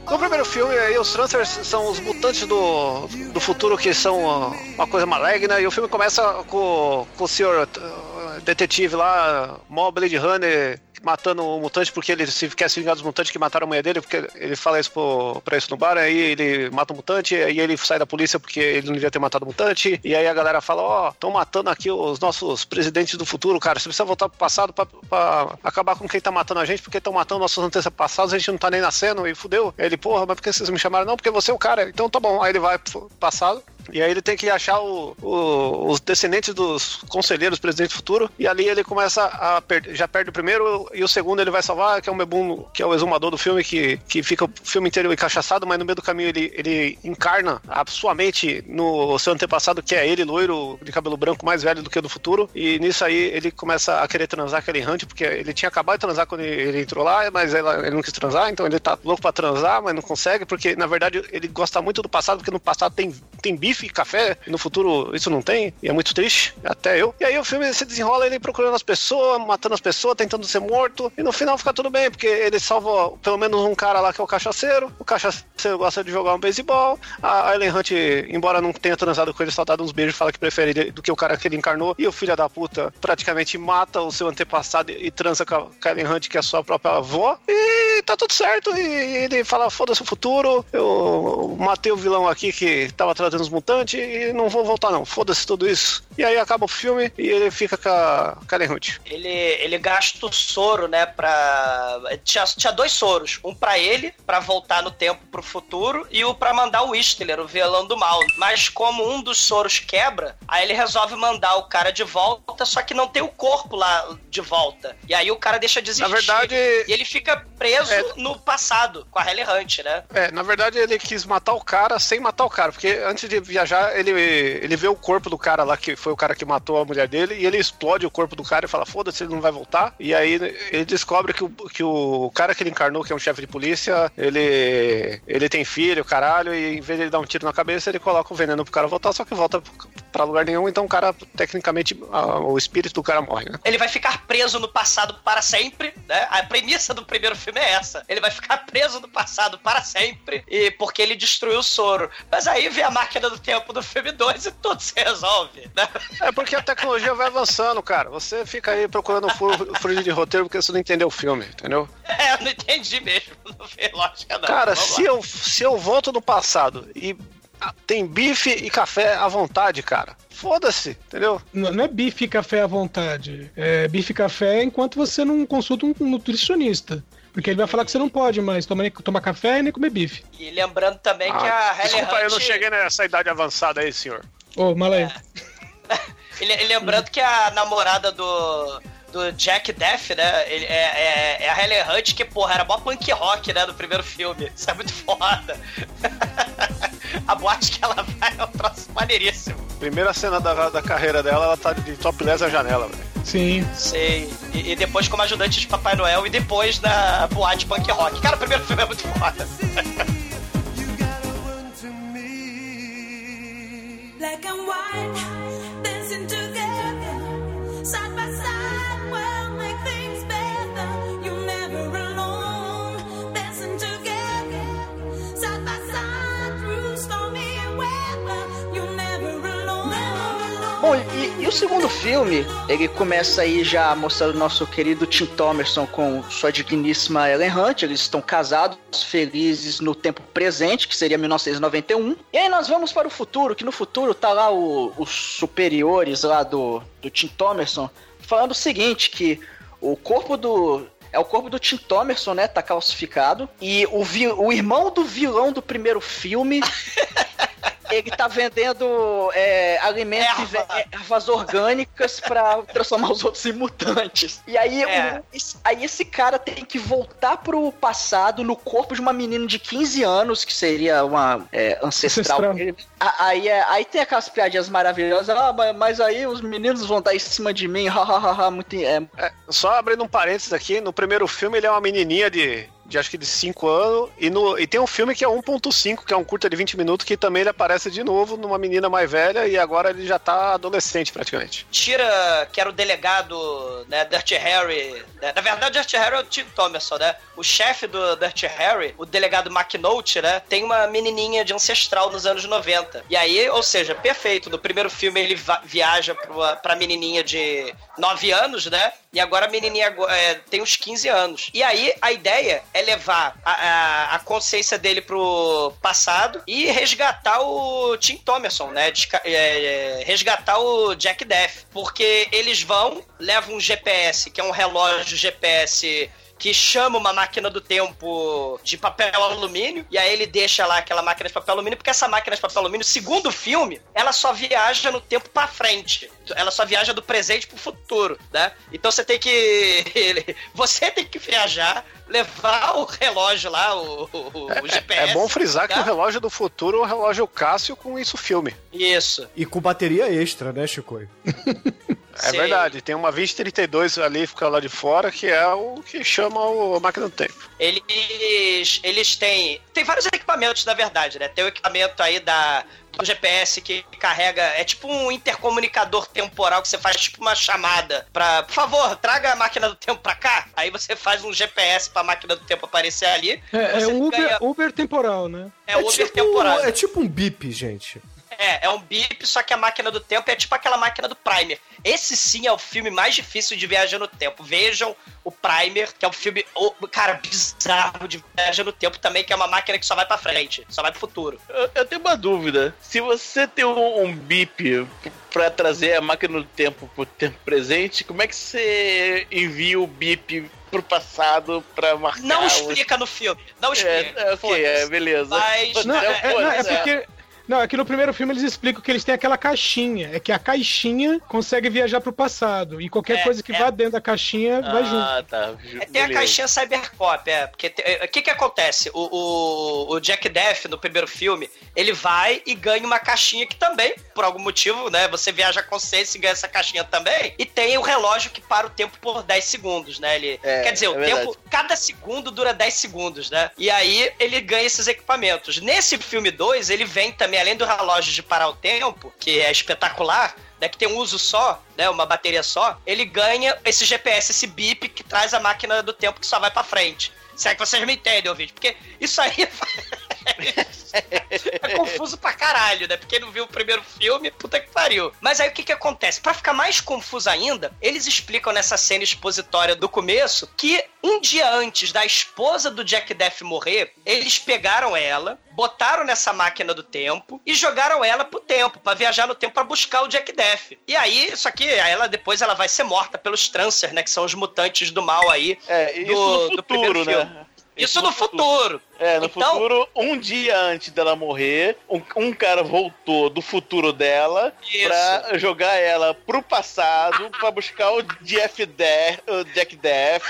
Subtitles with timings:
[0.08, 4.86] No primeiro filme, aí, os Transfers são os mutantes do, do futuro que são uma
[4.86, 10.16] coisa maligna, e o filme começa com, com o senhor uh, detetive lá, mó Blade
[10.16, 13.68] Runner, matando o mutante porque ele se, quer se vingar dos mutantes que mataram a
[13.68, 16.96] mulher dele, porque ele fala isso pro, pra isso no bar, aí ele mata o
[16.96, 20.14] mutante, aí ele sai da polícia porque ele não devia ter matado o mutante, e
[20.14, 23.88] aí a galera fala, ó, estão matando aqui os nossos presidentes do futuro, cara, você
[23.88, 27.12] precisa voltar pro passado pra, pra acabar com quem tá matando a gente, porque estão
[27.12, 29.74] matando nossos antepassados, a gente não tá nem nascendo, e fudeu.
[29.78, 31.06] Aí ele, porra, mas por que vocês me chamaram?
[31.06, 31.88] Não, porque você é o cara.
[31.88, 32.42] Então tá bom.
[32.42, 36.54] Aí ele vai pro passado, E aí ele tem que achar o- o- os descendentes
[36.54, 38.30] dos conselheiros presidente futuro.
[38.38, 39.94] E ali ele começa a perder.
[39.94, 42.82] Já perde o primeiro e o segundo ele vai salvar, que é o Mebum, que
[42.82, 45.96] é o exumador do filme, que, que fica o filme inteiro encaixaçado, mas no meio
[45.96, 50.78] do caminho ele, ele encarna a sua mente no seu antepassado, que é ele, loiro,
[50.82, 52.48] de cabelo branco, mais velho do que o do futuro.
[52.54, 55.68] E nisso aí ele começa a querer transar com a Ellen Hunt, porque ele tinha
[55.68, 58.66] acabado de transar quando ele, ele entrou lá, mas ela- ele não quis transar, então
[58.66, 62.08] ele tá louco pra transar, mas não consegue, porque na verdade ele gosta muito do
[62.08, 65.88] passado, porque no passado tem, tem bife e café, no futuro isso não tem, e
[65.88, 67.14] é muito triste, até eu.
[67.20, 70.60] E aí o filme se desenrola ele procurando as pessoas, matando as pessoas, tentando ser
[70.60, 74.12] morto, e no final fica tudo bem, porque ele salva pelo menos um cara lá
[74.12, 77.90] que é o cachaceiro, o cachaceiro gosta de jogar um beisebol, a Ellen Hunt,
[78.28, 81.10] embora não tenha transado com ele, só dado uns beijos, fala que prefere do que
[81.10, 84.92] o cara que ele encarnou, e o filho da puta praticamente mata o seu antepassado
[84.92, 88.32] e transa com a Ellen Hunt, que é a sua própria avó, e tá tudo
[88.32, 93.40] certo, e ele fala, foda-se o futuro, eu matei o vilão aqui que tava trazendo
[93.40, 96.02] os mutantes e não vou voltar não, foda-se tudo isso.
[96.18, 98.98] E aí acaba o filme e ele fica com a, Ellen Hunt.
[99.06, 101.98] Ele, ele gasta o soro, né, pra...
[102.24, 103.38] Tinha, tinha dois soros.
[103.44, 107.40] Um pra ele, pra voltar no tempo pro futuro, e o pra mandar o Whistler,
[107.40, 108.20] o vilão do mal.
[108.36, 112.82] Mas como um dos soros quebra, aí ele resolve mandar o cara de volta, só
[112.82, 114.96] que não tem o corpo lá de volta.
[115.08, 116.08] E aí o cara deixa de existir.
[116.08, 118.04] Na verdade- E ele fica preso É.
[118.16, 120.04] no passado, com a Halle Hunt, né?
[120.12, 123.40] É, na verdade ele quis matar o cara sem matar o cara, porque antes de
[123.50, 126.78] viajar ele, ele vê o corpo do cara lá, que foi o cara que matou
[126.80, 129.40] a mulher dele, e ele explode o corpo do cara e fala, foda-se, ele não
[129.40, 129.94] vai voltar.
[129.98, 130.34] E aí
[130.70, 133.46] ele descobre que o, que o cara que ele encarnou, que é um chefe de
[133.46, 137.52] polícia, ele, ele tem filho, caralho, e em vez de ele dar um tiro na
[137.52, 139.62] cabeça, ele coloca o veneno pro cara voltar, só que volta
[140.12, 143.58] pra lugar nenhum, então o cara, tecnicamente, a- o espírito do cara morre, né?
[143.64, 146.26] Ele vai ficar preso no passado para sempre, né?
[146.30, 148.04] A premissa do primeiro filme é essa.
[148.08, 152.10] Ele vai ficar preso no passado para sempre, e porque ele destruiu o soro.
[152.30, 155.88] Mas aí vem a máquina do tempo do filme 2 e tudo se resolve, né?
[156.20, 158.10] É porque a tecnologia vai avançando, cara.
[158.10, 161.88] Você fica aí procurando furo, furo de roteiro porque você não entendeu o filme, entendeu?
[162.04, 163.34] É, eu não entendi mesmo.
[163.58, 164.46] Não vê lógica, não.
[164.46, 165.08] Cara, Vamos se lá.
[165.08, 167.14] eu, se eu volto no passado e
[167.86, 171.42] tem bife e café à vontade, cara, foda-se, entendeu?
[171.52, 173.50] Não não é bife e café à vontade.
[173.56, 177.04] É bife e café enquanto você não consulta um nutricionista.
[177.40, 179.88] Porque ele vai falar que você não pode mais tomar, tomar café e nem comer
[179.88, 180.22] bife.
[180.38, 182.22] E lembrando também que a Ah, Halle desculpa, Hunt...
[182.24, 184.22] eu não cheguei nessa idade avançada aí, senhor.
[184.56, 185.08] Ô, Malay.
[186.38, 188.80] E le- e lembrando que a namorada do,
[189.12, 190.50] do Jack Death, né?
[190.52, 193.66] ele- é, é, é a Halle Hunt, que, porra, era mó punk rock, né?
[193.66, 194.50] Do primeiro filme.
[194.56, 195.58] Isso é muito foda.
[197.28, 199.56] a boate que ela vai é um troço maneiríssimo.
[199.78, 203.09] Primeira cena da, da carreira dela, ela tá de topless à janela, velho.
[203.24, 203.66] Sim.
[203.74, 204.32] Sei.
[204.52, 208.20] E, e depois como ajudante de Papai Noel e depois na boate punk rock.
[208.20, 209.46] Cara, o primeiro filme é muito foda.
[214.18, 215.39] Black and white,
[230.80, 235.26] Bom, e, e o segundo filme, ele começa aí já mostrando o nosso querido Tim
[235.26, 237.82] Thomerson com sua digníssima Ellen Hunt.
[237.82, 242.16] Eles estão casados, felizes no tempo presente, que seria 1991.
[242.32, 246.22] E aí nós vamos para o futuro, que no futuro tá lá o- os superiores
[246.22, 247.90] lá do, do Tim Thomerson
[248.20, 249.38] falando o seguinte, que
[249.80, 250.86] o corpo do...
[251.12, 252.46] É o corpo do Tim Thomerson, né?
[252.46, 253.48] Tá calcificado.
[253.60, 256.60] E o, vi- o irmão do vilão do primeiro filme
[257.92, 264.40] ele tá vendendo é, alimentos e ve- ervas orgânicas pra transformar os outros em mutantes.
[264.46, 265.22] E aí, É.
[265.32, 269.58] esse, aí esse cara tem que voltar pro passado no corpo de uma menina de
[269.58, 272.40] 15 anos, que seria uma é, ancestral.
[272.52, 272.74] Ancestral.
[273.18, 275.28] Aí, é- aí tem aquelas piadinhas maravilhosas.
[275.36, 277.88] Ah, mas, mas aí os meninos vão dar em cima de mim.
[277.88, 278.76] Hahaha, muito.
[278.76, 282.68] É, É, só abrindo um parênteses aqui, no primeiro filme ele é uma menininha de,
[282.90, 286.04] de acho que de 5 anos, e, no, e tem um filme que é 1.5,
[286.04, 288.90] que é um curta de 20 minutos, que também ele aparece de novo numa menina
[288.90, 291.64] mais velha, e agora ele já tá adolescente praticamente.
[291.70, 295.04] Tira, que era o delegado, né, Dirty Harry.
[295.22, 295.32] né?
[295.34, 297.14] Na verdade, Dirty Harry é o Tim Thomerson, né?
[297.36, 300.40] O chefe do Dirty Harry, o delegado McNulty, né?
[300.40, 303.04] Tem uma menininha de ancestral nos anos 90.
[303.08, 304.50] E aí, ou seja, perfeito.
[304.50, 308.92] No primeiro filme ele viaja pra, pra menininha de 9 anos, né?
[309.12, 311.50] E agora a menininha é, tem uns 15 anos.
[311.52, 317.40] E aí a ideia é levar a, a, a consciência dele pro passado e resgatar
[317.40, 318.92] o Tim Thomerson, né?
[319.24, 321.64] É, é, resgatar o Jack Death.
[321.72, 326.08] Porque eles vão, levam um GPS, que é um relógio GPS
[326.40, 331.02] que chama uma máquina do tempo de papel alumínio, e aí ele deixa lá aquela
[331.02, 334.32] máquina de papel alumínio, porque essa máquina de papel alumínio, segundo o filme, ela só
[334.32, 336.10] viaja no tempo pra frente.
[336.34, 338.52] Ela só viaja do presente pro futuro, né?
[338.72, 339.84] Então você tem que.
[340.54, 345.10] Você tem que viajar, levar o relógio lá, o, o- o GPS.
[345.10, 345.80] É bom frisar que tá?
[345.80, 348.54] o relógio do futuro é o relógio Cássio com isso filme.
[348.72, 349.28] Isso.
[349.36, 351.00] E com bateria extra, né, Chico?
[352.14, 352.36] É Sim.
[352.38, 356.74] verdade, tem uma 2032 ali, fica lá de fora, que é o que chama o
[356.76, 357.34] a máquina do tempo.
[357.58, 359.60] Eles, eles têm.
[359.72, 361.28] Tem vários equipamentos, na verdade, né?
[361.28, 364.42] Tem o equipamento aí da, do GPS que carrega.
[364.42, 368.42] É tipo um intercomunicador temporal que você faz tipo uma chamada pra.
[368.42, 370.46] Por favor, traga a máquina do tempo pra cá.
[370.54, 373.42] Aí você faz um GPS pra máquina do tempo aparecer ali.
[373.52, 375.50] É, é um Uber, ganha- Uber temporal, né?
[375.66, 376.60] É, Uber tipo, temporal.
[376.60, 378.00] é tipo um bip, gente.
[378.42, 381.14] É, é um bip, só que a máquina do tempo é tipo aquela máquina do
[381.14, 381.58] Primer.
[381.84, 384.42] Esse sim é o filme mais difícil de viajar no tempo.
[384.42, 389.22] Vejam o Primer, que é um filme, oh, cara, bizarro de viajar no tempo também,
[389.22, 391.38] que é uma máquina que só vai pra frente, só vai pro futuro.
[391.50, 392.74] Eu, eu tenho uma dúvida.
[392.80, 394.86] Se você tem um, um bip
[395.30, 399.86] pra trazer a máquina do tempo pro tempo presente, como é que você envia o
[399.86, 404.18] bip pro passado pra marcar Não os- explica no filme, não explica.
[404.20, 405.28] É, é, ok, é, beleza.
[405.36, 407.06] Mas- Não, é, é- não, é Foda-se, porque.
[407.50, 410.08] Não, é que no primeiro filme eles explicam que eles têm aquela caixinha.
[410.12, 412.80] É que a caixinha consegue viajar pro passado.
[412.80, 413.58] E qualquer É, coisa que é.
[413.58, 414.96] vá dentro da caixinha vai junto.
[414.96, 415.54] Ah, tá.
[415.80, 417.48] É, tem a caixinha Cybercop, é.
[417.48, 418.88] Porque é, o que que acontece?
[418.94, 419.00] O,
[419.90, 423.96] o, o Jack Death, no primeiro filme, ele vai e ganha uma caixinha que também,
[424.14, 425.08] por algum motivo, né?
[425.08, 427.34] Você viaja a consciência e ganha essa caixinha também.
[427.36, 430.14] E tem o relógio que para o tempo por 10 segundos, né?
[430.14, 433.50] Ele, É, quer dizer, o é tempo, cada segundo dura 10 segundos, né?
[433.58, 435.60] E aí ele ganha esses equipamentos.
[435.60, 439.50] Nesse filme 2, ele vem também, além do relógio de parar o tempo, que é
[439.50, 444.32] espetacular, né, que tem um uso só, né, uma bateria só, ele ganha esse GPS,
[444.32, 447.12] esse bip que traz a máquina do tempo que só vai pra frente.
[447.34, 449.32] Se é que vocês me entendem, ouvinte, porque isso aí
[451.62, 452.96] é confuso pra caralho, né?
[452.96, 455.12] Porque não viu o primeiro filme, puta que pariu.
[455.20, 456.20] Mas aí o que que acontece?
[456.20, 461.50] Pra ficar mais confuso ainda, eles explicam nessa cena expositória do começo que um dia
[461.54, 467.40] antes da esposa do Jack Death morrer, eles pegaram ela, botaram nessa máquina do tempo
[467.46, 470.72] e jogaram ela pro tempo, pra viajar no tempo pra buscar o Jack Death.
[470.86, 474.02] E aí, isso aqui, ela depois ela vai ser morta pelos Trancers, né?
[474.02, 475.58] Que são os mutantes do mal aí.
[475.68, 477.46] É, isso do- no do primeiro futuro, filme.
[477.84, 478.80] Isso no futuro.
[478.98, 483.92] É, no Então- futuro, um dia antes dela morrer, um, um cara voltou do futuro
[483.92, 484.88] dela Isso.
[484.88, 490.22] pra jogar ela pro passado pra buscar o Jeff Death, o Jack Death,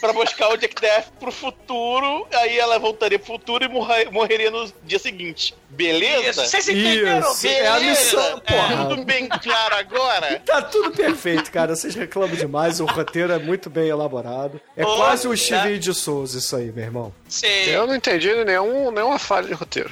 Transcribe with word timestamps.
pra 0.00 0.12
buscar 0.12 0.48
o 0.50 0.56
Jack 0.56 0.80
Death 0.80 1.06
pro 1.18 1.30
futuro, 1.32 2.26
aí 2.32 2.58
ela 2.58 2.78
voltaria 2.78 3.18
pro 3.18 3.26
futuro 3.34 3.64
e 3.64 3.68
morre- 3.68 4.06
morreria 4.10 4.50
no 4.50 4.70
dia 4.82 4.98
seguinte. 4.98 5.54
Beleza? 5.70 6.30
Isso, 6.42 6.46
vocês 6.50 6.68
entenderam? 6.68 7.32
Isso, 7.32 7.46
é 7.48 7.66
a 7.66 7.80
missão, 7.80 8.38
porra. 8.40 8.86
Tudo 8.88 9.04
bem 9.04 9.26
claro 9.28 9.74
agora? 9.76 10.40
Tá 10.46 10.62
tudo 10.62 10.92
perfeito, 10.92 11.50
cara. 11.50 11.74
Vocês 11.74 11.94
reclamam 11.96 12.36
demais. 12.36 12.78
O 12.80 12.84
roteiro 12.86 13.32
é 13.32 13.38
muito 13.38 13.68
bem 13.68 13.88
elaborado. 13.88 14.60
É 14.76 14.84
Ô, 14.86 14.96
quase 14.96 15.26
o 15.26 15.30
tá. 15.30 15.36
Steven 15.36 15.78
de 15.80 15.92
Souza, 15.92 16.38
isso 16.38 16.54
aí, 16.54 16.70
meu 16.70 16.84
irmão. 16.84 17.12
Sim. 17.28 17.46
Eu 17.66 17.86
não 17.88 17.94
entendi 17.96 18.32
nenhum, 18.44 18.90
nenhuma 18.92 19.18
falha 19.18 19.48
de 19.48 19.54
roteiro. 19.54 19.90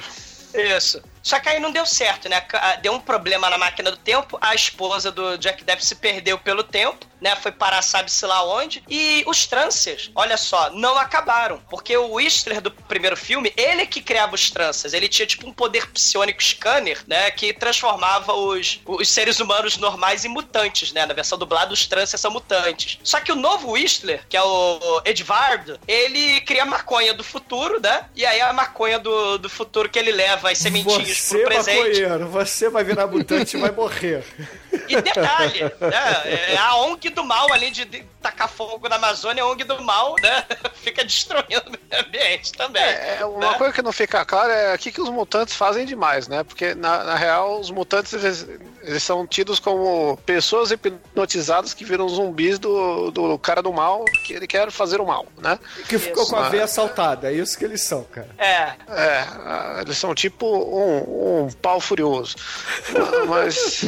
Isso. 0.53 1.01
Só 1.23 1.39
que 1.39 1.47
aí 1.47 1.59
não 1.59 1.71
deu 1.71 1.85
certo, 1.85 2.27
né? 2.27 2.45
Deu 2.81 2.91
um 2.91 2.99
problema 2.99 3.49
na 3.49 3.57
máquina 3.57 3.89
do 3.89 3.97
tempo, 3.97 4.37
a 4.41 4.53
esposa 4.53 5.09
do 5.09 5.37
Jack 5.37 5.63
Depp 5.63 5.83
se 5.83 5.95
perdeu 5.95 6.37
pelo 6.37 6.63
tempo, 6.63 7.07
né? 7.21 7.33
Foi 7.37 7.51
parar 7.51 7.81
sabe-se 7.81 8.25
lá 8.25 8.43
onde. 8.43 8.83
E 8.89 9.23
os 9.25 9.47
trances, 9.47 10.11
olha 10.13 10.35
só, 10.35 10.69
não 10.71 10.97
acabaram. 10.97 11.61
Porque 11.69 11.95
o 11.95 12.15
Whistler 12.15 12.59
do 12.59 12.69
primeiro 12.69 13.15
filme, 13.15 13.53
ele 13.55 13.85
que 13.85 14.01
criava 14.01 14.35
os 14.35 14.51
trances. 14.51 14.91
Ele 14.91 15.07
tinha 15.07 15.25
tipo 15.25 15.47
um 15.47 15.53
poder 15.53 15.89
psionico 15.91 16.43
scanner, 16.43 17.01
né? 17.07 17.31
Que 17.31 17.53
transformava 17.53 18.33
os, 18.33 18.81
os 18.85 19.07
seres 19.07 19.39
humanos 19.39 19.77
normais 19.77 20.25
em 20.25 20.29
mutantes, 20.29 20.91
né? 20.91 21.05
Na 21.05 21.13
versão 21.13 21.37
dublada, 21.37 21.73
os 21.73 21.87
trances 21.87 22.19
são 22.19 22.31
mutantes. 22.31 22.99
Só 23.01 23.21
que 23.21 23.31
o 23.31 23.35
novo 23.35 23.71
Whistler, 23.71 24.27
que 24.27 24.35
é 24.35 24.43
o 24.43 25.01
Edvardo, 25.05 25.79
ele 25.87 26.41
cria 26.41 26.63
a 26.63 26.65
maconha 26.65 27.13
do 27.13 27.23
futuro, 27.23 27.79
né? 27.79 28.05
E 28.13 28.25
aí 28.25 28.41
a 28.41 28.51
maconha 28.51 28.99
do, 28.99 29.37
do 29.37 29.49
futuro 29.49 29.87
que 29.87 29.97
ele 29.97 30.11
leva 30.11 30.51
as 30.51 30.57
sementinhas 30.57 31.12
Você, 31.19 31.39
pro 31.39 31.47
presente. 31.47 31.77
maconheiro, 31.77 32.27
você 32.27 32.69
vai 32.69 32.83
virar 32.83 33.07
mutante 33.07 33.57
e 33.57 33.59
vai 33.59 33.71
morrer. 33.71 34.23
E 34.87 35.01
detalhe, 35.01 35.63
né? 35.63 36.51
É 36.53 36.57
a 36.57 36.75
ONG 36.75 37.09
do 37.09 37.23
mal, 37.23 37.51
além 37.51 37.71
de 37.71 37.85
tacar 38.21 38.49
fogo 38.49 38.87
na 38.87 38.95
Amazônia, 38.95 39.43
a 39.43 39.47
ONG 39.47 39.63
do 39.63 39.81
mal, 39.83 40.15
né? 40.21 40.45
Fica 40.75 41.03
destruindo 41.03 41.63
o 41.67 41.71
meio 41.71 42.05
ambiente 42.05 42.51
também. 42.53 42.81
É, 42.81 43.17
é, 43.19 43.25
uma 43.25 43.51
né? 43.51 43.57
coisa 43.57 43.73
que 43.73 43.81
não 43.81 43.91
fica 43.91 44.23
clara 44.25 44.53
é 44.53 44.75
o 44.75 44.77
que, 44.77 44.91
que 44.91 45.01
os 45.01 45.09
mutantes 45.09 45.55
fazem 45.55 45.85
demais, 45.85 46.27
né? 46.27 46.43
Porque, 46.43 46.73
na, 46.73 47.03
na 47.03 47.15
real, 47.15 47.59
os 47.59 47.69
mutantes 47.69 48.13
eles, 48.13 48.47
eles 48.81 49.03
são 49.03 49.27
tidos 49.27 49.59
como 49.59 50.17
pessoas 50.25 50.71
hipnotizadas 50.71 51.73
que 51.73 51.85
viram 51.85 52.07
zumbis 52.07 52.57
do, 52.57 53.11
do 53.11 53.37
cara 53.37 53.61
do 53.61 53.71
mal, 53.71 54.05
que 54.25 54.33
ele 54.33 54.47
quer 54.47 54.71
fazer 54.71 55.01
o 55.01 55.05
mal, 55.05 55.25
né? 55.37 55.59
Que 55.87 55.99
ficou 55.99 56.25
com 56.27 56.37
a 56.37 56.43
Isso. 56.43 56.51
veia 56.51 56.63
assaltada. 56.63 57.31
É 57.31 57.33
isso 57.33 57.57
que 57.57 57.65
eles 57.65 57.81
são, 57.81 58.03
cara. 58.03 58.29
É, 58.37 58.73
É, 58.87 59.81
eles 59.81 59.97
são 59.97 60.15
tipo 60.15 60.45
um, 60.45 61.45
um 61.45 61.51
pau 61.51 61.79
furioso. 61.79 62.35
Mas. 63.27 63.85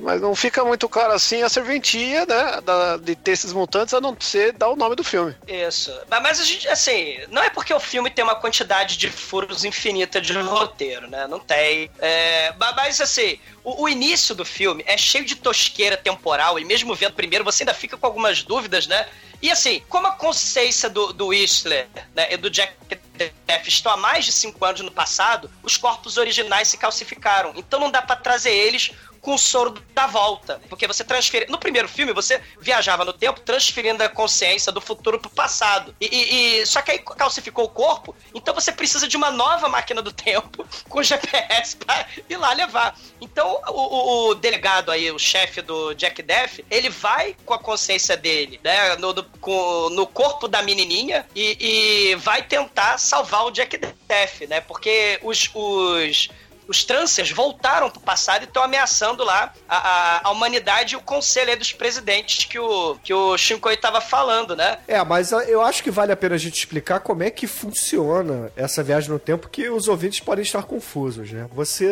Mas 0.00 0.20
não 0.20 0.34
fica 0.34 0.64
muito 0.64 0.88
claro 0.88 1.12
assim 1.12 1.42
a 1.42 1.48
serventia, 1.48 2.26
né? 2.26 2.60
da- 2.62 2.96
de 2.96 3.14
ter 3.14 3.32
esses 3.32 3.52
mutantes, 3.52 3.92
a 3.94 4.00
não 4.00 4.16
ser 4.18 4.52
dar 4.52 4.68
o 4.68 4.76
nome 4.76 4.94
do 4.96 5.04
filme. 5.04 5.34
Isso. 5.46 5.92
Mas, 6.08 6.40
a 6.40 6.44
gente, 6.44 6.68
assim, 6.68 7.18
não 7.30 7.42
é 7.42 7.50
porque 7.50 7.72
o 7.72 7.80
filme 7.80 8.10
tem 8.10 8.24
uma 8.24 8.34
quantidade 8.34 8.96
de 8.96 9.10
furos 9.10 9.64
infinita 9.64 10.20
de 10.20 10.32
roteiro, 10.32 11.08
né? 11.08 11.26
Não 11.26 11.38
tem. 11.40 11.90
É, 11.98 12.52
ma- 12.58 12.72
mas, 12.72 13.00
assim, 13.00 13.38
o, 13.62 13.82
o 13.84 13.88
início 13.88 14.34
do 14.34 14.44
filme 14.44 14.82
é 14.86 14.96
cheio 14.96 15.24
de 15.24 15.36
tosqueira 15.36 15.96
temporal, 15.96 16.58
e 16.58 16.64
mesmo 16.64 16.94
vendo 16.94 17.14
primeiro, 17.14 17.44
você 17.44 17.62
ainda 17.62 17.74
fica 17.74 17.96
com 17.96 18.06
algumas 18.06 18.42
dúvidas, 18.42 18.86
né? 18.86 19.06
E 19.42 19.50
assim, 19.50 19.82
como 19.90 20.06
a 20.06 20.12
consciência 20.12 20.88
do, 20.88 21.12
do 21.12 21.26
Whistler 21.26 21.86
né, 22.14 22.32
e 22.32 22.36
do 22.38 22.48
Jack 22.48 22.72
Death 23.14 23.66
estão 23.68 23.92
há 23.92 23.96
mais 23.96 24.24
de 24.24 24.32
cinco 24.32 24.64
anos 24.64 24.80
no 24.80 24.90
passado, 24.90 25.50
os 25.62 25.76
corpos 25.76 26.16
originais 26.16 26.68
se 26.68 26.78
calcificaram. 26.78 27.52
Então 27.54 27.78
não 27.78 27.90
dá 27.90 28.00
pra 28.00 28.16
trazer 28.16 28.52
eles 28.52 28.92
com 29.24 29.34
o 29.34 29.38
soro 29.38 29.74
da 29.94 30.06
volta. 30.06 30.60
Porque 30.68 30.86
você 30.86 31.02
transfere. 31.02 31.46
No 31.48 31.56
primeiro 31.58 31.88
filme, 31.88 32.12
você 32.12 32.40
viajava 32.60 33.04
no 33.06 33.12
tempo 33.12 33.40
transferindo 33.40 34.04
a 34.04 34.08
consciência 34.08 34.70
do 34.70 34.82
futuro 34.82 35.18
pro 35.18 35.30
passado. 35.30 35.96
E, 35.98 36.06
e- 36.06 36.60
e- 36.60 36.66
só 36.66 36.82
que 36.82 36.90
aí 36.90 36.98
calcificou 36.98 37.64
o 37.64 37.68
corpo, 37.68 38.14
então 38.34 38.54
você 38.54 38.70
precisa 38.70 39.08
de 39.08 39.16
uma 39.16 39.30
nova 39.30 39.66
máquina 39.68 40.02
do 40.02 40.12
tempo 40.12 40.66
com 40.88 41.02
GPS 41.02 41.74
pra 41.76 42.06
ir 42.28 42.36
lá 42.36 42.52
levar. 42.52 42.98
Então 43.18 43.60
o, 43.68 43.72
o- 43.72 44.28
o 44.30 44.34
delegado 44.34 44.90
aí, 44.90 45.10
o 45.10 45.18
chefe 45.18 45.62
do 45.62 45.94
Jack 45.94 46.20
Death, 46.22 46.60
ele 46.70 46.90
vai 46.90 47.34
com 47.46 47.54
a 47.54 47.58
consciência 47.58 48.16
dele, 48.18 48.60
né? 48.62 48.94
No, 48.96 49.14
do- 49.14 49.24
com- 49.40 49.88
no 49.90 50.06
corpo 50.06 50.46
da 50.46 50.60
menininha 50.62 51.26
e, 51.34 52.10
e 52.10 52.14
vai 52.16 52.42
tentar 52.42 52.98
salvar 52.98 53.46
o 53.46 53.50
Jack 53.50 53.78
Death, 53.78 54.42
né? 54.50 54.60
Porque 54.60 55.18
os, 55.22 55.50
os 55.54 56.28
os 56.68 56.84
Trancers 56.84 57.30
voltaram 57.30 57.90
pro 57.90 58.00
passado 58.00 58.42
e 58.42 58.44
estão 58.44 58.62
ameaçando 58.62 59.22
lá 59.24 59.52
a, 59.68 59.76
a- 59.76 60.20
a 60.24 60.30
humanidade 60.30 60.94
e 60.94 60.96
o 60.96 61.00
conselho 61.00 61.50
aí 61.50 61.56
dos 61.56 61.72
presidentes 61.72 62.44
que 62.44 62.58
o, 62.58 62.96
que 63.02 63.12
o 63.12 63.36
Shinkoi 63.36 63.76
tava 63.76 64.00
falando, 64.00 64.54
né? 64.56 64.78
É, 64.88 65.02
mas 65.04 65.32
eu 65.32 65.60
acho 65.62 65.82
que 65.82 65.90
vale 65.90 66.12
a 66.12 66.16
pena 66.16 66.34
a 66.34 66.38
gente 66.38 66.58
explicar 66.58 67.00
como 67.00 67.22
é 67.22 67.30
que 67.30 67.46
funciona 67.46 68.50
essa 68.56 68.82
viagem 68.82 69.10
no 69.10 69.18
tempo, 69.18 69.48
que 69.48 69.68
os 69.68 69.88
ouvintes 69.88 70.20
podem 70.20 70.42
estar 70.42 70.62
confusos, 70.64 71.30
né? 71.30 71.46
Você, 71.52 71.86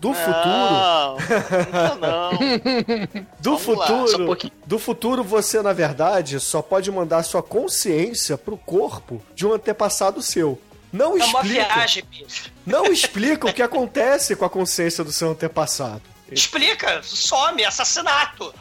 do 0.00 0.08
Não, 0.08 0.14
futuro... 1.18 1.98
não. 2.00 2.30
Do 3.40 3.56
Vamos 3.56 3.78
lá, 3.78 3.86
futuro, 3.86 4.08
só 4.08 4.46
um 4.46 4.50
do 4.66 4.78
futuro 4.78 5.24
você 5.24 5.62
na 5.62 5.72
verdade 5.72 6.38
só 6.40 6.60
pode 6.62 6.90
mandar 6.90 7.22
sua 7.22 7.42
consciência 7.42 8.36
pro 8.38 8.56
corpo 8.56 9.22
de 9.34 9.46
um 9.46 9.52
antepassado 9.52 10.22
seu. 10.22 10.58
Não 10.92 11.16
É 11.18 11.24
uma 11.24 11.40
explica. 11.42 11.64
viagem, 11.64 12.04
bicho. 12.10 12.50
Não 12.66 12.86
explica 12.86 13.48
o 13.48 13.52
que 13.52 13.62
acontece 13.62 14.34
com 14.36 14.44
a 14.44 14.50
consciência 14.50 15.04
do 15.04 15.12
seu 15.12 15.30
antepassado. 15.30 16.02
Explica, 16.30 17.00
some, 17.02 17.64
assassinato. 17.64 18.52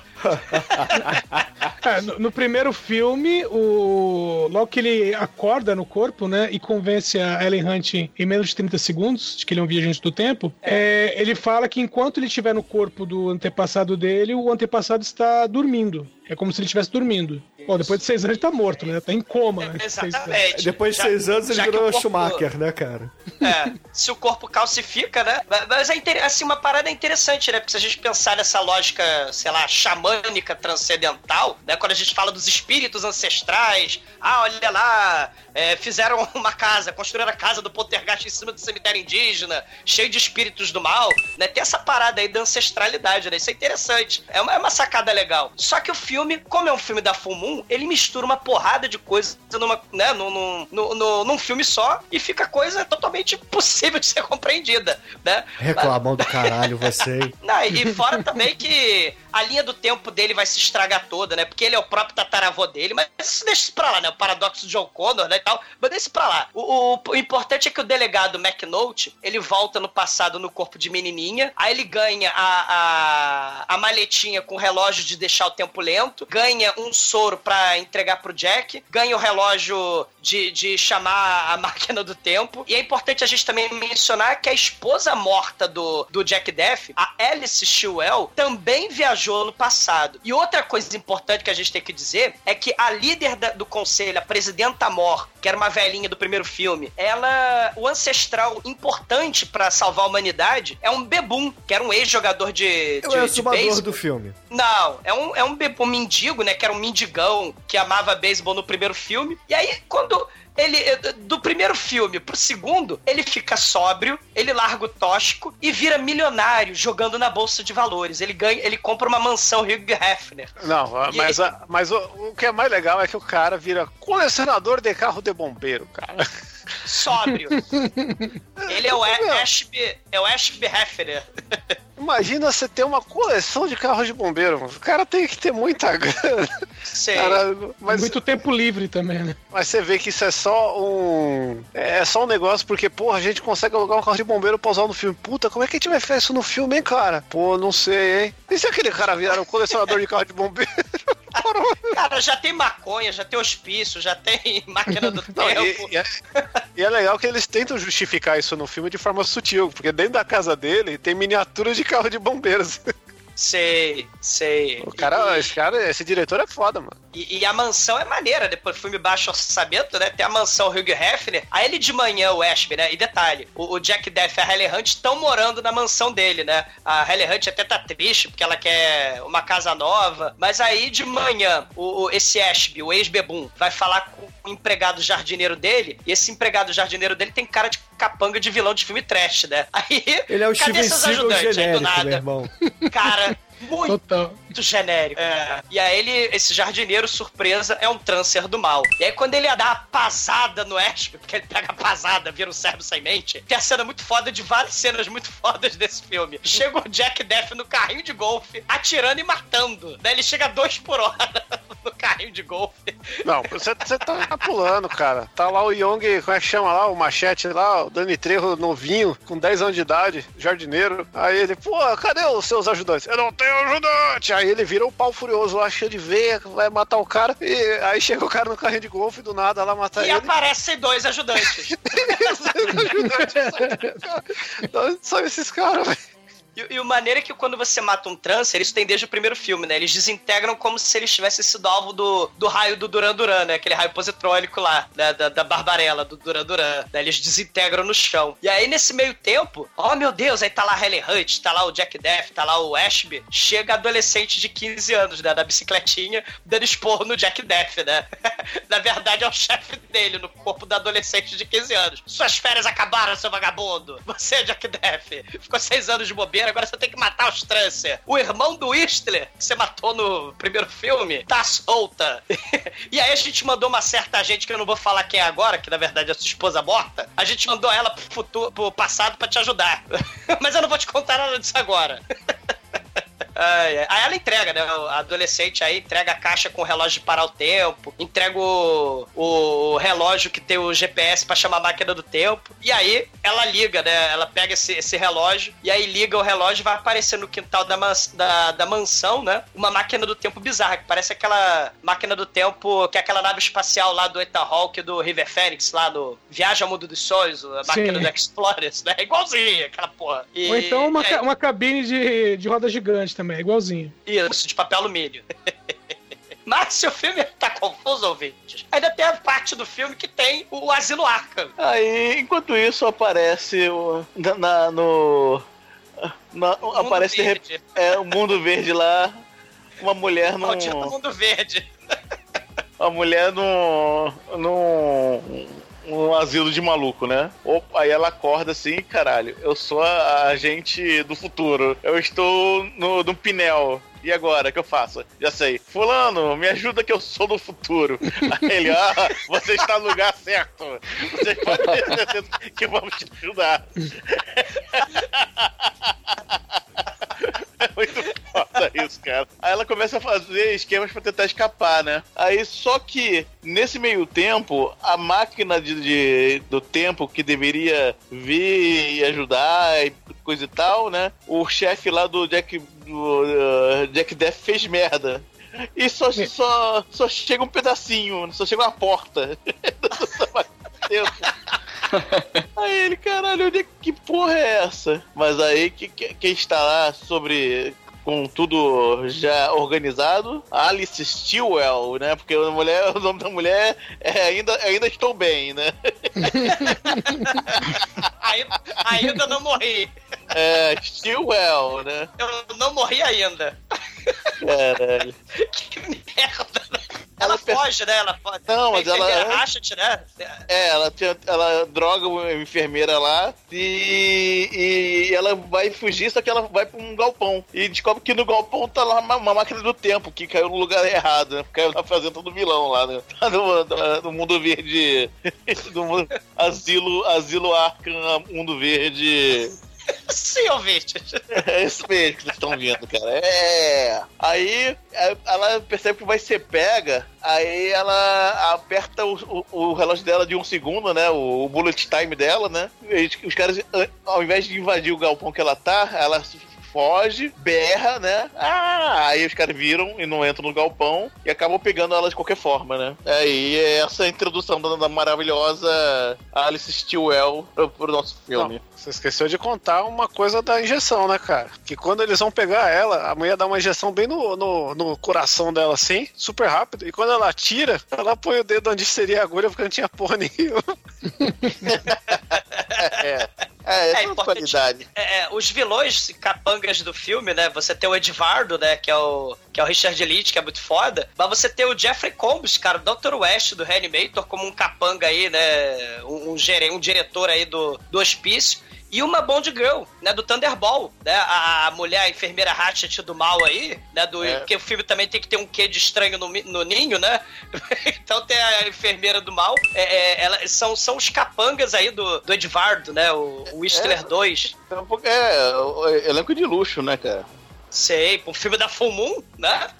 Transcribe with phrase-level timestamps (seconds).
[1.85, 7.17] É, no, no primeiro filme, o logo que ele acorda no corpo, né, e convence
[7.19, 10.11] a Ellen Hunt em menos de 30 segundos de que ele é um viajante do
[10.11, 15.03] tempo, é, ele fala que enquanto ele estiver no corpo do antepassado dele, o antepassado
[15.03, 16.05] está dormindo.
[16.29, 17.41] É como se ele estivesse dormindo.
[17.67, 18.99] Bom, depois de seis anos ele tá morto, né?
[19.01, 19.69] Tá em coma, né?
[19.71, 19.83] Anos.
[19.83, 20.63] Exatamente.
[20.63, 23.11] Depois de Já- seis anos ele virou corpo- Schumacher, né, cara?
[23.41, 25.41] É, se o corpo calcifica, né?
[25.67, 27.59] Mas é inter- assim, uma parada interessante, né?
[27.59, 31.75] Porque se a gente pensar nessa lógica, sei lá, xamânica transcendental, né?
[31.75, 37.29] Quando a gente fala dos espíritos ancestrais, ah, olha lá, é, fizeram uma casa, construíram
[37.31, 41.47] a casa do poltergeist em cima do cemitério indígena, cheio de espíritos do mal, né?
[41.47, 43.37] Tem essa parada aí da ancestralidade, né?
[43.37, 44.23] Isso é interessante.
[44.27, 45.51] É uma, é uma sacada legal.
[45.55, 46.18] Só que o filme,
[46.49, 50.13] como é um filme da Full Moon, ele mistura uma porrada de coisas numa, né,
[50.13, 55.43] num, num, num, num- filme só e fica coisa totalmente impossível de ser compreendida, né?
[55.58, 57.19] Reclamão do caralho, você.
[57.41, 61.45] Não, e fora também que a linha do tempo dele vai se estragar toda, né?
[61.45, 64.10] Porque ele é o próprio tataravô dele, mas isso deixa isso pra lá, né?
[64.10, 65.38] O paradoxo de John Connor, né?
[65.38, 65.62] E tal.
[65.79, 66.47] Mas deixa isso pra lá.
[66.53, 70.77] O, o- o importante é que o delegado McNulty, ele volta no passado no corpo
[70.77, 75.51] de menininha, aí ele ganha a, a, a maletinha com o relógio de deixar o
[75.51, 81.51] tempo lento, ganha um soro pra entregar pro Jack, ganha o relógio de, de chamar
[81.53, 82.63] a máquina do tempo.
[82.67, 86.89] E é importante a gente também mencionar que a esposa morta do, do Jack Death,
[86.95, 90.19] a Alice Shewell, também viajou no passado.
[90.23, 93.51] E outra coisa importante que a gente tem que dizer é que a líder da-
[93.51, 98.62] do conselho, a presidenta Mor, que era uma velhinha do primeiro filme, ela, o ancestral
[98.65, 103.27] importante pra salvar a humanidade é um Bebum, que era um ex-jogador de, É o
[103.27, 103.82] de, de beisebol.
[103.82, 104.34] do filme.
[104.49, 106.53] Não, é um, é um, be- um mendigo, né?
[106.53, 109.38] Que era um mendigão que amava beisebol no primeiro filme.
[109.47, 110.08] E aí, quando
[110.57, 110.77] ele.
[111.17, 116.75] Do primeiro filme pro segundo, ele fica sóbrio, ele larga o tóxico e vira milionário
[116.75, 118.19] jogando na bolsa de valores.
[118.21, 120.49] Ele ganha, ele compra uma mansão Hugh Hefner.
[120.63, 123.57] Não, E mas, a- mas o, o que é mais legal é que o cara
[123.57, 126.27] vira colecionador de carro de bombeiro, cara.
[126.86, 127.49] Sóbrio.
[128.69, 131.23] ele é o Ashby, é o Ashby Hefner.
[131.97, 134.63] Imagina você ter uma coleção de carros de bombeiro.
[134.65, 136.47] O cara tem que ter muita grana.
[136.82, 137.15] Sei.
[137.15, 139.36] Cara, mas, Muito tempo livre também, né?
[139.51, 141.62] mas você vê que isso é só um.
[141.73, 144.71] É só um negócio porque, porra, a gente consegue alugar um carro de bombeiro pra
[144.71, 145.15] usar no filme.
[145.21, 147.21] Puta, como é que a gente vai fazer isso no filme, hein, cara?
[147.29, 148.36] Pô, não sei, hein?
[148.49, 150.71] E se aquele cara virar um colecionador de carro de bombeiro?
[151.93, 155.89] Cara, já tem maconha, já tem hospício, já tem máquina do Não, tempo.
[155.89, 156.03] e, e é,
[156.77, 160.13] e é legal que eles tentam justificar isso no filme de forma sutil, porque dentro
[160.13, 162.81] da casa dele tem miniaturas de carro de bombeiros.
[163.39, 164.84] Sei, sei.
[164.86, 166.91] O cara, esse cara, esse diretor é foda, mano.
[167.13, 170.10] E, e a mansão é maneira, depois do filme baixo orçamento, né?
[170.10, 171.45] Tem a mansão Hugh Hefner.
[171.49, 172.91] Aí ele de manhã, o Ashby, né?
[172.91, 176.43] E detalhe, o, o Jack Death e a Halle Hunt estão morando na mansão dele,
[176.43, 176.65] né?
[176.84, 180.36] A Halle Hunt até tá triste porque ela quer uma casa nova.
[180.38, 185.02] Mas aí de manhã, o, o- esse Ashby, o ex-bebum, vai falar com o empregado
[185.02, 185.97] jardineiro dele.
[186.06, 189.67] E esse empregado jardineiro dele tem cara de capanga de vilão de filme trash, né?
[189.73, 190.03] Aí.
[190.27, 192.03] Ele é o cadê Steven seus Seagal ajudantes aí do genérico, nada?
[192.05, 192.49] meu irmão.
[192.91, 194.33] Cara, muito Total.
[194.49, 195.21] Muito genérico.
[195.21, 195.63] É.
[195.69, 198.83] E aí ele, esse jardineiro surpresa, é um trâncer do mal.
[198.99, 202.49] E aí quando ele dá a pasada no Ashby, porque ele pega a pasada, vira
[202.49, 206.03] um servo sem mente, tem a cena muito foda de várias cenas muito fodas desse
[206.03, 206.39] filme.
[206.43, 209.97] Chega o Jack Death no carrinho de golfe, atirando e matando.
[209.97, 211.29] Daí ele chega a dois por hora
[211.85, 212.75] no carrinho de golfe.
[213.23, 215.29] Não, você, você tá pulando, cara.
[215.35, 216.88] Tá lá o Young, como é que chama lá?
[216.88, 221.07] O machete lá, o Dani Trejo novinho, com 10 anos de idade, jardineiro.
[221.13, 223.07] Aí ele, pô, cadê os seus ajudantes?
[223.07, 224.33] Eu não tenho ajudante!
[224.33, 227.35] Aí ele vira o pau furioso lá, cheio de veia, vai matar o cara.
[227.41, 230.17] E aí chega o cara no carrinho de golfe, do nada lá matar E ele.
[230.17, 231.67] aparecem dois ajudantes.
[234.71, 236.18] De onde são esses caras, velho?
[236.59, 239.07] E, e o maneiro é que quando você mata um Trancer, isso tem desde o
[239.07, 239.75] primeiro filme, né?
[239.75, 243.53] Eles desintegram como se eles tivessem sido alvo do, do raio do Duran Duran, né?
[243.53, 245.13] Aquele raio positrônico lá, né?
[245.13, 246.85] da, da Barbarella, do Duran Duran.
[246.91, 246.99] Né?
[246.99, 248.37] Eles desintegram no chão.
[248.41, 251.65] E aí, nesse meio tempo, oh meu Deus, aí tá lá Helen Hunt, tá lá
[251.65, 253.23] o Jack Death, tá lá o Ashby.
[253.31, 255.33] Chega adolescente de 15 anos, né?
[255.33, 258.05] Da bicicletinha, dando esporro no Jack Death, né?
[258.67, 262.03] Na verdade, é o chefe dele, no corpo da adolescente de 15 anos.
[262.05, 263.99] Suas férias acabaram, seu vagabundo.
[264.05, 265.25] Você é Jack Death.
[265.41, 268.00] Ficou seis anos de bobeira, agora você tem que matar os Trancer.
[268.06, 272.23] O irmão do Whistler, que você matou no primeiro filme, tá solta.
[272.91, 275.23] e aí a gente mandou uma certa gente, que eu não vou falar quem é
[275.23, 277.10] agora, que na verdade é sua esposa morta.
[277.17, 279.83] A gente mandou ela pro, futuro, pro passado pra te ajudar.
[280.39, 282.02] Mas eu não vou te contar nada disso agora.
[283.42, 283.85] Ai.
[283.87, 284.62] Aí ela entrega, né?
[284.62, 289.08] A adolescente aí entrega a caixa com o relógio de parar o tempo, entrega o,
[289.15, 292.54] o relógio que tem o GPS pra chamar a máquina do tempo.
[292.62, 294.12] E aí ela liga, né?
[294.12, 297.63] Ela pega esse, esse relógio e aí liga o relógio e vai aparecer no quintal
[297.63, 299.44] da, mans- da, da mansão, né?
[299.56, 303.40] Uma máquina do tempo bizarra, que parece aquela máquina do tempo, que é aquela nave
[303.40, 307.46] espacial lá do Ethan Hawke do River Phoenix, lá do Viagem ao Mundo dos Sonhos,
[307.46, 308.04] a máquina Sim.
[308.04, 308.96] do Explorers, né?
[309.00, 310.25] Igualzinha aquela porra.
[310.33, 313.92] E- Ou então uma, aí- uma cabine de, de roda gigante também, igualzinho.
[314.08, 315.23] Isso, de papel alumínio.
[316.46, 320.48] Mas se o filme tá confuso, ouvintes, ainda tem a parte do filme que tem
[320.50, 321.48] o Asilo Arkham.
[321.58, 325.42] Aí, enquanto isso, aparece o, na, na- no.
[326.34, 327.63] na- aparece de rep- Verde.
[327.75, 329.13] é, o mundo verde lá.
[329.80, 330.48] Uma mulher num.
[330.48, 331.69] Maldito Mundo Verde.
[332.80, 334.12] Uma mulher num.
[334.38, 335.48] num.
[335.90, 337.31] Um asilo de maluco, né?
[337.44, 341.77] Opa, aí ela acorda assim, caralho, eu sou a agente do futuro.
[341.83, 343.81] Eu estou no, no Pinel.
[344.02, 345.04] E agora, o que eu faço?
[345.19, 345.60] Já sei.
[345.60, 348.00] Fulano, me ajuda que eu sou do futuro.
[348.42, 350.63] Aí ele, ah, você está no lugar certo.
[351.12, 353.65] Você pode ter certeza que vamos te ajudar.
[357.60, 357.93] É muito
[358.31, 359.27] foda isso, cara.
[359.41, 362.01] Aí ela começa a fazer esquemas pra tentar escapar, né?
[362.15, 368.93] Aí só que nesse meio tempo, a máquina de, de- do tempo que deveria vir
[368.95, 369.91] e ajudar e
[370.23, 371.12] coisa e tal, né?
[371.27, 375.21] O chefe lá do Jack do uh, Jack Death fez merda.
[375.75, 379.37] E só, só, só chega um pedacinho, só chega uma porta.
[382.56, 385.04] Aí ele, caralho, onde é, que porra é essa?
[385.15, 387.73] Mas aí que, que- quem está lá sobre.
[388.06, 392.15] Com tudo já organizado, Alice Stillwell, né?
[392.15, 395.71] Porque a mulher, o nome da mulher é ainda, ainda estou bem, né?
[398.21, 399.90] Ainda, ainda não morri.
[400.29, 402.08] É, Stillwell, né?
[402.17, 403.58] Eu não morri ainda.
[404.40, 405.13] Caralho.
[405.69, 406.62] Que merda.
[406.71, 406.79] né?
[407.19, 407.97] Ela foge, né?
[407.97, 408.39] Ela foge.
[408.47, 410.03] Não, mas ela- enfermeira Ratchet, né?
[410.47, 410.93] É, ela,
[411.27, 416.79] ela droga uma enfermeira lá e, e ela vai fugir, só que ela vai pra
[416.81, 417.43] um galpão.
[417.53, 420.57] E descobre que no galpão tá lá uma, uma máquina do tempo, que caiu no
[420.57, 421.45] lugar errado, né?
[421.51, 423.01] Caiu na fazenda do vilão lá, né?
[423.19, 425.09] Tá no, no- no mundo verde.
[425.73, 426.07] do mundo,
[426.37, 429.51] asilo, asilo Arkham, mundo verde.
[430.10, 430.96] Sim, ouvintes.
[431.46, 433.12] É isso mesmo que vocês estão vendo, cara.
[433.23, 434.02] É.
[434.17, 439.15] Aí é, ela percebe que vai ser pega, aí ela aperta o,
[439.52, 441.10] o- o relógio dela de um segundo, né?
[441.10, 442.69] O, o bullet time dela, né?
[442.90, 443.60] E os caras,
[444.06, 446.21] ao invés de invadir o galpão que ela tá, ela
[446.71, 448.29] foge, berra, né?
[448.35, 452.15] Ah, aí os caras viram e não entram no galpão e acabam pegando ela de
[452.15, 452.95] qualquer forma, né?
[453.05, 458.55] Aí é essa introdução da, da maravilhosa Alice Stillwell pro, pro nosso filme.
[458.55, 461.49] Não, você esqueceu de contar uma coisa da injeção, né, cara?
[461.65, 464.97] Que quando eles vão pegar ela, a mulher dá uma injeção bem no, no, no
[464.97, 466.87] coração dela, assim, super rápido.
[466.87, 469.89] E quando ela tira, ela põe o dedo onde seria a agulha porque não tinha
[469.89, 470.63] porra nenhuma.
[473.03, 473.29] É,
[473.69, 474.87] é, essa é a qualidade.
[474.95, 477.49] É, é, os vilões capangas do filme, né?
[477.49, 478.75] Você tem o Edvardo, né?
[478.75, 481.07] Que é o, que é o Richard Leach, que é muito foda.
[481.17, 483.13] Mas você tem o Jeffrey Combs, cara, o Dr.
[483.15, 486.03] West do Reanimator, como um capanga aí, né?
[486.03, 486.35] Um, um,
[486.73, 488.59] um diretor aí do, do hospício.
[488.92, 493.44] E uma Bond Girl, né, do Thunderball, né, a, mulher, a enfermeira Ratchet do mal
[493.46, 494.40] aí, né, do, É.
[494.40, 497.19] porque o filme também tem que ter um quê de estranho no, no ninho, né,
[497.85, 502.19] então tem a enfermeira do mal, é, é, ela, são, são os capangas aí do,
[502.21, 504.04] do Edvardo, né, o, o Whistler É.
[504.04, 504.56] 2.
[505.04, 507.25] É, é, o elenco de luxo, né, cara?
[507.69, 509.69] Sei, um filme da Full Moon, né?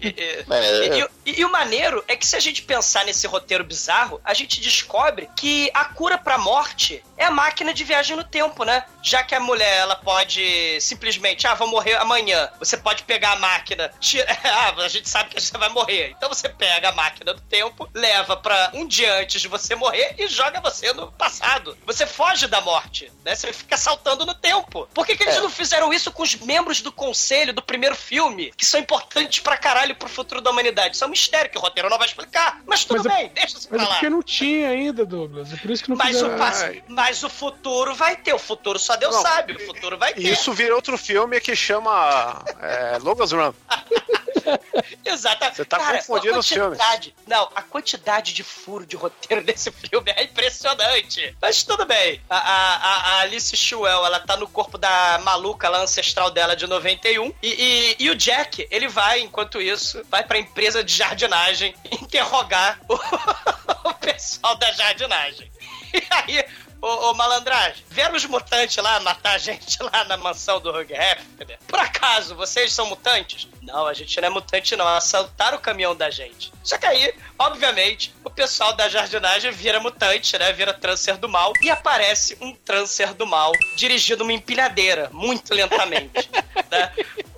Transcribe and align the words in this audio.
E, 0.00 0.08
e- 0.08 0.44
É. 0.50 0.98
e- 0.98 1.08
e- 1.32 1.40
e 1.40 1.44
o 1.44 1.50
maneiro 1.52 2.04
é 2.08 2.16
que 2.16 2.26
se 2.26 2.34
a 2.36 2.40
gente 2.40 2.62
pensar 2.62 3.04
nesse 3.04 3.26
roteiro 3.26 3.64
bizarro, 3.64 4.20
a 4.24 4.32
gente 4.34 4.60
descobre 4.60 5.28
que 5.36 5.70
a 5.74 5.84
cura 5.86 6.16
pra 6.18 6.38
morte 6.38 7.02
é 7.16 7.24
a 7.24 7.30
máquina 7.30 7.72
de 7.74 7.84
viagem 7.84 8.16
no 8.16 8.24
tempo, 8.24 8.64
né? 8.64 8.84
Já 9.02 9.22
que 9.22 9.34
a 9.34 9.40
mulher, 9.40 9.78
ela 9.78 9.96
pode 9.96 10.80
simplesmente, 10.80 11.46
ah, 11.46 11.54
vou 11.54 11.68
morrer 11.68 11.94
amanhã. 11.96 12.48
Você 12.58 12.76
pode 12.76 13.02
pegar 13.04 13.32
a 13.32 13.36
máquina, 13.36 13.90
tira... 14.00 14.26
ah, 14.44 14.74
a 14.82 14.88
gente 14.88 15.08
sabe 15.08 15.30
que 15.34 15.40
você 15.40 15.56
vai 15.58 15.68
morrer. 15.68 16.14
Então 16.16 16.28
você 16.28 16.48
pega 16.48 16.88
a 16.88 16.92
máquina 16.92 17.34
do 17.34 17.40
tempo, 17.42 17.88
leva 17.94 18.36
pra 18.36 18.70
um 18.74 18.86
dia 18.86 19.20
antes 19.20 19.40
de 19.40 19.48
você 19.48 19.74
morrer 19.74 20.14
e 20.18 20.26
joga 20.28 20.60
você 20.60 20.92
no 20.92 21.10
passado. 21.12 21.76
Você 21.86 22.06
foge 22.06 22.46
da 22.46 22.60
morte, 22.60 23.10
né? 23.24 23.34
Você 23.34 23.52
fica 23.52 23.76
saltando 23.76 24.24
no 24.26 24.34
tempo. 24.34 24.88
Por 24.94 25.06
que, 25.06 25.16
que 25.16 25.22
eles 25.24 25.36
É. 25.36 25.40
não 25.40 25.50
fizeram 25.50 25.92
isso 25.92 26.10
com 26.12 26.22
os 26.22 26.34
membros 26.36 26.80
do 26.80 26.90
conselho 26.92 27.27
do 27.52 27.62
primeiro 27.62 27.94
filme, 27.94 28.52
que 28.56 28.64
são 28.64 28.80
importantes 28.80 29.40
pra 29.40 29.56
caralho 29.56 29.94
pro 29.94 30.08
futuro 30.08 30.40
da 30.40 30.50
humanidade? 30.50 30.94
Isso 30.96 31.04
é 31.04 31.06
um 31.06 31.10
mistério 31.10 31.50
que 31.50 31.58
o 31.58 31.60
roteiro 31.60 31.88
não 31.90 31.98
vai 31.98 32.06
explicar. 32.06 32.60
Mas 32.66 32.84
tudo 32.84 33.02
Mas 33.04 33.06
é- 33.12 33.16
bem, 33.16 33.28
deixa 33.34 33.58
isso 33.58 33.68
Mas 33.70 33.80
é 33.80 33.84
pra 33.84 33.88
lá. 33.88 33.94
porque 33.94 34.10
não 34.10 34.22
tinha 34.22 34.68
ainda, 34.70 35.04
Douglas. 35.04 35.52
É 35.52 35.56
por 35.56 35.70
isso 35.70 35.82
que 35.84 35.90
não 35.90 35.96
Mas 35.96 36.16
fizeram. 36.16 36.34
o, 36.36 36.92
mas 36.92 37.22
o 37.22 37.28
futuro 37.30 37.94
vai 37.94 38.16
ter, 38.16 38.32
o 38.34 38.38
futuro 38.38 38.78
só 38.78 38.96
Deus 38.96 39.14
Não, 39.14 39.22
sabe, 39.22 39.52
o 39.52 39.66
futuro 39.66 39.98
vai 39.98 40.14
ter. 40.14 40.22
Isso 40.22 40.52
vira 40.52 40.74
outro 40.74 40.96
filme 40.98 41.40
que 41.40 41.54
chama 41.54 42.42
é, 42.60 42.98
Logan's 43.02 43.32
Run. 43.32 43.52
Exatamente. 45.04 45.56
Você 45.56 45.64
tá 45.64 45.78
Cara, 45.78 45.98
confundindo 45.98 46.38
os 46.38 46.48
filmes. 46.48 46.78
Não, 47.26 47.48
a 47.54 47.62
quantidade 47.62 48.32
de 48.32 48.42
furo 48.42 48.86
de 48.86 48.96
roteiro 48.96 49.42
desse 49.44 49.70
filme 49.70 50.10
é 50.16 50.24
impressionante. 50.24 51.36
Mas 51.40 51.62
tudo 51.62 51.84
bem. 51.84 52.20
A, 52.28 52.36
a, 52.36 52.76
a- 52.76 53.20
Alice 53.20 53.56
Schuell, 53.56 54.04
ela 54.04 54.20
tá 54.20 54.36
no 54.36 54.48
corpo 54.48 54.78
da 54.78 55.18
maluca 55.22 55.68
lá 55.68 55.80
ancestral 55.82 56.30
dela 56.30 56.54
de 56.56 56.66
91. 56.66 57.32
E, 57.42 57.48
e, 57.48 57.96
e 58.04 58.10
o 58.10 58.14
Jack, 58.14 58.66
ele 58.70 58.88
vai, 58.88 59.20
enquanto 59.20 59.60
isso, 59.60 60.02
vai 60.10 60.24
pra 60.24 60.38
empresa 60.38 60.82
de 60.84 60.92
jardinagem 60.92 61.74
interrogar 62.00 62.80
o, 62.88 62.94
o 63.88 63.94
pessoal 63.94 64.56
da 64.56 64.70
jardinagem. 64.72 65.50
E 65.92 66.02
aí, 66.10 66.44
ô, 66.82 66.86
ô 67.10 67.14
malandragem, 67.14 67.82
vieram 67.88 68.14
os 68.14 68.24
mutantes 68.26 68.76
lá 68.76 69.00
matar 69.00 69.32
a 69.34 69.38
gente 69.38 69.82
lá 69.82 70.04
na 70.04 70.16
mansão 70.16 70.60
do 70.60 70.70
Hugh 70.70 70.90
Hefner. 70.92 71.58
Por 71.66 71.78
acaso, 71.78 72.34
vocês 72.34 72.72
são 72.72 72.86
mutantes? 72.86 73.48
Não, 73.68 73.86
a 73.86 73.92
gente 73.92 74.18
não 74.18 74.28
é 74.28 74.30
mutante 74.30 74.74
não, 74.74 74.88
assaltaram 74.88 75.58
o 75.58 75.60
caminhão 75.60 75.94
da 75.94 76.10
gente. 76.10 76.50
Só 76.64 76.78
que 76.78 76.86
aí, 76.86 77.14
obviamente, 77.38 78.14
o 78.24 78.30
pessoal 78.30 78.72
da 78.72 78.88
jardinagem 78.88 79.50
vira 79.52 79.78
mutante, 79.78 80.38
né? 80.38 80.50
Vira 80.54 80.72
trâncer 80.72 81.18
do 81.18 81.28
mal. 81.28 81.52
E 81.60 81.70
aparece 81.70 82.36
um 82.40 82.54
trâncer 82.54 83.12
do 83.12 83.26
mal 83.26 83.52
dirigindo 83.76 84.24
uma 84.24 84.32
empilhadeira, 84.32 85.10
muito 85.12 85.52
lentamente. 85.52 86.30
né? 86.72 86.92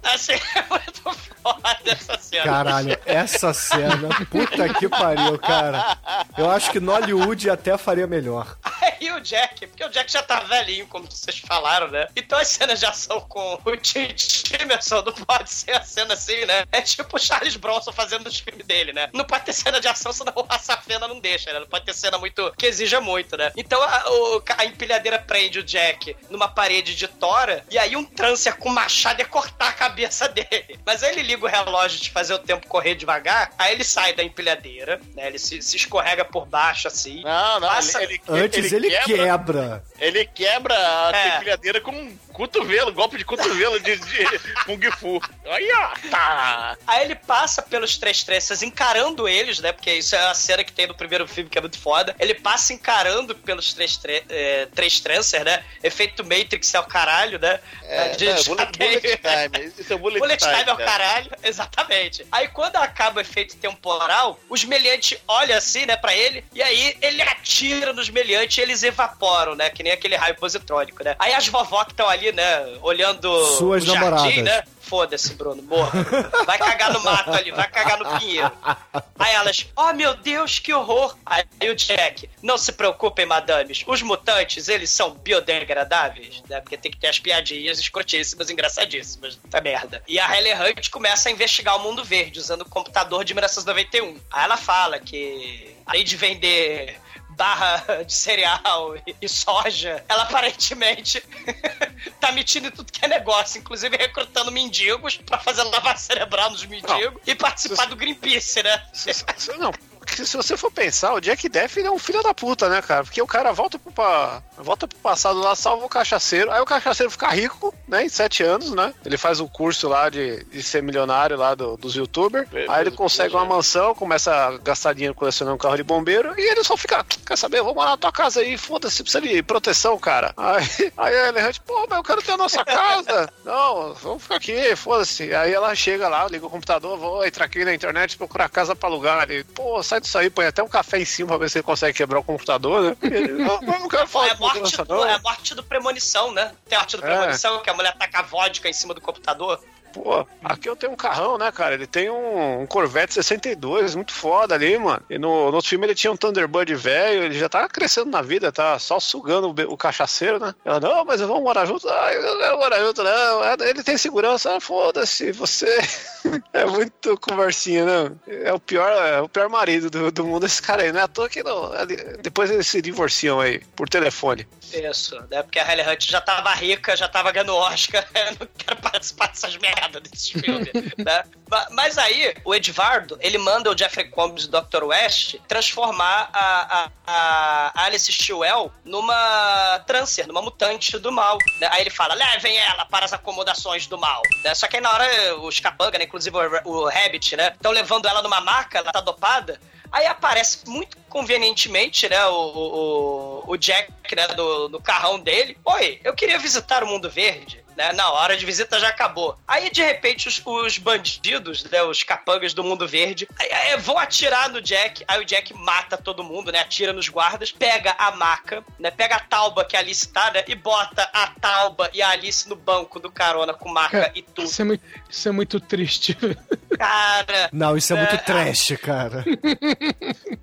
Assim, 0.05 0.33
é 0.55 0.63
muito 0.69 1.31
foda 1.43 1.79
essa 1.85 2.19
cena. 2.19 2.45
Caralho, 2.45 2.99
essa 3.05 3.53
cena, 3.53 4.09
puta 4.31 4.69
que 4.75 4.89
pariu, 4.89 5.39
cara. 5.39 5.99
Eu 6.37 6.51
acho 6.51 6.71
que 6.71 6.81
no 6.81 6.93
Hollywood 6.93 7.51
até 7.51 7.77
faria 7.77 8.07
melhor. 8.07 8.57
Aí 8.81 9.11
o 9.13 9.21
Jack, 9.21 9.67
porque 9.67 9.85
o 9.85 9.89
Jack 9.89 10.11
já 10.11 10.23
tá 10.23 10.41
velhinho, 10.41 10.87
como 10.87 11.11
vocês 11.11 11.39
falaram, 11.39 11.89
né? 11.89 12.07
Então 12.15 12.39
as 12.39 12.49
cenas 12.49 12.79
de 12.79 12.87
ação 12.87 13.21
com 13.23 13.61
o 13.65 13.77
Tim 13.77 14.09
Timerson 14.09 15.03
não 15.03 15.13
pode 15.13 15.51
ser 15.51 15.73
a 15.73 15.83
cena 15.83 16.17
assim, 16.21 16.45
né? 16.45 16.65
É 16.71 16.81
tipo 16.83 17.17
o 17.17 17.19
Charles 17.19 17.57
Bronson 17.57 17.93
fazendo 17.93 18.27
os 18.27 18.39
filmes 18.39 18.67
dele, 18.67 18.93
né? 18.93 19.09
Não 19.13 19.25
pode 19.25 19.45
ter 19.47 19.53
cena 19.53 19.81
de 19.81 19.89
ação, 19.89 20.13
senão 20.13 20.33
a 20.49 20.59
safena 20.59 21.09
não 21.09 21.19
deixa, 21.19 21.53
né? 21.53 21.59
Não 21.61 21.67
pode 21.67 21.85
ter 21.87 21.95
cena 21.95 22.19
muito 22.19 22.53
que 22.57 22.67
exija 22.67 23.01
muito, 23.01 23.37
né? 23.37 23.51
Então 23.57 23.83
a, 23.83 24.05
o- 24.11 24.43
a 24.59 24.65
empilhadeira 24.65 25.19
prende 25.19 25.59
o 25.59 25.63
Jack 25.63 26.17
numa 26.29 26.49
parede 26.49 26.95
de 26.95 27.09
tora 27.09 27.65
e 27.71 27.79
aí 27.79 27.97
um 27.97 28.05
trâncer 28.05 28.57
com 28.57 28.69
machado 28.69 29.21
ia 29.21 29.27
cortar 29.27 29.69
a 29.69 29.73
cabeça 29.73 30.29
dele. 30.31 30.79
Mas 30.85 31.03
aí 31.03 31.13
ele 31.13 31.23
liga 31.23 31.45
o 31.45 31.49
relógio 31.49 31.99
de 32.01 32.11
fazer 32.11 32.35
o 32.35 32.39
tempo 32.39 32.67
correr 32.67 32.95
devagar, 32.95 33.53
aí 33.59 33.73
ele 33.75 33.85
sai 33.85 34.13
da 34.13 34.23
empilhadeira, 34.23 35.01
né? 35.15 35.27
Ele 35.27 35.39
se, 35.39 35.63
se 35.63 35.77
escorrega 35.77 36.25
por 36.25 36.47
baixo 36.47 36.87
assim. 36.89 37.23
Não, 37.23 37.61
não, 37.61 37.69
Passa- 37.69 38.03
ele, 38.03 38.21
ele, 38.29 38.41
Antes 38.43 38.73
ele, 38.73 38.91
quebra. 39.05 39.83
Ele 39.99 40.25
quebra 40.27 40.75
a 40.77 41.13
É. 41.17 41.37
empilhadeira 41.37 41.81
com 41.81 41.91
um 41.93 42.17
cotovelo, 42.41 42.93
golpe 42.93 43.19
de 43.19 43.25
cotovelo 43.25 43.79
de, 43.81 43.97
de 43.97 44.39
Kung 44.65 44.81
Fu. 44.93 45.21
Aí, 45.47 45.69
ó, 45.73 46.09
tá. 46.11 46.77
Aí 46.87 47.05
ele 47.05 47.15
passa 47.15 47.61
pelos 47.61 47.99
três 47.99 48.23
tranças 48.25 48.63
encarando 48.63 49.29
eles, 49.29 49.59
né? 49.61 49.73
Porque 49.73 49.93
isso 49.93 50.17
é 50.17 50.27
a 50.27 50.35
cena 50.35 50.65
que 50.65 50.73
tem 50.73 50.87
no 50.87 50.95
primeiro 50.95 51.29
filme 51.29 51.51
que 51.51 51.59
é 51.59 51.61
muito 51.61 51.79
foda. 51.79 52.17
Ele 52.19 52.35
passa 52.35 52.73
encarando 52.73 53.35
pelos 53.35 53.75
três, 53.75 53.97
tre- 53.99 54.25
é, 54.29 54.67
três 54.75 55.01
tranças, 55.01 55.45
né? 55.45 55.63
Efeito 55.83 56.25
Matrix 56.25 56.73
é 56.75 56.81
o 56.81 56.85
caralho, 56.85 57.39
né? 57.39 57.61
É, 57.83 57.99
A 58.01 58.09
gente 58.13 58.29
é, 58.29 58.43
bullet, 58.45 58.79
bullet 58.79 59.01
time. 59.19 59.73
Isso 59.79 59.93
é 59.93 59.97
bullet, 59.97 60.19
Bullet 60.21 60.39
time 60.43 60.55
é 60.55 60.73
o 60.73 60.77
cara. 60.77 60.85
caralho, 60.85 61.31
exatamente. 61.45 62.27
Aí 62.33 62.49
quando 62.49 62.77
acaba 62.77 63.19
o 63.19 63.21
efeito 63.21 63.57
temporal, 63.57 64.41
os 64.49 64.65
meliantes 64.65 65.19
olham 65.29 65.59
assim, 65.59 65.85
né, 65.85 65.97
pra 65.97 66.15
ele, 66.17 66.45
e 66.55 66.63
aí 66.63 66.97
ele 67.03 67.21
atira 67.23 67.93
nos 67.93 68.09
meliantes 68.09 68.57
e 68.57 68.61
eles 68.63 68.83
evaporam, 68.83 69.55
né, 69.55 69.69
que 69.71 69.83
nem 69.83 69.93
aquele 69.93 70.17
raio 70.17 70.35
positrônico, 70.37 71.03
né. 71.05 71.17
Aí 71.19 71.35
as 71.35 71.47
vovó 71.49 71.85
que 71.85 71.91
estão 71.93 72.09
ali, 72.09 72.30
né, 72.33 72.79
olhando 72.83 73.29
Suas 73.57 73.83
o 73.83 73.87
jardim, 73.87 74.05
namoradas. 74.05 74.45
né, 74.45 74.63
foda-se, 74.81 75.35
Bruno, 75.35 75.63
morra. 75.63 76.05
Vai 76.45 76.59
cagar 76.59 76.93
no 76.93 77.01
mato 77.05 77.31
ali, 77.31 77.53
vai 77.53 77.69
cagar 77.71 77.99
no 77.99 78.19
pinheiro. 78.19 78.51
Aí 79.19 79.35
elas, 79.35 79.67
oh 79.77 79.93
meu 79.93 80.15
Deus, 80.17 80.59
que 80.59 80.73
horror. 80.75 81.17
Aí 81.25 81.45
o 81.71 81.75
Jack, 81.77 82.29
não 82.43 82.59
se 82.59 82.73
preocupem, 82.73 83.25
madames, 83.25 83.85
os 83.87 84.03
mutantes, 84.03 84.69
eles 84.69 84.91
são 84.91 85.11
biodegradáveis, 85.11 86.43
né? 86.49 86.61
Porque 86.61 86.77
tem 86.77 86.91
que 86.91 86.99
ter 86.99 87.07
as 87.09 87.21
piadinhas 87.21 87.79
escrotíssimas, 87.79 88.51
engraçadíssimas. 88.51 89.39
Tá 89.49 89.61
merda. 89.61 90.03
E 90.09 90.19
a 90.19 90.37
Helen 90.37 90.55
Hunt 90.55 90.91
começa 90.91 91.29
a 91.29 91.33
investigar 91.33 91.77
o 91.77 91.81
mundo 91.81 92.05
verde, 92.05 92.41
usando 92.41 92.63
o 92.63 92.69
computador 92.69 93.25
de 93.25 93.33
1991. 93.33 94.17
Aí 94.31 94.45
ela 94.45 94.57
fala 94.57 94.99
que, 94.99 95.77
além 95.87 96.05
de 96.05 96.17
vender 96.17 96.99
barra 97.41 98.05
de 98.05 98.13
cereal 98.13 98.95
e- 99.19 99.27
soja, 99.27 100.05
ela 100.07 100.25
aparentemente 100.25 101.23
tá 102.21 102.33
metindo 102.33 102.67
em 102.67 102.71
tudo 102.71 102.93
que 102.93 103.03
é 103.03 103.09
negócio, 103.09 103.59
inclusive 103.59 103.97
recrutando 103.97 104.53
mendigos 104.53 105.17
pra 105.17 105.39
fazer 105.39 105.63
lavagem 105.63 106.01
cerebral 106.01 106.51
nos 106.51 106.67
mendigos 106.67 107.23
e 107.27 107.35
participar 107.35 107.87
do 107.87 107.97
Greenpeace, 107.97 108.63
né? 108.63 108.83
Não, 109.59 109.73
porque 110.11 110.27
se 110.27 110.37
você 110.37 110.57
for 110.57 110.71
pensar, 110.71 111.15
o 111.15 111.21
Jack 111.21 111.49
ele 111.77 111.87
é 111.87 111.91
um 111.91 111.99
filho 111.99 112.23
da 112.23 112.35
puta, 112.35 112.69
né, 112.69 112.83
cara? 112.83 113.05
Porque 113.05 113.21
o 113.23 113.27
cara 113.27 113.53
volta 113.53 113.79
pro, 113.79 113.93
pa- 113.93 114.43
volta 114.59 114.87
pro 114.89 114.99
passado 114.99 115.39
lá, 115.39 115.55
salva 115.55 115.85
o 115.87 115.89
cachaceiro, 115.89 116.51
aí 116.51 116.61
o 116.61 116.65
cachaceiro 116.67 117.11
fica 117.11 117.29
rico, 117.29 117.73
né, 117.89 118.05
em 118.05 118.09
sete 118.09 118.43
anos, 118.43 118.73
né? 118.73 118.93
Ele 119.05 119.17
faz 119.17 119.41
o 119.41 119.49
curso 119.49 119.89
lá 119.89 120.09
de, 120.11 120.45
de 120.45 120.63
ser 120.63 120.83
milionário 120.83 121.37
lá 121.37 121.55
do- 121.55 121.77
dos 121.77 121.95
youtubers, 121.95 122.49
aí 122.69 122.81
ele 122.83 122.91
consegue 122.91 123.35
uma 123.35 123.45
mansão, 123.45 123.95
começa 123.95 124.35
a 124.35 124.59
gastar 124.59 124.93
dinheiro 124.95 125.15
colecionando 125.15 125.55
um 125.55 125.59
carro 125.59 125.77
de 125.77 125.83
bombeiro, 125.83 126.35
e 126.39 126.51
ele 126.51 126.65
só 126.65 126.77
fica, 126.77 127.05
quer 127.27 127.39
saber, 127.39 127.63
vou 127.63 127.75
morar 127.75 127.91
na 127.91 127.97
tua 127.97 128.13
casa 128.13 128.41
aí, 128.41 128.57
foda-se, 128.59 129.03
precisa 129.03 129.21
de 129.23 129.43
proteção, 129.43 129.97
cara. 129.99 130.33
Aí, 130.37 130.93
aí 130.97 131.15
a 131.17 131.29
Ellen 131.29 131.47
Hunt, 131.47 131.59
pô, 131.67 131.87
mas 131.89 131.99
eu 131.99 132.05
quero 132.05 132.23
ter 132.23 132.33
a 132.33 132.37
nossa 132.37 132.65
casa. 132.65 133.29
Não, 133.45 133.95
vamos 133.95 134.23
ficar 134.23 134.37
aqui, 134.37 134.75
foda-se. 134.77 135.35
Aí 135.35 135.53
ela 135.53 135.75
chega 135.75 136.09
lá, 136.09 136.27
liga 136.29 136.47
o 136.47 136.51
computador, 136.51 136.99
vou 136.99 137.25
entrar 137.25 137.45
aqui 137.47 137.65
na 137.65 137.75
internet 137.75 138.17
procurar 138.17 138.49
casa 138.49 138.75
pra 138.75 138.89
alugar. 138.89 139.31
Ele, 139.31 139.45
pô, 139.45 139.83
sai 139.83 140.00
disso 140.01 140.19
aí, 140.19 140.29
põe 140.31 140.47
até 140.47 140.63
um 140.63 140.69
café 140.69 140.99
em 140.99 141.05
cima 141.05 141.29
pra 141.29 141.39
ver 141.39 141.51
se 141.51 141.59
ele 141.59 141.63
consegue 141.63 141.97
quebrar 141.97 142.19
o 142.19 142.25
computador, 142.25 142.83
né? 142.83 142.97
Eu 143.03 143.79
não 143.79 143.89
quero 143.89 144.07
falar 144.07 144.29
É 144.29 144.31
a 144.33 144.37
morte, 144.37 144.77
do, 144.77 144.85
não. 144.87 145.07
é 145.07 145.15
a 145.15 145.19
morte 145.19 145.55
do 145.55 145.63
premonição, 145.63 146.33
né? 146.33 146.53
Tem 146.69 146.77
a 146.77 146.81
morte 146.81 146.97
do 146.97 147.05
É. 147.05 147.07
premonição, 147.07 147.61
que 147.61 147.71
a 147.71 147.75
mulher 147.75 147.97
taca 147.97 148.23
vodka 148.23 148.69
em 148.69 148.73
cima 148.73 148.95
do 148.95 149.01
computador. 149.01 149.63
Pô, 149.93 150.27
aqui 150.45 150.69
eu 150.69 150.77
tenho 150.77 150.93
um 150.93 150.97
carrão, 150.97 151.37
né, 151.37 151.51
cara? 151.51 151.75
Ele 151.75 151.87
tem 151.87 152.09
um, 152.11 152.63
um 152.63 152.67
Corvette 152.67 153.15
62, 153.15 153.95
muito 153.95 154.13
foda 154.13 154.55
ali, 154.55 154.79
mano. 154.79 155.03
E 155.11 155.19
no, 155.19 155.49
no 155.51 155.55
outro 155.57 155.69
filme 155.69 155.87
ele 155.87 155.95
tinha 155.95 156.13
um 156.13 156.17
Thunderbird 156.17 156.75
velho, 156.75 157.25
ele 157.25 157.39
já 157.39 157.49
tá 157.49 157.69
crescendo 157.69 158.11
na 158.11 158.23
vida, 158.23 158.53
tá 158.53 158.79
só 158.79 159.01
sugando 159.01 159.49
o, 159.49 159.73
o 159.73 159.77
cachaceiro, 159.77 160.39
né? 160.39 160.55
Ela, 160.65 160.79
não, 160.81 161.05
mas 161.05 161.21
vamos 161.21 161.43
morar 161.43 161.67
junto. 161.67 161.89
Ah, 161.89 162.13
eu 162.13 162.23
não 162.23 162.39
quero 162.41 162.59
morar 162.59 162.79
junto, 162.81 163.03
não. 163.03 163.43
Ah, 163.43 163.57
Ele 163.61 163.83
tem 163.83 163.97
segurança, 163.99 164.57
ah, 164.57 164.61
foda-se, 164.61 165.33
você. 165.33 165.79
é 166.53 166.65
muito 166.67 167.17
conversinha, 167.19 167.85
né? 167.85 168.13
É 168.45 168.53
o 168.53 168.61
pior, 168.61 168.91
é 168.91 169.21
o 169.21 169.29
pior 169.29 169.49
marido 169.49 169.91
do, 169.91 170.11
do 170.13 170.25
mundo, 170.25 170.47
esse 170.47 170.61
cara 170.63 170.83
aí, 170.83 170.93
né? 170.93 171.03
À 171.03 171.09
toa 171.09 171.29
que 171.29 171.43
não. 171.43 171.73
ali- 171.73 171.97
Depois 172.23 172.51
eles 172.51 172.67
se 172.67 172.81
divorciam 172.81 173.41
aí, 173.41 173.59
por 173.75 173.89
telefone. 173.89 174.47
Isso, 174.73 175.17
né? 175.31 175.43
Porque 175.43 175.59
a 175.59 175.65
Halle 175.65 175.83
Hunt 175.83 176.07
já 176.09 176.21
tava 176.21 176.53
rica, 176.55 176.95
já 176.97 177.09
tava 177.09 177.33
ganhando 177.33 177.55
Oscar. 177.57 178.07
Eu 178.15 178.37
não 178.41 178.49
quero 178.57 178.77
participar 178.81 179.29
dessas 179.29 179.57
merdas 179.57 179.80
desse 179.89 180.33
filme, 180.41 180.71
né? 180.99 181.25
Ma- 181.49 181.67
Mas 181.71 181.97
aí, 181.99 182.35
o 182.45 182.55
Edvardo, 182.55 183.17
ele 183.21 183.39
manda 183.39 183.71
o 183.71 183.77
Jeffrey 183.77 184.09
Combs 184.09 184.45
e 184.45 184.49
o 184.49 184.51
Dr. 184.61 184.85
West 184.85 185.37
transformar 185.49 186.29
a, 186.33 186.91
a, 187.07 187.73
a 187.75 187.85
Alice 187.85 188.13
Stewell 188.13 188.73
numa 188.85 189.79
trâncer, 189.87 190.27
numa 190.27 190.43
mutante 190.43 190.99
do 190.99 191.11
mal. 191.11 191.39
né? 191.59 191.69
Aí 191.73 191.83
ele 191.83 191.91
fala, 191.91 192.15
levem 192.15 192.57
ela 192.59 192.85
para 192.85 193.05
as 193.05 193.13
acomodações 193.13 193.87
do 193.87 193.97
mal. 193.99 194.23
né? 194.45 194.55
Só 194.55 194.67
que 194.69 194.77
aí 194.77 194.83
na 194.83 194.93
hora, 194.93 195.37
os 195.39 195.59
capanga, 195.61 195.99
né? 195.99 196.05
Inclusive 196.05 196.37
o, 196.37 196.69
o 196.69 196.89
Rabbit, 196.89 197.37
né? 197.37 197.49
Estão 197.55 197.73
levando 197.73 198.07
ela 198.07 198.23
numa 198.23 198.41
maca, 198.41 198.79
ela 198.79 198.93
tá 198.93 199.01
dopada. 199.01 199.61
Aí 199.93 200.07
aparece 200.07 200.69
muito 200.69 200.97
convenientemente, 201.09 202.09
né, 202.09 202.25
o, 202.27 202.33
o, 202.35 203.45
o 203.53 203.57
Jack, 203.57 203.91
né, 204.15 204.29
do, 204.29 204.69
do 204.69 204.81
carrão 204.81 205.19
dele. 205.19 205.59
Oi, 205.65 206.01
eu 206.05 206.15
queria 206.15 206.39
visitar 206.39 206.85
o 206.85 206.87
mundo 206.87 207.11
verde. 207.11 207.65
Né? 207.81 207.93
Não, 207.95 208.05
a 208.05 208.21
hora 208.21 208.37
de 208.37 208.45
visita 208.45 208.79
já 208.79 208.89
acabou. 208.89 209.37
Aí, 209.49 209.71
de 209.71 209.83
repente, 209.83 210.29
os, 210.29 210.41
os 210.45 210.77
bandidos, 210.79 211.65
né? 211.65 211.83
Os 211.83 212.03
capangas 212.03 212.53
do 212.53 212.63
mundo 212.63 212.87
verde, 212.87 213.27
aí, 213.39 213.51
aí 213.53 213.77
vão 213.79 213.99
atirar 213.99 214.51
no 214.51 214.61
Jack. 214.61 215.03
Aí 215.09 215.21
o 215.21 215.25
Jack 215.25 215.55
mata 215.55 215.97
todo 215.97 216.23
mundo, 216.23 216.53
né? 216.53 216.61
Atira 216.61 216.93
nos 216.93 217.09
guardas, 217.09 217.51
pega 217.51 217.95
a 217.99 218.11
maca, 218.13 218.63
né? 218.79 218.91
Pega 218.91 219.17
a 219.17 219.21
tauba 219.21 219.65
que 219.65 219.77
a 219.77 219.81
Alice 219.81 220.07
tá, 220.09 220.31
né? 220.31 220.45
E 220.47 220.55
bota 220.55 221.09
a 221.13 221.29
tauba 221.29 221.91
e 221.95 222.03
a 222.03 222.11
Alice 222.11 222.49
no 222.49 222.57
banco 222.57 223.01
do 223.01 223.11
carona 223.11 223.55
com 223.55 223.69
maca 223.71 224.01
Cara, 224.01 224.13
e 224.15 224.23
tudo. 224.23 224.45
Isso 224.47 224.61
é 224.61 224.65
muito, 224.65 224.85
isso 225.09 225.29
é 225.29 225.33
muito 225.33 225.59
triste. 225.61 226.17
Cara, 226.79 227.49
Não, 227.53 227.77
isso 227.77 227.93
é 227.93 227.97
muito 227.97 228.15
É, 228.15 228.19
trash, 228.19 228.73
cara. 228.83 229.25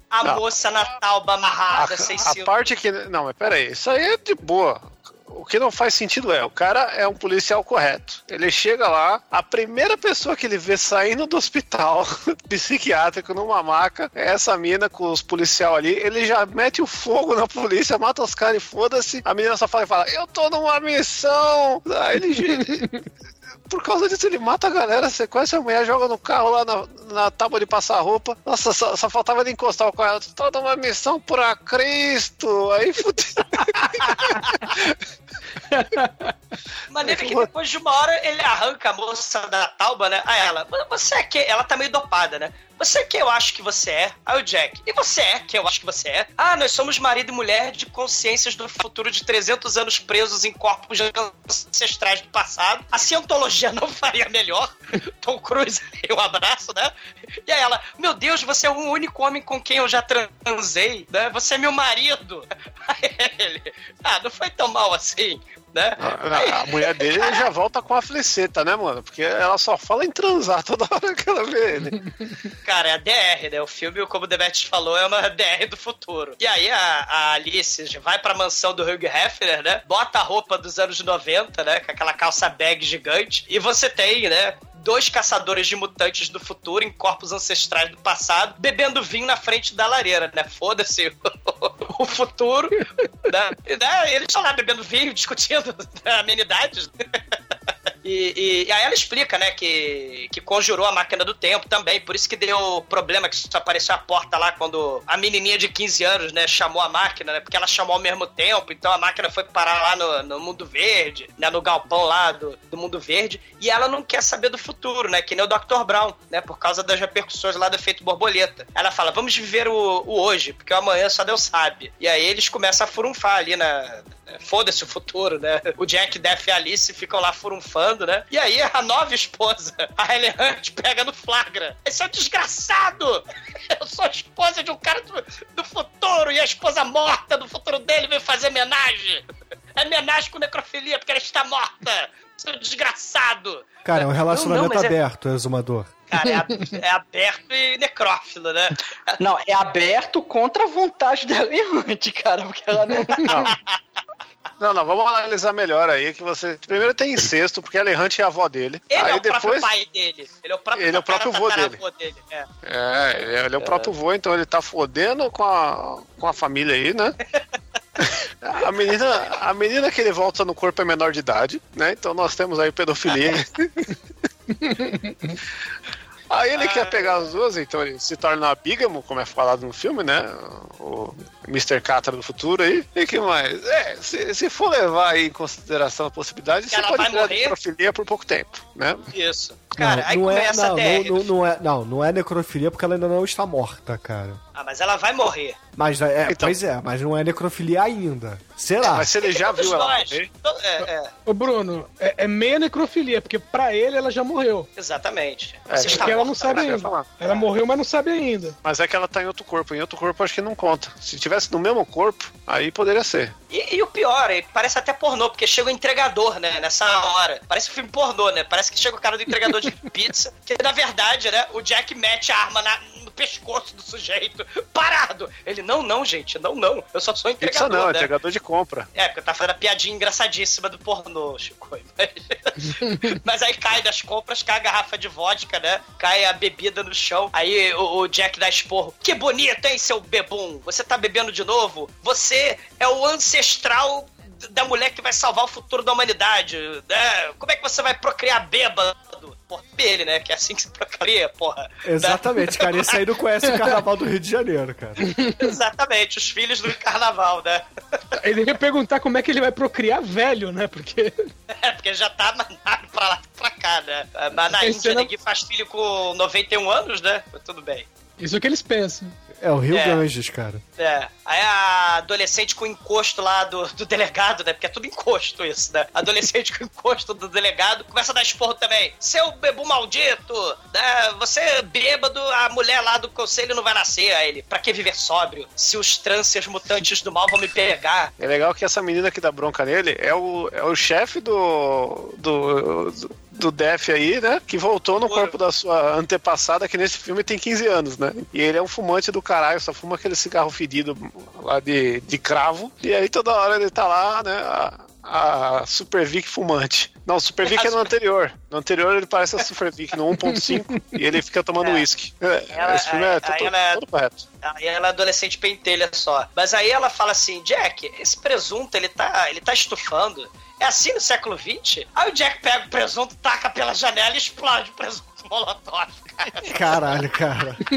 a 0.10 0.24
Não. 0.24 0.36
moça 0.36 0.70
na 0.72 0.86
tauba 0.86 1.34
amarrada, 1.36 1.94
A, 1.94 1.98
sem 1.98 2.16
a 2.16 2.20
cinto. 2.20 2.46
parte 2.46 2.76
que. 2.76 2.92
Não, 2.92 3.26
mas 3.26 3.36
peraí, 3.36 3.72
isso 3.72 3.90
aí 3.90 4.04
é 4.14 4.18
de 4.18 4.36
boa. 4.36 4.82
O 5.28 5.46
que 5.46 5.60
não 5.60 5.70
faz 5.70 5.94
sentido 5.94 6.32
é, 6.32 6.44
o 6.44 6.50
cara 6.50 6.80
é 6.94 7.08
um 7.08 7.14
policial 7.14 7.64
correto. 7.64 8.24
Ele 8.30 8.50
chega 8.50 8.88
lá, 8.88 9.22
a 9.30 9.44
primeira 9.44 9.98
pessoa 9.98 10.36
que 10.36 10.46
ele 10.46 10.58
vê 10.58 10.78
saindo 10.78 11.28
do 11.28 11.38
hospital 11.38 12.08
psiquiátrico 12.48 13.34
numa 13.34 13.62
maca 13.62 14.10
é 14.16 14.28
essa 14.28 14.58
mina 14.58 14.90
com 14.90 15.12
os 15.12 15.22
policial 15.22 15.76
ali. 15.76 15.90
Ele 15.90 16.26
já 16.26 16.46
mete 16.46 16.82
o 16.82 16.88
fogo 16.88 17.36
na 17.36 17.48
polícia, 17.48 17.98
mata 17.98 18.24
os 18.24 18.34
caras 18.34 18.58
e 18.58 18.66
foda-se. 18.66 19.22
A 19.24 19.34
menina 19.34 19.58
só 19.58 19.68
fala 19.68 19.84
e 19.84 19.88
fala: 19.88 20.10
Eu 20.10 20.26
tô 20.28 20.50
numa 20.50 20.80
missão. 20.80 21.82
Aí 22.02 22.18
ele. 22.18 23.04
Por 23.70 23.84
causa 23.84 24.08
disso, 24.08 24.28
ele 24.28 24.38
mata 24.38 24.68
a 24.68 24.70
galera, 24.70 25.10
sequestra 25.10 25.60
a 25.60 25.62
mulher, 25.62 25.86
joga 25.86 26.08
no 26.08 26.18
carro 26.18 26.50
lá 26.50 26.64
na, 26.64 26.88
na 27.14 27.32
tábua 27.32 27.60
de 27.60 27.66
passar 27.66 28.00
roupa. 28.00 28.38
Nossa, 28.46 28.72
só, 28.72 28.96
só 28.96 29.10
faltava 29.10 29.42
ele 29.42 29.52
encostar 29.52 29.88
o 29.88 29.94
carro. 29.94 30.20
Tô 30.36 30.50
numa 30.52 30.76
missão 30.76 31.20
pra 31.20 31.56
Cristo. 31.56 32.72
Aí 32.72 32.94
fudeu. 32.94 33.26
Maneiro 36.90 37.26
que 37.26 37.36
depois 37.36 37.70
de 37.70 37.78
uma 37.78 37.92
hora 37.92 38.28
ele 38.28 38.42
arranca 38.42 38.90
a 38.90 38.94
moça 38.94 39.48
da 39.48 39.68
tauba, 39.68 40.10
né? 40.10 40.22
Aí 40.26 40.48
ela, 40.48 40.68
você 40.90 41.16
é 41.16 41.24
que. 41.24 41.40
Ela 41.40 41.64
tá 41.64 41.76
meio 41.76 41.92
dopada, 41.92 42.40
né? 42.40 42.54
Você 42.78 43.04
que 43.06 43.18
eu 43.18 43.30
acho 43.30 43.54
que 43.54 43.62
você 43.62 43.90
é? 43.90 44.12
Aí 44.26 44.40
o 44.40 44.44
Jack, 44.44 44.82
e 44.86 44.94
você 44.94 45.22
é 45.22 45.40
que 45.40 45.58
eu 45.58 45.68
acho 45.68 45.80
que 45.80 45.86
você 45.86 46.10
é? 46.10 46.28
Ah, 46.38 46.56
nós 46.56 46.72
somos 46.72 47.00
marido 47.00 47.32
e 47.32 47.36
mulher 47.36 47.72
de 47.72 47.88
consciências 47.88 48.56
do 48.56 48.70
futuro 48.70 49.10
de 49.10 49.26
300 49.26 49.78
anos 49.78 50.00
presos 50.00 50.44
em 50.44 50.52
corpos 50.52 51.00
ancestrais 51.68 52.22
do 52.22 52.30
passado. 52.30 52.86
A 52.92 52.98
cientologia 52.98 53.72
não 53.72 53.88
faria 53.88 54.30
melhor. 54.30 54.72
Tom 55.22 55.40
Cruise, 55.40 55.82
um 56.12 56.20
abraço, 56.20 56.72
né? 56.76 56.92
E 57.46 57.52
aí 57.52 57.62
ela, 57.62 57.82
meu 57.98 58.14
Deus, 58.14 58.44
você 58.44 58.68
é 58.68 58.70
o 58.70 58.92
único 58.92 59.24
homem 59.24 59.42
com 59.42 59.62
quem 59.62 59.78
eu 59.78 59.88
já 59.88 60.02
transei, 60.02 61.08
né? 61.12 61.30
Você 61.32 61.56
é 61.56 61.58
meu 61.58 61.72
marido. 61.72 62.46
Aí 62.88 63.16
ele, 63.38 63.74
ah, 64.04 64.22
não 64.24 64.32
foi 64.32 64.50
tão 64.50 64.70
mal 64.70 64.94
assim, 64.94 65.42
né? 65.74 65.96
A, 66.00 66.62
a 66.62 66.66
mulher 66.68 66.94
dele 66.94 67.20
já 67.36 67.50
volta 67.50 67.82
com 67.82 67.94
a 67.94 68.02
fleceta, 68.02 68.64
né, 68.64 68.76
mano? 68.76 69.04
Porque 69.04 69.22
ela 69.22 69.58
só 69.58 69.78
fala 69.78 70.06
em 70.06 70.12
transar 70.12 70.64
toda 70.64 70.88
hora 70.90 71.14
que 71.14 71.30
ela 71.30 71.44
vê 71.44 71.76
ele. 71.76 72.04
Cara, 72.66 72.90
é 72.90 72.94
a 72.94 72.98
DR, 72.98 73.52
né? 73.52 73.62
O 73.62 73.68
filme, 73.68 74.06
como 74.08 74.26
o 74.26 74.28
Demet 74.28 74.68
falou, 74.68 74.98
é 74.98 75.06
uma 75.06 75.30
DR 75.30 75.68
do 75.70 75.78
futuro. 75.78 76.36
E 76.40 76.48
aí 76.48 76.70
a, 76.70 77.08
a 77.10 77.32
Alice 77.34 78.00
vai 78.00 78.18
pra 78.20 78.34
mansão 78.34 78.74
do 78.74 78.84
Hugh 78.84 79.06
Hefner, 79.06 79.62
né? 79.62 79.82
Bota 79.86 80.20
a 80.20 80.24
roupa 80.24 80.58
dos 80.58 80.80
anos 80.80 81.00
90, 81.02 81.64
né? 81.64 81.80
Com 81.80 81.92
aquela 81.92 82.14
calça 82.14 82.50
bag 82.50 82.84
gigante. 82.84 83.46
E 83.50 83.60
você 83.60 83.90
tem, 83.90 84.30
né? 84.30 84.56
Dois 84.84 85.10
caçadores 85.10 85.68
de 85.68 85.76
mutantes 85.76 86.30
do 86.30 86.40
futuro 86.40 86.84
em 86.84 86.92
corpos 86.92 87.32
ancestrais 87.32 87.90
do 87.92 87.98
passado, 87.98 88.56
bebendo 88.58 89.04
vinho 89.04 89.26
na 89.26 89.36
frente 89.36 89.76
da 89.76 89.86
lareira, 89.86 90.32
né? 90.34 90.44
Foda-se 90.46 91.12
o 92.00 92.06
futuro. 92.06 92.70
né? 93.32 93.50
Né? 93.78 94.14
Eles 94.14 94.28
estão 94.30 94.42
lá 94.42 94.54
bebendo 94.54 94.84
vinho, 94.84 95.14
discutindo 95.14 95.76
amenidades. 96.20 96.90
E, 98.04 98.34
e- 98.38 98.68
e 98.68 98.72
aí 98.72 98.84
ela 98.84 98.94
explica, 98.94 99.38
né, 99.38 99.52
que, 99.52 100.30
que 100.32 100.40
conjurou 100.40 100.86
a 100.86 100.92
máquina 100.94 101.26
do 101.26 101.34
tempo 101.34 101.68
também, 101.68 102.00
por 102.00 102.16
isso 102.16 102.30
que 102.30 102.38
deu 102.38 102.82
problema 102.88 103.28
que 103.28 103.36
só 103.36 103.58
apareceu 103.58 103.94
a 103.96 103.98
porta 103.98 104.38
lá 104.38 104.52
quando 104.54 105.04
a 105.06 105.18
menininha 105.18 105.58
de 105.58 105.68
15 105.68 106.04
anos, 106.06 106.32
né, 106.32 106.48
chamou 106.48 106.82
a 106.82 106.88
máquina, 106.88 107.34
né, 107.34 107.40
porque 107.42 107.58
ela 107.58 107.68
chamou 107.68 107.96
ao 107.96 108.02
mesmo 108.02 108.26
tempo, 108.26 108.72
então 108.72 108.94
a 108.94 108.98
máquina 108.98 109.30
foi 109.30 109.44
parar 109.44 109.82
lá 109.82 109.96
no, 109.98 110.24
no 110.24 110.40
mundo 110.40 110.66
verde, 110.66 111.30
né, 111.38 111.50
no 111.50 111.62
galpão 111.62 112.04
lá 112.04 112.32
do, 112.32 112.58
do 112.72 112.78
mundo 112.78 112.98
verde, 112.98 113.42
e 113.60 113.70
ela 113.70 113.90
não 113.90 114.02
quer 114.02 114.24
saber 114.24 114.48
do 114.50 114.58
futuro, 114.58 114.77
né, 115.10 115.22
que 115.22 115.36
nem 115.36 115.44
o 115.44 115.48
Dr. 115.48 115.84
Brown, 115.86 116.14
né, 116.30 116.42
por 116.42 116.58
causa 116.58 116.84
das 116.84 117.00
repercussões 117.00 117.56
lá 117.56 117.70
do 117.70 117.76
efeito 117.76 118.04
borboleta. 118.04 118.68
Ela 118.74 118.92
fala, 118.92 119.12
vamos 119.12 119.36
viver 119.36 119.68
o, 119.68 120.04
o 120.06 120.22
hoje, 120.22 120.54
porque 120.54 120.74
o 120.74 120.78
amanhã 120.78 121.10
só 121.10 121.24
Deus 121.24 121.44
sabe. 121.44 121.92
E 122.00 122.08
aí 122.08 122.26
eles 122.26 122.50
começam 122.50 122.86
a 122.86 122.88
furunfar 122.88 123.38
ali 123.38 123.56
na, 123.56 124.04
Foda-se 124.40 124.84
o 124.84 124.88
futuro, 124.88 125.40
né? 125.40 125.62
O 125.78 125.86
Jack, 125.86 126.20
Def 126.20 126.48
e 126.48 126.52
Alice 126.52 126.94
ficam 126.94 127.20
lá 127.20 127.32
furunfando, 127.32 128.06
né? 128.06 128.24
E 128.30 128.38
aí 128.38 128.62
a 128.62 128.82
nova 128.82 129.14
esposa, 129.16 129.74
a 129.98 130.14
Helen 130.14 130.32
Hunt, 130.32 130.72
pega 130.72 131.04
no 131.04 131.14
flagra. 131.14 131.78
Esse 131.86 132.04
é 132.04 132.06
um 132.06 132.10
desgraçado! 132.10 133.24
Eu 133.80 133.88
sou 133.88 134.06
a 134.06 134.10
esposa 134.10 134.64
de 134.64 134.72
um 134.72 134.78
cara 134.78 135.02
do, 135.02 135.14
do 135.56 135.64
futuro 135.64 136.32
e 136.32 136.40
a 136.40 136.44
esposa 136.44 136.84
morta 136.84 137.38
do 137.38 137.48
futuro 137.48 137.80
dele 137.80 138.08
veio 138.08 138.22
fazer 138.22 138.48
homenagem. 138.48 139.26
É 139.78 139.86
homenagem 139.86 140.32
com 140.32 140.40
necrofilia 140.40 140.98
porque 141.00 141.12
ela 141.12 141.20
está 141.20 141.44
morta. 141.46 142.10
Seu 142.36 142.58
desgraçado! 142.60 143.64
Cara, 143.84 144.04
é 144.04 144.08
um 144.08 144.12
relacionamento 144.12 144.70
Não, 144.70 144.76
não, 144.76 144.84
é- 144.84 144.86
aberto, 144.86 145.30
exumador. 145.30 145.86
Cara, 146.10 146.30
é, 146.30 146.36
a- 146.36 146.48
é 146.82 146.90
aberto 146.90 147.52
e 147.54 147.78
necrófilo, 147.78 148.54
né? 148.54 148.70
Não, 149.20 149.38
é 149.46 149.54
aberto 149.54 150.22
contra 150.22 150.64
a 150.64 150.68
vontade 150.68 151.26
dela 151.26 151.54
errante, 151.54 152.12
cara, 152.12 152.44
porque 152.46 152.64
ela 152.66 152.86
não. 152.86 152.98
Não, 154.60 154.74
não, 154.74 154.84
vamos 154.86 155.06
analisar 155.06 155.54
melhor 155.54 155.88
aí, 155.88 156.14
que 156.14 156.24
você... 156.24 156.58
Primeiro 156.66 156.92
tem 156.92 157.14
incesto, 157.14 157.62
porque 157.62 157.78
ela 157.78 157.92
errante 157.92 158.22
é 158.22 158.24
a 158.24 158.28
avó 158.28 158.48
dele. 158.48 158.82
Ele 158.90 159.02
aí 159.02 159.12
é 159.12 159.16
o 159.16 159.20
depois... 159.20 159.42
próprio 159.42 159.62
pai 159.62 159.86
dele. 159.94 160.28
Ele 160.44 160.54
é 160.54 160.56
o 160.56 160.60
próprio, 160.60 160.88
Ele 160.88 160.96
é 160.96 161.00
o 161.00 161.04
próprio 161.04 161.32
vô 161.32 161.50
tataravô 161.50 161.92
dele. 161.92 162.16
É. 162.32 162.46
É, 162.64 163.22
ele 163.22 163.36
é, 163.36 163.46
ele 163.46 163.56
é 163.56 163.58
o 163.58 163.62
próprio 163.62 163.94
vô, 163.94 164.14
então 164.14 164.34
ele 164.34 164.48
tá 164.48 164.60
fodendo 164.60 165.30
com 165.30 165.44
a, 165.44 166.02
com 166.18 166.28
a 166.28 166.34
família 166.34 166.74
aí, 166.74 166.92
né? 166.92 167.14
A 168.66 168.72
menina, 168.72 169.16
a 169.42 169.54
menina 169.54 169.92
que 169.92 170.02
ele 170.02 170.12
volta 170.12 170.46
no 170.46 170.54
corpo 170.54 170.82
é 170.82 170.86
menor 170.86 171.12
de 171.12 171.20
idade, 171.20 171.62
né? 171.76 171.94
Então 171.94 172.14
nós 172.14 172.36
temos 172.36 172.60
aí 172.60 172.72
pedofilia. 172.72 173.34
Aí 176.30 176.54
ele 176.54 176.68
quer 176.68 176.90
pegar 176.90 177.16
as 177.18 177.32
duas, 177.32 177.56
então 177.58 177.82
ele 177.82 178.00
se 178.00 178.18
torna 178.18 178.54
bígamo, 178.54 179.02
como 179.02 179.20
é 179.20 179.26
falado 179.26 179.66
no 179.66 179.72
filme, 179.72 180.04
né? 180.04 180.24
O 180.80 181.14
Mr. 181.48 181.80
Catra 181.82 182.16
do 182.16 182.22
futuro 182.24 182.62
aí. 182.64 182.84
E 182.96 183.06
que 183.08 183.20
mais? 183.20 183.66
É, 183.66 183.96
se, 184.02 184.34
se 184.36 184.50
for 184.50 184.70
levar 184.70 185.12
aí 185.14 185.28
em 185.28 185.32
consideração 185.32 186.08
a 186.08 186.12
possibilidade, 186.12 186.66
Que 186.68 186.70
você 186.72 186.76
ela 186.82 186.88
pode 186.96 187.12
morrer? 187.12 187.36
necrofilia 187.42 187.94
por 187.94 188.06
pouco 188.06 188.26
tempo, 188.26 188.60
né? 188.76 188.96
Isso. 189.14 189.56
Cara, 189.76 190.04
aí 190.08 190.18
não, 190.18 190.32
é, 190.32 190.36
começa 190.40 190.68
não, 190.70 190.74
a 190.74 190.76
DR. 190.76 191.10
não, 191.10 191.18
não, 191.18 191.24
não 191.24 191.46
é, 191.46 191.58
não, 191.62 191.86
não 191.86 192.04
é 192.04 192.12
necrofilia 192.12 192.72
porque 192.72 192.84
ela 192.84 192.96
ainda 192.96 193.08
não 193.08 193.24
está 193.24 193.46
morta, 193.46 193.98
cara. 193.98 194.34
Ah, 194.54 194.64
mas 194.64 194.82
ela 194.82 194.96
vai 194.98 195.14
morrer. 195.14 195.54
Mas 195.76 196.02
é, 196.02 196.24
Então. 196.32 196.48
pois 196.48 196.64
é, 196.64 196.82
mas 196.84 197.00
não 197.00 197.16
é 197.16 197.24
necrofilia 197.24 197.84
ainda. 197.84 198.40
Será? 198.58 198.94
Mas 198.94 199.10
se 199.10 199.20
ele 199.20 199.32
já 199.32 199.52
viu 199.52 199.72
ela 199.72 200.00
morrer, 200.00 200.32
To- 200.42 200.50
É, 200.64 200.76
é, 200.96 201.04
Ô, 201.24 201.32
Bruno, 201.32 201.88
é, 202.00 202.16
é 202.18 202.28
meia 202.28 202.58
necrofilia, 202.58 203.22
porque 203.22 203.38
pra 203.38 203.72
ele 203.76 203.96
ela 203.98 204.10
já 204.10 204.24
morreu. 204.24 204.68
exatamente. 204.76 205.54
É, 205.70 205.78
Você 205.78 205.86
está 205.88 206.00
Porque 206.00 206.12
ela 206.12 206.26
não 206.26 206.34
sabe 206.34 206.62
ainda. 206.62 207.06
Ela 207.20 207.36
morreu, 207.36 207.68
mas 207.68 207.78
não 207.78 207.84
sabe 207.84 208.10
ainda. 208.10 208.56
Mas 208.64 208.80
é 208.80 208.88
que 208.88 208.96
ela 208.96 209.08
tá 209.08 209.22
em 209.22 209.28
outro 209.28 209.44
corpo. 209.44 209.76
Em 209.76 209.82
outro 209.82 209.96
corpo 209.98 210.24
acho 210.24 210.34
que 210.34 210.42
não 210.42 210.56
conta. 210.56 210.90
Se 211.00 211.20
no 211.52 211.60
mesmo 211.60 211.86
corpo, 211.86 212.32
aí 212.46 212.72
poderia 212.72 213.04
ser. 213.04 213.34
E, 213.50 213.76
e 213.76 213.82
o 213.84 213.88
pior, 213.88 214.30
parece 214.54 214.78
até 214.78 214.92
pornô, 214.92 215.30
porque 215.30 215.48
chega 215.48 215.68
o 215.68 215.72
entregador, 215.72 216.40
né, 216.40 216.60
nessa 216.60 216.86
hora. 216.86 217.42
Parece 217.48 217.70
um 217.70 217.74
filme 217.74 217.90
pornô, 217.90 218.30
né? 218.32 218.44
Parece 218.44 218.72
que 218.72 218.78
chega 218.80 218.96
o 218.98 219.00
cara 219.02 219.16
do 219.18 219.24
entregador 219.24 219.62
de 219.62 219.72
pizza, 219.92 220.34
que 220.46 220.56
na 220.62 220.72
verdade, 220.72 221.30
né, 221.32 221.46
o 221.54 221.62
Jack 221.62 221.94
mete 221.96 222.32
a 222.32 222.38
arma 222.38 222.62
na- 222.62 222.80
no 223.04 223.12
pescoço 223.12 223.74
do 223.76 223.82
sujeito, 223.82 224.46
parado. 224.74 225.30
Ele, 225.46 225.62
não, 225.62 225.82
não, 225.82 226.04
gente, 226.04 226.38
não, 226.40 226.54
não. 226.56 226.84
Eu 226.94 227.00
só 227.00 227.16
sou 227.16 227.34
Pizza 227.34 227.46
entregador, 227.46 227.70
não, 227.78 227.90
é 227.90 227.94
né? 227.94 228.00
entregador 228.00 228.32
de 228.32 228.40
compra. 228.40 228.88
É, 228.94 229.08
porque 229.08 229.22
tá 229.22 229.34
fazendo 229.34 229.52
a 229.52 229.56
piadinha 229.56 229.96
engraçadíssima 229.96 230.68
do 230.70 230.78
pornô, 230.78 231.38
Chico. 231.40 231.70
Mas, 231.98 232.10
mas 233.24 233.42
aí 233.42 233.54
cai 233.54 233.82
das 233.82 234.02
compras, 234.02 234.44
cai 234.44 234.58
a 234.58 234.60
garrafa 234.60 234.98
de 234.98 235.08
vodka, 235.08 235.60
né? 235.60 235.82
Cai 235.98 236.26
a 236.26 236.34
bebida 236.34 236.84
no 236.84 236.94
chão. 236.94 237.30
Aí 237.34 237.74
o, 237.74 238.00
o 238.00 238.08
Jack 238.08 238.40
dá 238.40 238.50
esporro. 238.50 238.94
Que 239.02 239.16
bonito, 239.16 239.66
hein, 239.66 239.78
seu 239.78 240.00
bebum? 240.00 240.60
Você 240.66 240.84
tá 240.84 240.98
bebendo 240.98 241.27
de 241.32 241.44
novo? 241.44 241.90
Você 242.04 242.58
é 242.80 242.88
o 242.88 243.06
ancestral 243.06 244.08
da 244.52 244.64
mulher 244.66 244.92
que 244.92 245.02
vai 245.02 245.12
salvar 245.12 245.46
o 245.46 245.48
futuro 245.48 245.82
da 245.82 245.92
humanidade. 245.94 246.58
Né? 246.88 247.34
Como 247.40 247.52
é 247.52 247.56
que 247.56 247.64
você 247.64 247.82
vai 247.82 247.94
procriar 247.98 248.48
bêbado? 248.48 248.96
Porra, 249.48 249.64
ele, 249.78 250.04
né? 250.04 250.20
Que 250.20 250.34
é 250.34 250.36
assim 250.36 250.54
que 250.54 250.62
se 250.62 250.70
procria, 250.70 251.30
porra. 251.30 251.72
Exatamente, 251.86 252.58
cara. 252.58 252.78
Esse 252.78 252.98
aí 252.98 253.06
não 253.06 253.16
conhece 253.16 253.48
o 253.48 253.58
carnaval 253.58 253.96
do 253.96 254.04
Rio 254.06 254.20
de 254.20 254.30
Janeiro, 254.30 254.76
cara. 254.76 254.94
Exatamente, 255.40 256.18
os 256.18 256.30
filhos 256.30 256.60
do 256.62 256.74
carnaval, 256.76 257.42
né? 257.44 257.64
Ele 258.24 258.44
ia 258.44 258.54
perguntar 258.56 259.00
como 259.00 259.18
é 259.18 259.22
que 259.24 259.32
ele 259.32 259.40
vai 259.40 259.52
procriar 259.52 260.02
velho, 260.02 260.52
né? 260.52 260.68
Porque. 260.68 261.14
É, 261.62 261.72
porque 261.72 261.94
já 261.94 262.10
tá 262.10 262.34
mandado 262.38 262.88
pra 262.90 263.08
lá 263.08 263.22
e 263.24 263.38
pra 263.38 263.50
cá, 263.50 263.82
né? 263.82 264.06
Mas 264.36 264.52
na 264.52 264.66
Índia 264.68 264.94
não- 264.94 265.02
ninguém 265.02 265.18
faz 265.18 265.42
filho 265.44 265.66
com 265.66 266.14
91 266.16 266.70
anos, 266.70 267.02
né? 267.02 267.24
Mas 267.32 267.42
tudo 267.42 267.62
bem. 267.62 267.88
Isso 268.20 268.36
é 268.36 268.38
o 268.38 268.42
que 268.42 268.48
eles 268.48 268.62
pensam. 268.62 269.10
É 269.42 269.52
o 269.52 269.60
Rio 269.60 269.78
É. 269.78 269.86
Ganges, 269.86 270.30
cara. 270.30 270.62
É. 270.78 271.08
Aí 271.26 271.42
a 271.42 271.96
adolescente 271.98 272.56
com 272.56 272.66
encosto 272.66 273.22
lá 273.22 273.44
do, 273.44 273.68
do 273.74 273.86
delegado, 273.86 274.44
né? 274.44 274.54
Porque 274.54 274.66
é 274.66 274.70
tudo 274.70 274.88
encosto 274.88 275.46
isso, 275.46 275.74
né? 275.74 275.86
Adolescente 275.94 276.58
com 276.58 276.64
encosto 276.64 277.14
do 277.14 277.28
delegado 277.28 277.84
começa 277.84 278.12
a 278.12 278.16
dar 278.16 278.22
esporro 278.22 278.54
também. 278.54 278.94
Seu 279.00 279.32
bebu 279.34 279.66
maldito, 279.66 280.34
né? 280.74 281.14
Você 281.20 281.62
bêbado, 281.64 282.20
a 282.20 282.50
mulher 282.50 282.82
lá 282.82 282.98
do 282.98 283.10
conselho 283.10 283.56
não 283.56 283.64
vai 283.64 283.74
nascer. 283.74 284.12
Aí 284.14 284.30
ele, 284.30 284.44
pra 284.44 284.60
que 284.60 284.74
viver 284.74 284.96
sóbrio? 284.96 285.48
Se 285.56 285.78
os 285.78 285.98
trânsers 285.98 286.48
mutantes 286.48 287.02
do 287.02 287.12
mal 287.12 287.28
vão 287.30 287.40
me 287.40 287.48
pegar. 287.48 288.14
É 288.20 288.28
legal 288.28 288.54
que 288.54 288.66
essa 288.66 288.82
menina 288.82 289.12
que 289.12 289.22
dá 289.22 289.32
bronca 289.32 289.66
nele 289.66 289.96
é 290.00 290.14
o, 290.14 290.50
é 290.52 290.64
o 290.64 290.76
chefe 290.76 291.20
do, 291.20 292.14
do, 292.18 292.92
do, 292.92 293.12
do 293.38 293.52
Def 293.52 293.90
aí, 293.90 294.20
né? 294.20 294.42
Que 294.46 294.58
voltou 294.58 295.00
no 295.00 295.08
corpo 295.08 295.38
da 295.38 295.52
sua 295.52 295.96
antepassada, 295.96 296.68
que 296.68 296.78
nesse 296.78 296.98
filme 296.98 297.24
tem 297.24 297.38
15 297.40 297.68
anos, 297.68 297.98
né? 297.98 298.14
E 298.34 298.42
ele 298.42 298.58
é 298.58 298.62
um 298.62 298.68
fumante 298.68 299.12
do 299.12 299.22
caralho, 299.22 299.60
só 299.60 299.74
fuma 299.74 299.96
aquele 299.96 300.16
cigarro 300.16 300.50
fedido 300.50 300.98
lá 301.42 301.60
de, 301.60 302.02
de 302.02 302.18
cravo. 302.18 302.72
E 302.82 302.94
aí 302.94 303.10
toda 303.10 303.32
hora 303.34 303.56
ele 303.56 303.70
tá 303.70 303.88
lá, 303.88 304.24
né? 304.24 304.34
A, 305.10 305.60
a 305.62 305.66
Super 305.66 306.06
Vic 306.06 306.28
fumante. 306.28 306.92
Não, 307.06 307.16
o 307.16 307.22
Super 307.22 307.48
Vic 307.48 307.66
é 307.66 307.70
no 307.70 307.78
anterior. 307.80 308.34
No 308.52 308.58
anterior 308.58 308.94
ele 308.98 309.06
parece 309.06 309.38
a 309.38 309.40
Super 309.44 309.72
Vic 309.72 309.96
no 309.96 310.06
1.5 310.10 310.82
e 310.92 311.06
ele 311.06 311.22
fica 311.22 311.42
tomando 311.42 311.72
uísque. 311.72 312.14
É, 312.20 312.44
Ela- 312.50 312.76
Esse 312.76 312.90
filme 312.90 313.06
aí- 313.06 313.16
é 313.16 313.20
todo, 313.22 313.34
aí 313.34 313.46
ela- 313.46 313.74
todo 313.76 313.88
correto. 313.88 314.28
Aí 314.42 314.68
ela 314.68 314.88
é 314.88 314.90
adolescente 314.90 315.38
pentelha 315.38 315.90
só. 315.94 316.28
Mas 316.36 316.54
aí 316.54 316.70
ela 316.70 316.90
fala 316.90 317.12
assim, 317.14 317.42
Jack, 317.44 317.90
esse 318.00 318.18
presunto, 318.20 318.76
ele 318.76 318.90
tá, 318.90 319.30
ele 319.30 319.40
tá 319.40 319.54
estufando. 319.54 320.30
É 320.60 320.66
assim 320.66 320.94
no 320.94 321.00
século 321.02 321.38
XX? 321.38 321.86
Aí 321.96 322.10
o 322.10 322.14
Jack 322.14 322.42
pega 322.42 322.66
o 322.66 322.70
presunto, 322.70 323.16
taca 323.18 323.50
pela 323.50 323.74
janela 323.74 324.16
e 324.16 324.18
explode 324.18 324.72
o 324.72 324.74
presunto 324.74 325.06
molotov, 325.30 325.92
cara. 326.18 326.32
Caralho, 326.58 327.10
cara. 327.10 327.56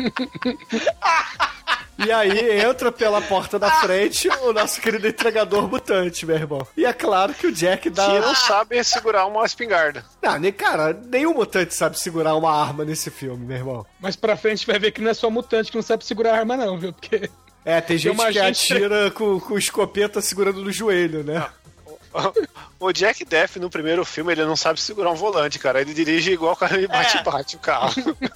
E 2.02 2.10
aí 2.10 2.62
entra 2.62 2.90
pela 2.90 3.20
porta 3.20 3.58
da 3.58 3.70
frente 3.72 4.26
o 4.26 4.54
nosso 4.54 4.80
querido 4.80 5.06
entregador 5.06 5.68
mutante, 5.68 6.24
meu 6.24 6.34
irmão. 6.34 6.66
E 6.74 6.86
é 6.86 6.92
claro 6.94 7.34
que 7.34 7.46
o 7.46 7.52
Jack 7.52 7.90
dá. 7.90 8.06
Que 8.06 8.18
não 8.20 8.34
sabe 8.34 8.82
segurar 8.82 9.26
uma 9.26 9.44
espingarda. 9.44 10.02
Não, 10.22 10.38
nem, 10.38 10.50
cara, 10.50 10.94
nenhum 10.94 11.34
mutante 11.34 11.74
sabe 11.74 11.98
segurar 12.00 12.34
uma 12.36 12.50
arma 12.50 12.86
nesse 12.86 13.10
filme, 13.10 13.44
meu 13.44 13.56
irmão. 13.58 13.86
Mas 14.00 14.16
pra 14.16 14.34
frente 14.34 14.66
vai 14.66 14.78
ver 14.78 14.92
que 14.92 15.02
não 15.02 15.10
é 15.10 15.14
só 15.14 15.28
mutante 15.28 15.70
que 15.70 15.76
não 15.76 15.82
sabe 15.82 16.02
segurar 16.06 16.32
a 16.32 16.38
arma, 16.38 16.56
não, 16.56 16.78
viu? 16.78 16.90
Porque. 16.94 17.28
É, 17.66 17.78
tem 17.82 17.98
gente 17.98 18.14
uma 18.14 18.28
que 18.28 18.32
gente- 18.32 18.72
atira 18.72 19.10
com, 19.10 19.38
com 19.38 19.58
escopeta 19.58 20.22
segurando 20.22 20.62
no 20.64 20.72
joelho, 20.72 21.22
né? 21.22 21.46
O 22.78 22.92
Jack 22.92 23.24
Def 23.24 23.56
no 23.56 23.70
primeiro 23.70 24.04
filme 24.04 24.32
ele 24.32 24.44
não 24.44 24.56
sabe 24.56 24.80
segurar 24.80 25.10
um 25.10 25.14
volante, 25.14 25.58
cara. 25.58 25.80
Ele 25.80 25.94
dirige 25.94 26.32
igual 26.32 26.54
o 26.54 26.56
cara 26.56 26.76
me 26.76 26.86
bate-bate 26.86 27.56
o 27.56 27.58
carro. 27.58 27.92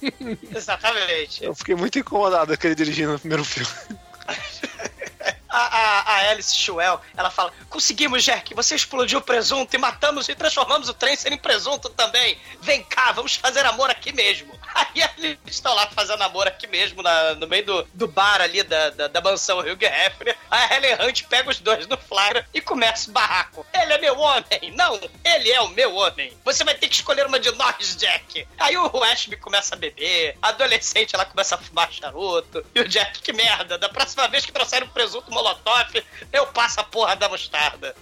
Exatamente. 0.55 1.43
Eu 1.43 1.55
fiquei 1.55 1.75
muito 1.75 1.99
incomodado 1.99 2.57
com 2.57 2.67
ele 2.67 2.75
dirigindo 2.75 3.13
no 3.13 3.19
primeiro 3.19 3.43
filme. 3.43 3.69
A, 5.47 5.57
a, 5.57 5.99
a 6.01 6.31
Alice 6.31 6.53
Schuel, 6.53 6.99
ela 7.15 7.31
fala: 7.31 7.49
Conseguimos, 7.69 8.21
Jack, 8.25 8.53
você 8.53 8.75
explodiu 8.75 9.19
o 9.19 9.21
presunto 9.21 9.73
e 9.73 9.79
matamos 9.79 10.27
e 10.27 10.35
transformamos 10.35 10.89
o 10.89 10.93
trem 10.93 11.15
em 11.27 11.37
presunto 11.37 11.87
também. 11.87 12.37
Vem 12.59 12.83
cá, 12.83 13.13
vamos 13.13 13.37
fazer 13.37 13.65
amor 13.65 13.89
aqui 13.89 14.11
mesmo. 14.11 14.51
Aí 14.75 15.01
eles 15.17 15.37
estão 15.47 15.73
lá 15.73 15.87
fazendo 15.87 16.21
amor 16.21 16.45
aqui 16.47 16.67
mesmo, 16.67 17.01
na- 17.01 17.33
no 17.35 17.47
meio 17.47 17.65
do, 17.65 17.87
do 17.93 18.07
bar 18.09 18.41
ali 18.41 18.61
da, 18.61 18.89
da, 18.89 19.07
da 19.07 19.21
mansão 19.21 19.59
Hugh 19.59 19.81
Hefner. 19.81 20.35
A 20.51 20.73
Helen 20.75 20.95
Hunt 21.01 21.23
pega 21.29 21.49
os 21.49 21.59
dois 21.61 21.87
no 21.87 21.97
flyer 21.97 22.45
e 22.53 22.59
começa 22.59 23.09
o 23.09 23.13
barraco. 23.13 23.65
Ele 23.73 23.93
é 23.93 23.97
meu 23.97 24.19
homem! 24.19 24.43
Não, 24.73 24.99
ele 25.23 25.49
é 25.49 25.61
o 25.61 25.69
meu 25.69 25.95
homem! 25.95 26.35
Você 26.43 26.65
vai 26.65 26.75
ter 26.75 26.89
que 26.89 26.95
escolher 26.95 27.25
uma 27.25 27.39
de 27.39 27.49
nós, 27.51 27.95
Jack! 27.95 28.45
Aí 28.59 28.77
o 28.77 29.03
Ashby 29.05 29.37
começa 29.37 29.75
a 29.75 29.77
beber, 29.77 30.37
a 30.41 30.49
adolescente 30.49 31.15
ela 31.15 31.23
começa 31.25 31.55
a 31.55 31.57
fumar 31.57 31.89
charuto, 31.91 32.65
e 32.75 32.81
o 32.81 32.87
Jack, 32.87 33.21
que 33.21 33.31
merda, 33.31 33.77
da 33.77 33.87
próxima 33.87 34.27
vez 34.27 34.45
que 34.45 34.51
trouxerem 34.51 34.87
um 34.87 34.91
presunto 34.91 35.31
molotov, 35.31 36.03
eu 36.33 36.47
passo 36.47 36.81
a 36.81 36.83
porra 36.83 37.15
da 37.15 37.29
mostarda. 37.29 37.95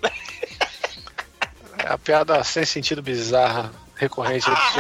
É 1.78 1.88
a 1.91 1.97
piada 1.97 2.43
sem 2.43 2.65
sentido 2.65 3.01
bizarra 3.01 3.71
recorrente 3.95 4.45
Ah, 4.49 4.71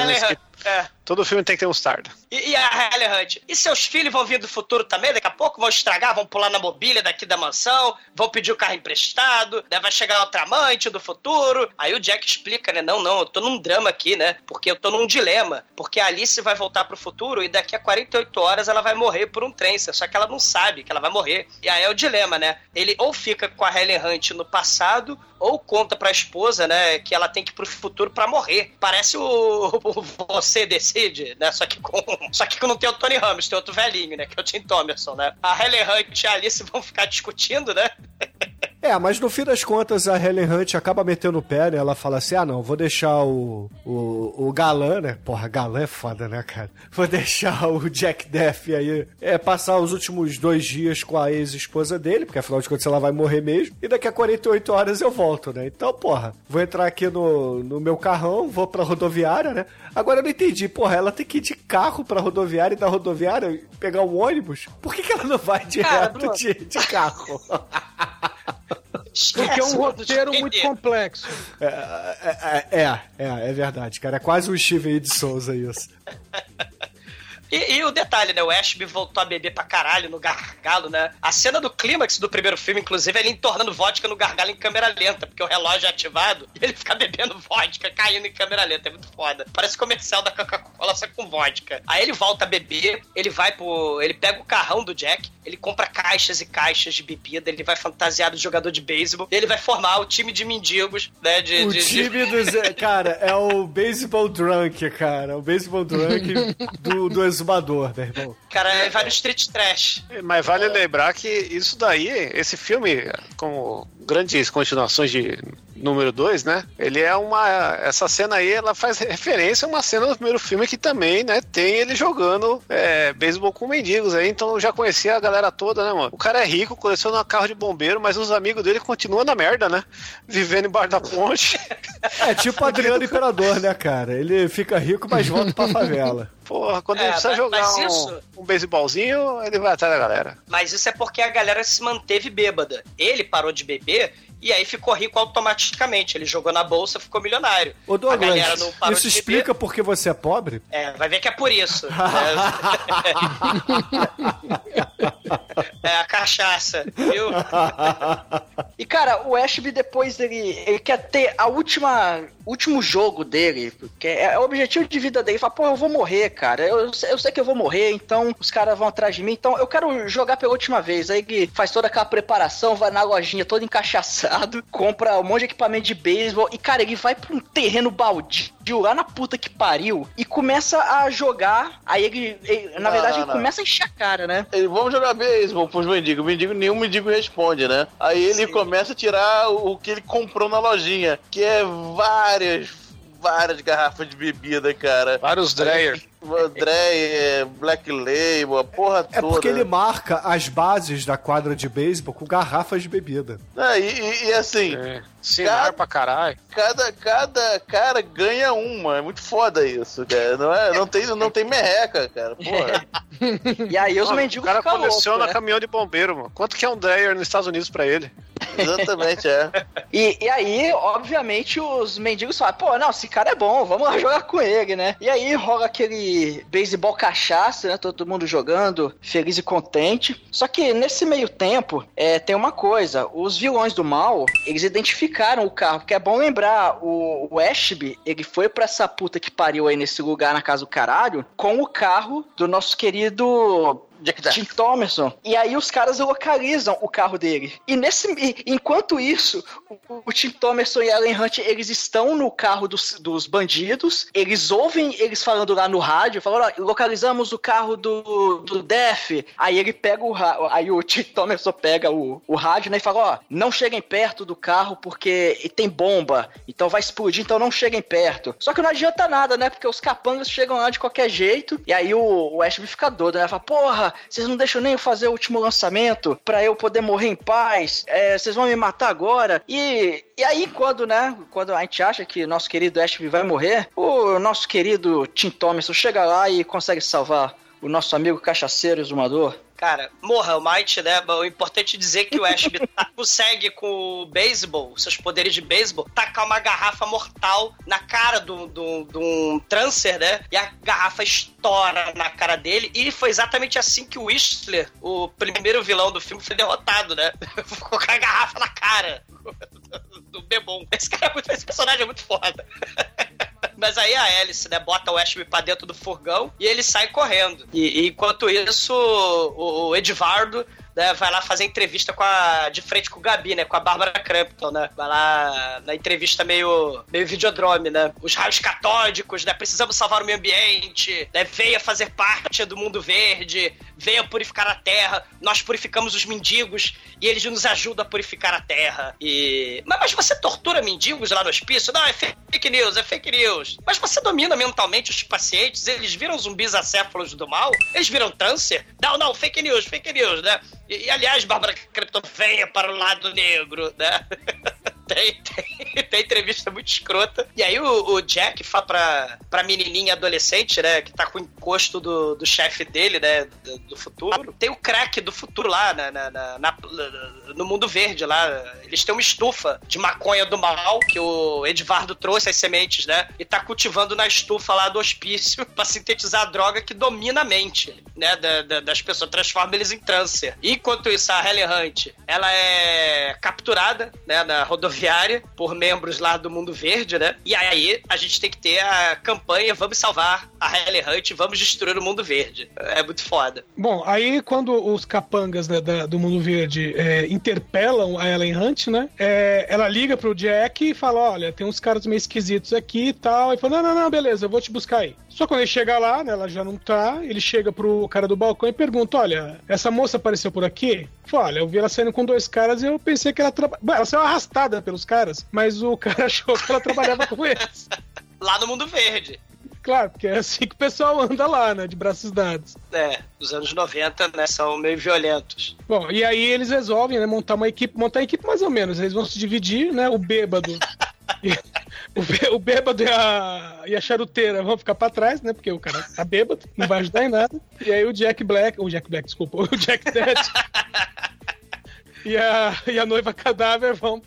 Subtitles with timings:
[0.65, 0.87] é.
[1.05, 2.11] todo filme tem que ter um starter.
[2.31, 3.37] E, e a Helen Hunt?
[3.47, 5.13] E seus filhos vão vir do futuro também?
[5.13, 8.55] Daqui a pouco vão estragar, vão pular na mobília daqui da mansão, vão pedir o
[8.55, 9.79] carro emprestado, né?
[9.79, 11.69] vai chegar outra amante do futuro.
[11.77, 12.81] Aí o Jack explica, né?
[12.81, 14.37] Não, não, eu tô num drama aqui, né?
[14.45, 15.65] Porque eu tô num dilema.
[15.75, 19.27] Porque a Alice vai voltar pro futuro e daqui a 48 horas ela vai morrer
[19.27, 19.93] por um trance.
[19.93, 21.47] Só que ela não sabe que ela vai morrer.
[21.61, 22.57] E aí é o dilema, né?
[22.73, 26.99] Ele ou fica com a Helen Hunt no passado, ou conta pra esposa, né?
[26.99, 28.73] Que ela tem que ir pro futuro pra morrer.
[28.79, 30.01] Parece o, o
[30.35, 31.51] Você Decide, né?
[31.51, 32.01] Só que com.
[32.31, 34.25] Só que não tem o Tony Ramos, tem outro velhinho, né?
[34.25, 35.33] Que é o Tim Thomerson, né?
[35.41, 37.89] A Helen Hunt e a Alice vão ficar discutindo, né?
[38.83, 41.77] É, mas no fim das contas a Helen Hunt acaba metendo o pé, né?
[41.77, 45.17] Ela fala assim: ah, não, vou deixar o, o, o galã, né?
[45.23, 46.69] Porra, galã é foda, né, cara?
[46.91, 51.97] Vou deixar o Jack Def aí é, passar os últimos dois dias com a ex-esposa
[51.97, 53.73] dele, porque afinal de contas ela vai morrer mesmo.
[53.81, 55.65] E daqui a 48 horas eu volto, né?
[55.65, 59.65] Então, porra, vou entrar aqui no, no meu carrão, vou pra rodoviária, né?
[59.95, 62.87] Agora eu não entendi, porra, ela tem que ir de carro pra rodoviária e da
[62.87, 64.67] rodoviária pegar um ônibus?
[64.81, 66.33] Por que, que ela não vai direto Bruno.
[66.33, 67.39] de, de carro?
[69.33, 71.27] Porque é um roteiro muito complexo.
[71.61, 71.65] É,
[72.71, 74.17] é, é, é, é verdade, cara.
[74.17, 75.89] É quase um Steven de Souza isso.
[77.55, 78.41] E, e o detalhe, né?
[78.41, 81.11] O Ashby voltou a beber pra caralho no gargalo, né?
[81.21, 84.55] A cena do clímax do primeiro filme, inclusive, é ele entornando vodka no gargalo em
[84.55, 88.63] câmera lenta, porque o relógio é ativado e ele fica bebendo vodka, caindo em câmera
[88.63, 88.89] lenta.
[88.89, 89.45] É muito foda.
[89.53, 91.81] Parece comercial da Coca-Cola, só com vodka.
[91.87, 94.01] Aí ele volta a beber, ele vai pro.
[94.01, 97.75] Ele pega o carrão do Jack, ele compra caixas e caixas de bebida, ele vai
[97.75, 101.41] fantasiado de jogador de beisebol, e ele vai formar o time de mendigos, né?
[101.41, 102.49] De, O de- de- time dos.
[102.77, 105.37] Cara, é o Baseball Drunk, cara.
[105.37, 106.33] O Baseball Drunk
[106.79, 108.35] do, do exumador, meu irmão.
[108.49, 110.03] Cara, vai no street trash.
[110.23, 113.03] Mas vale lembrar que isso daí, esse filme,
[113.37, 115.37] como grandes continuações de
[115.83, 116.63] número 2, né?
[116.79, 117.75] Ele é uma.
[117.83, 121.41] Essa cena aí, ela faz referência a uma cena do primeiro filme que também, né?
[121.51, 124.29] Tem ele jogando é, beisebol com mendigos aí.
[124.29, 126.09] Então eu já conhecia a galera toda, né, mano?
[126.11, 129.67] O cara é rico, coleciona carro de bombeiro, mas os amigos dele continuam na merda,
[129.69, 129.83] né?
[130.27, 131.59] Vivendo embaixo da ponte.
[132.19, 134.13] É tipo Adriano Imperador, né, cara?
[134.13, 136.29] Ele fica rico, mas volta pra favela.
[136.45, 139.93] Porra, quando É, ele precisa mas- jogar mas um, isso- um beisebolzinho, ele vai atrás
[139.93, 140.37] da galera.
[140.47, 142.83] Mas isso é porque a galera se manteve bêbada.
[142.97, 144.13] Ele parou de beber
[144.43, 146.17] e aí ficou rico automaticamente.
[146.17, 147.73] Ele jogou na bolsa, ficou milionário.
[147.87, 150.61] Ô a galera Douglas, não parou isso explica por que você é pobre?
[150.69, 151.87] É, vai ver que é por isso.
[155.83, 157.29] é, é a cachaça, viu?
[158.77, 164.07] E cara, o Ashby depois ele, ele quer ter a última último jogo dele, porque
[164.07, 165.35] é, é o objetivo de vida dele.
[165.35, 166.65] Ele fala, pô, eu vou morrer, cara.
[166.65, 169.33] Eu, eu sei que eu vou morrer, então os caras vão atrás de mim.
[169.33, 171.09] Então eu quero jogar pela última vez.
[171.09, 175.45] Aí ele faz toda aquela preparação, vai na lojinha todo encaixaçado, compra um monte de
[175.45, 179.49] equipamento de beisebol e, cara, ele vai pra um terreno baldio lá na puta que
[179.49, 181.81] pariu e começa a jogar.
[181.85, 183.33] Aí ele, ele- na Não, verdade, não, ele não.
[183.33, 184.45] começa a encher a cara, né?
[184.51, 186.23] Ele, vamos jogar beisebol pros mendigos.
[186.23, 187.87] O mendigo, nenhum mendigo responde, né?
[187.99, 191.63] Aí ele começa a tirar o, o que ele comprou na lojinha, que é
[191.95, 192.69] várias,
[193.21, 195.17] várias garrafas de bebida, cara.
[195.17, 196.01] Vários Dreyer.
[196.49, 199.33] Dreyer, Black Label, a porra É toda.
[199.33, 203.39] porque ele marca as bases da quadra de beisebol com garrafas de bebida.
[203.57, 204.75] Ah, e, e- e assim,
[205.21, 206.37] Cinar pra caralho.
[206.49, 208.97] cada, cada cara ganha uma.
[208.97, 210.37] É muito foda isso, cara.
[210.37, 212.35] Não, é, não, tem, não tem merreca, cara.
[212.35, 212.85] Porra.
[213.69, 215.33] E aí os mendigos O cara coleciona loucos, né?
[215.33, 216.31] caminhão de bombeiro, mano.
[216.33, 218.11] Quanto que é um Dreyer nos Estados Unidos pra ele?
[218.57, 219.51] Exatamente, é.
[219.91, 223.97] E, e aí, obviamente, os mendigos falam, pô, não, esse cara é bom, vamos lá
[223.97, 224.95] jogar com ele, né?
[224.99, 227.77] E aí rola aquele beisebol cachaça, né?
[227.77, 230.23] Todo mundo jogando, feliz e contente.
[230.31, 235.45] Só que nesse meio tempo, é, tem uma coisa, os vilões do mal, eles identificaram
[235.45, 239.31] o carro, porque é bom lembrar, o, o Ashby, ele foi pra essa puta que
[239.31, 243.81] pariu aí nesse lugar na casa do caralho, com o carro do nosso querido
[244.11, 245.13] Tim Thomerson.
[245.23, 247.53] E aí os caras localizam o carro dele.
[247.67, 252.15] E nesse, e- enquanto isso, o, o Tim Thomerson e a Ellen Hunt, eles estão
[252.15, 254.07] no carro dos, dos bandidos.
[254.13, 259.11] Eles ouvem eles falando lá no rádio, falando, ó, localizamos o carro do, do Def.
[259.37, 260.13] Aí ele pega o
[260.51, 264.25] aí o Tim Thomerson pega o, o rádio, né, e fala, ó, não cheguem perto
[264.25, 266.29] do carro porque tem bomba.
[266.47, 268.35] Então vai explodir, então não cheguem perto.
[268.39, 269.49] Só que não adianta nada, né?
[269.49, 271.59] Porque os capangas chegam lá de qualquer jeito.
[271.65, 273.27] E aí o, o Ashby fica doido, né?
[273.27, 277.07] Fala, porra, vocês não deixam nem eu fazer o último lançamento pra eu poder morrer
[277.07, 277.83] em paz.
[277.87, 279.41] É, vocês vão me matar agora.
[279.47, 281.15] E, e aí, quando, né?
[281.31, 285.73] Quando a gente acha que nosso querido Ashby vai morrer, o nosso querido Tim Thomerson
[285.73, 289.35] chega lá e consegue salvar o nosso amigo cachaceiro exumador.
[289.63, 290.99] Cara, morra o Might, né?
[291.07, 295.39] O importante é dizer que o Ashby tá- consegue com o beisebol, seus poderes de
[295.39, 300.19] beisebol, tacar uma garrafa mortal na cara do, do, de um trancer, né?
[300.29, 302.71] E a garrafa estoura na cara dele.
[302.75, 307.13] E foi exatamente assim que o Whistler, o primeiro vilão do filme, foi derrotado, né?
[307.47, 309.01] Ficou com a garrafa na cara
[310.09, 310.67] do Bebom.
[310.73, 312.45] Esse cara é muito, esse personagem é muito foda.
[313.63, 316.89] Mas aí a Alice, né, bota o Ashby pra dentro do furgão e ele sai
[316.89, 317.47] correndo.
[317.53, 320.45] E, e enquanto isso, o, o Edvardo
[320.75, 323.45] né, vai lá fazer entrevista com a, de frente com o Gabi, né?
[323.45, 324.69] Com a Bárbara Crampton, né?
[324.75, 327.93] Vai lá na entrevista meio, meio videodrome, né?
[328.01, 329.33] Os raios catódicos, né?
[329.33, 331.23] Precisamos salvar o meio ambiente, né?
[331.23, 335.05] Venha fazer parte do mundo verde, venha purificar a terra.
[335.21, 338.95] Nós purificamos os mendigos e eles nos ajudam a purificar a terra.
[338.99, 339.63] E...
[339.65, 341.73] Mas, mas você tortura mendigos lá no hospício?
[341.73, 343.57] Não, é fake news, é fake news.
[343.65, 345.67] Mas você domina mentalmente os pacientes?
[345.67, 347.51] Eles viram zumbis acéfalos do mal?
[347.73, 348.65] Eles viram câncer?
[348.81, 350.39] Não, não, fake news, fake news, né?
[350.69, 354.07] E, e, aliás, Bárbara Crepton, venha para o lado negro, né?
[354.87, 357.27] Tem, tem, tem entrevista muito escrota.
[357.35, 360.81] E aí o, o Jack fala pra, pra menininha adolescente, né?
[360.81, 363.25] Que tá com o encosto do, do chefe dele, né?
[363.43, 364.33] Do, do futuro.
[364.37, 366.57] Tem o crack do futuro lá na, na- na- na-
[367.35, 368.27] no mundo verde lá.
[368.63, 373.07] Eles têm uma estufa de maconha do mal que o Edvardo trouxe as sementes, né?
[373.17, 377.25] E tá cultivando na estufa lá do hospício pra sintetizar a droga que domina a
[377.25, 378.15] mente, né?
[378.17, 380.37] da- da- das pessoas, transforma eles em trâncer.
[380.43, 384.23] Enquanto isso, a Helen Hunt, ela é capturada, né?
[384.23, 384.43] Na
[384.73, 387.15] rodoviária por membros lá do Mundo Verde, né?
[387.25, 391.37] E aí a gente tem que ter a campanha Vamos salvar a Helen Hunt, vamos
[391.39, 392.49] destruir o Mundo Verde.
[392.57, 393.43] É muito foda.
[393.57, 398.67] Bom, aí quando os capangas né, da- do Mundo Verde é, interpelam a Ellen Hunt,
[398.67, 398.89] né?
[398.97, 402.93] é, ela liga pro Jack e fala: Olha, tem uns caras meio esquisitos aqui e
[402.93, 403.33] tal.
[403.33, 404.95] E fala: Não, não, não, beleza, eu vou te buscar aí.
[405.13, 406.11] Só quando ele chega lá, né?
[406.11, 406.99] Ela já não tá.
[407.03, 410.89] Ele chega pro cara do balcão e pergunta: Olha, essa moça apareceu por aqui?
[411.05, 413.75] Fala, olha, eu vi ela saindo com dois caras e eu pensei que ela trabalhava.
[413.75, 417.69] Ela saiu arrastada pelos caras, mas o cara achou que ela trabalhava com eles.
[418.19, 419.19] Lá no Mundo Verde.
[419.61, 421.67] Claro, porque é assim que o pessoal anda lá, né?
[421.67, 422.57] De braços dados.
[422.71, 424.27] É, os anos 90, né?
[424.27, 425.55] São meio violentos.
[425.67, 428.79] Bom, e aí eles resolvem, né, montar uma equipe, montar a equipe mais ou menos.
[428.79, 429.87] Eles vão se dividir, né?
[429.87, 430.51] O bêbado.
[431.95, 435.33] o, bê- o bêbado e a, e a charuteira vão ficar pra trás, né?
[435.33, 437.39] Porque o cara tá bêbado, não vai ajudar em nada.
[437.65, 440.17] E aí o Jack Black, o Jack Black, desculpa, o Jack Dead
[442.05, 444.01] e a, e a noiva cadáver vão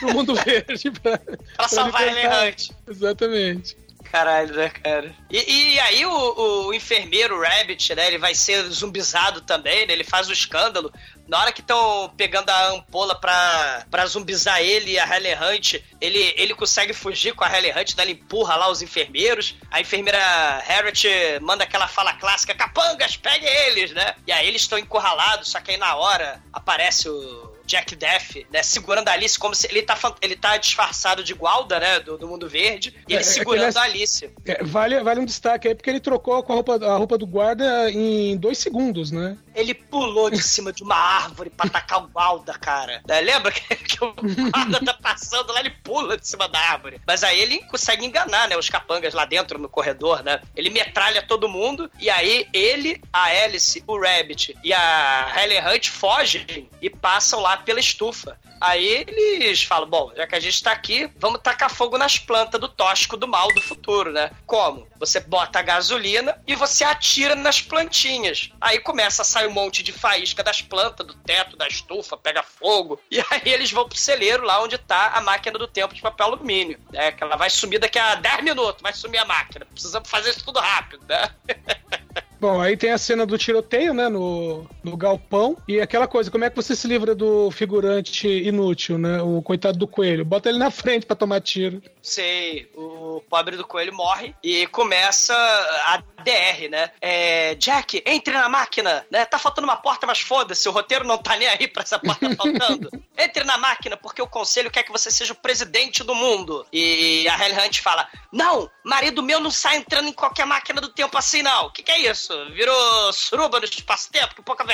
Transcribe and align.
pro 0.00 0.12
mundo 0.14 0.34
verde 0.44 0.90
pra, 0.90 1.18
Pra 1.56 1.68
salvar 1.68 2.08
Ellen 2.08 2.26
Hunt. 2.50 2.70
Exatamente. 2.88 3.76
Caralho, 4.10 4.54
né, 4.54 4.68
cara? 4.68 5.12
E, 5.28 5.72
e 5.74 5.78
aí 5.80 6.06
o, 6.06 6.66
o 6.68 6.74
enfermeiro 6.74 7.40
Rabbit, 7.42 7.94
né? 7.96 8.06
Ele 8.06 8.18
vai 8.18 8.32
ser 8.32 8.62
zumbizado 8.70 9.40
também, 9.40 9.86
né? 9.88 9.92
Ele 9.92 10.04
faz 10.04 10.28
o 10.28 10.32
escândalo. 10.32 10.92
Na 11.26 11.40
hora 11.40 11.52
que 11.52 11.60
estão 11.60 12.12
pegando 12.16 12.50
a 12.50 12.68
ampola 12.68 13.14
pra, 13.14 13.86
pra 13.90 14.06
zumbizar 14.06 14.60
ele 14.60 14.92
e 14.92 14.98
a 14.98 15.16
Helen 15.16 15.34
Hunt, 15.34 15.74
ele, 16.00 16.34
ele 16.36 16.54
consegue 16.54 16.92
fugir 16.92 17.34
com 17.34 17.44
a 17.44 17.56
Helen 17.56 17.72
Hunt, 17.72 17.94
daí 17.94 18.10
ele 18.10 18.20
empurra 18.20 18.56
lá 18.56 18.68
os 18.68 18.82
enfermeiros. 18.82 19.56
A 19.70 19.80
enfermeira 19.80 20.18
Harriet 20.66 21.06
manda 21.40 21.64
aquela 21.64 21.88
fala 21.88 22.12
clássica: 22.14 22.54
Capangas, 22.54 23.16
pegue 23.16 23.46
eles, 23.46 23.92
né? 23.92 24.14
E 24.26 24.32
aí 24.32 24.46
eles 24.46 24.62
estão 24.62 24.78
encurralados, 24.78 25.48
só 25.50 25.60
que 25.60 25.70
aí 25.70 25.76
na 25.76 25.94
hora 25.96 26.42
aparece 26.52 27.08
o. 27.08 27.53
Jack 27.66 27.96
Death, 27.96 28.46
né, 28.52 28.62
segurando 28.62 29.08
a 29.08 29.12
Alice 29.12 29.38
como 29.38 29.54
se 29.54 29.66
ele 29.68 29.82
tá, 29.82 29.98
ele 30.20 30.36
tá 30.36 30.56
disfarçado 30.56 31.24
de 31.24 31.34
guarda, 31.34 31.78
né, 31.80 32.00
do, 32.00 32.18
do 32.18 32.28
mundo 32.28 32.48
verde, 32.48 32.94
e 33.08 33.12
ele 33.12 33.16
É, 33.16 33.20
é 33.20 33.22
segurando 33.22 33.72
que 33.72 33.78
a 33.78 33.82
Alice. 33.82 34.30
É, 34.44 34.62
vale, 34.62 35.02
vale 35.02 35.20
um 35.20 35.24
destaque 35.24 35.68
aí, 35.68 35.74
porque 35.74 35.90
ele 35.90 36.00
trocou 36.00 36.42
com 36.42 36.52
a 36.52 36.56
roupa, 36.56 36.76
a 36.84 36.96
roupa 36.96 37.18
do 37.18 37.26
guarda 37.26 37.90
em 37.90 38.36
dois 38.36 38.58
segundos, 38.58 39.10
né? 39.10 39.36
Ele 39.54 39.72
pulou 39.72 40.30
de 40.30 40.42
cima 40.42 40.72
de 40.72 40.82
uma 40.82 40.96
árvore 40.96 41.50
pra 41.50 41.66
atacar 41.66 42.04
o 42.04 42.08
guarda, 42.08 42.54
cara. 42.54 43.02
Né, 43.06 43.20
Lembra 43.20 43.52
que, 43.52 43.62
que 43.76 44.04
o 44.04 44.12
guarda 44.12 44.84
tá 44.84 44.94
passando 44.94 45.52
lá, 45.52 45.60
ele 45.60 45.70
pula 45.70 46.16
de 46.16 46.26
cima 46.26 46.48
da 46.48 46.58
árvore. 46.58 47.00
Mas 47.06 47.22
aí 47.22 47.40
ele 47.40 47.58
consegue 47.64 48.04
enganar, 48.04 48.48
né, 48.48 48.56
os 48.56 48.68
capangas 48.68 49.14
lá 49.14 49.24
dentro 49.24 49.58
no 49.58 49.68
corredor, 49.68 50.22
né? 50.22 50.40
Ele 50.56 50.70
metralha 50.70 51.22
todo 51.22 51.48
mundo 51.48 51.90
e 52.00 52.10
aí 52.10 52.46
ele, 52.52 53.00
a 53.12 53.24
Alice, 53.24 53.82
o 53.86 53.98
Rabbit 53.98 54.56
e 54.62 54.72
a 54.72 55.32
Helen 55.36 55.60
Hunt 55.66 55.88
fogem 55.88 56.68
e 56.80 56.90
passam 56.90 57.40
lá 57.40 57.53
pela 57.58 57.80
estufa. 57.80 58.38
Aí 58.60 59.04
eles 59.06 59.62
falam: 59.62 59.88
bom, 59.88 60.12
já 60.16 60.26
que 60.26 60.34
a 60.34 60.40
gente 60.40 60.62
tá 60.62 60.72
aqui, 60.72 61.10
vamos 61.18 61.40
tacar 61.42 61.70
fogo 61.70 61.98
nas 61.98 62.18
plantas 62.18 62.60
do 62.60 62.68
tóxico 62.68 63.16
do 63.16 63.28
mal 63.28 63.48
do 63.52 63.60
futuro, 63.60 64.12
né? 64.12 64.30
Como? 64.46 64.86
Você 64.98 65.20
bota 65.20 65.58
a 65.58 65.62
gasolina 65.62 66.40
e 66.46 66.54
você 66.54 66.82
atira 66.84 67.34
nas 67.34 67.60
plantinhas. 67.60 68.50
Aí 68.60 68.78
começa 68.78 69.22
a 69.22 69.24
sair 69.24 69.46
um 69.46 69.52
monte 69.52 69.82
de 69.82 69.92
faísca 69.92 70.42
das 70.42 70.62
plantas, 70.62 71.06
do 71.06 71.14
teto, 71.14 71.56
da 71.56 71.68
estufa, 71.68 72.16
pega 72.16 72.42
fogo. 72.42 73.00
E 73.10 73.20
aí 73.30 73.42
eles 73.44 73.70
vão 73.70 73.88
pro 73.88 73.98
celeiro 73.98 74.44
lá 74.44 74.62
onde 74.62 74.78
tá 74.78 75.12
a 75.14 75.20
máquina 75.20 75.58
do 75.58 75.68
tempo 75.68 75.94
de 75.94 76.00
papel 76.00 76.26
alumínio. 76.26 76.78
Né? 76.90 77.12
Que 77.12 77.22
ela 77.22 77.36
vai 77.36 77.50
sumir 77.50 77.78
daqui 77.78 77.98
a 77.98 78.14
10 78.14 78.42
minutos, 78.42 78.82
vai 78.82 78.92
sumir 78.92 79.18
a 79.18 79.24
máquina. 79.24 79.66
Precisamos 79.66 80.08
fazer 80.08 80.30
isso 80.30 80.44
tudo 80.44 80.60
rápido, 80.60 81.04
né? 81.08 81.30
Bom, 82.40 82.60
aí 82.60 82.76
tem 82.76 82.92
a 82.92 82.98
cena 82.98 83.24
do 83.24 83.38
tiroteio, 83.38 83.94
né, 83.94 84.08
no, 84.08 84.68
no 84.84 84.96
galpão. 84.96 85.56
E 85.66 85.80
aquela 85.80 86.06
coisa, 86.06 86.30
como 86.30 86.44
é 86.44 86.50
que 86.50 86.56
você 86.56 86.76
se 86.76 86.86
livra 86.86 87.14
do 87.14 87.50
figurante 87.50 88.28
inútil, 88.28 88.98
né? 88.98 89.20
O 89.22 89.42
coitado 89.42 89.78
do 89.78 89.88
coelho. 89.88 90.24
Bota 90.24 90.48
ele 90.48 90.58
na 90.58 90.70
frente 90.70 91.06
pra 91.06 91.16
tomar 91.16 91.40
tiro. 91.40 91.82
Sei, 92.02 92.70
o 92.74 93.22
pobre 93.28 93.56
do 93.56 93.66
coelho 93.66 93.94
morre 93.94 94.34
e 94.42 94.66
começa 94.66 95.34
a 95.34 96.02
DR, 96.22 96.68
né? 96.70 96.90
É, 97.00 97.54
Jack, 97.54 98.02
entre 98.04 98.34
na 98.34 98.48
máquina, 98.48 99.06
né? 99.10 99.24
Tá 99.24 99.38
faltando 99.38 99.66
uma 99.66 99.76
porta, 99.76 100.06
mas 100.06 100.20
foda-se, 100.20 100.68
o 100.68 100.72
roteiro 100.72 101.06
não 101.06 101.16
tá 101.16 101.36
nem 101.36 101.48
aí 101.48 101.66
pra 101.66 101.82
essa 101.82 101.98
porta 101.98 102.34
faltando. 102.36 102.90
Entre 103.16 103.44
na 103.44 103.56
máquina, 103.56 103.96
porque 103.96 104.20
o 104.20 104.26
conselho 104.26 104.72
quer 104.72 104.82
que 104.82 104.90
você 104.90 105.08
seja 105.08 105.32
o 105.32 105.36
presidente 105.36 106.02
do 106.02 106.16
mundo. 106.16 106.66
E 106.72 107.28
a 107.28 107.44
Helen 107.44 107.64
Hunt 107.64 107.80
fala: 107.80 108.08
Não, 108.32 108.68
marido 108.82 109.22
meu 109.22 109.38
não 109.38 109.52
sai 109.52 109.76
entrando 109.76 110.08
em 110.08 110.12
qualquer 110.12 110.44
máquina 110.44 110.80
do 110.80 110.88
tempo 110.88 111.16
assim, 111.16 111.40
não. 111.40 111.66
O 111.66 111.70
que, 111.70 111.84
que 111.84 111.92
é 111.92 112.10
isso? 112.10 112.32
Virou 112.52 113.12
suruba 113.12 113.60
no 113.60 113.66
espaço-tempo? 113.66 114.34
Que 114.34 114.42
pouca 114.42 114.64
vergonha. 114.64 114.73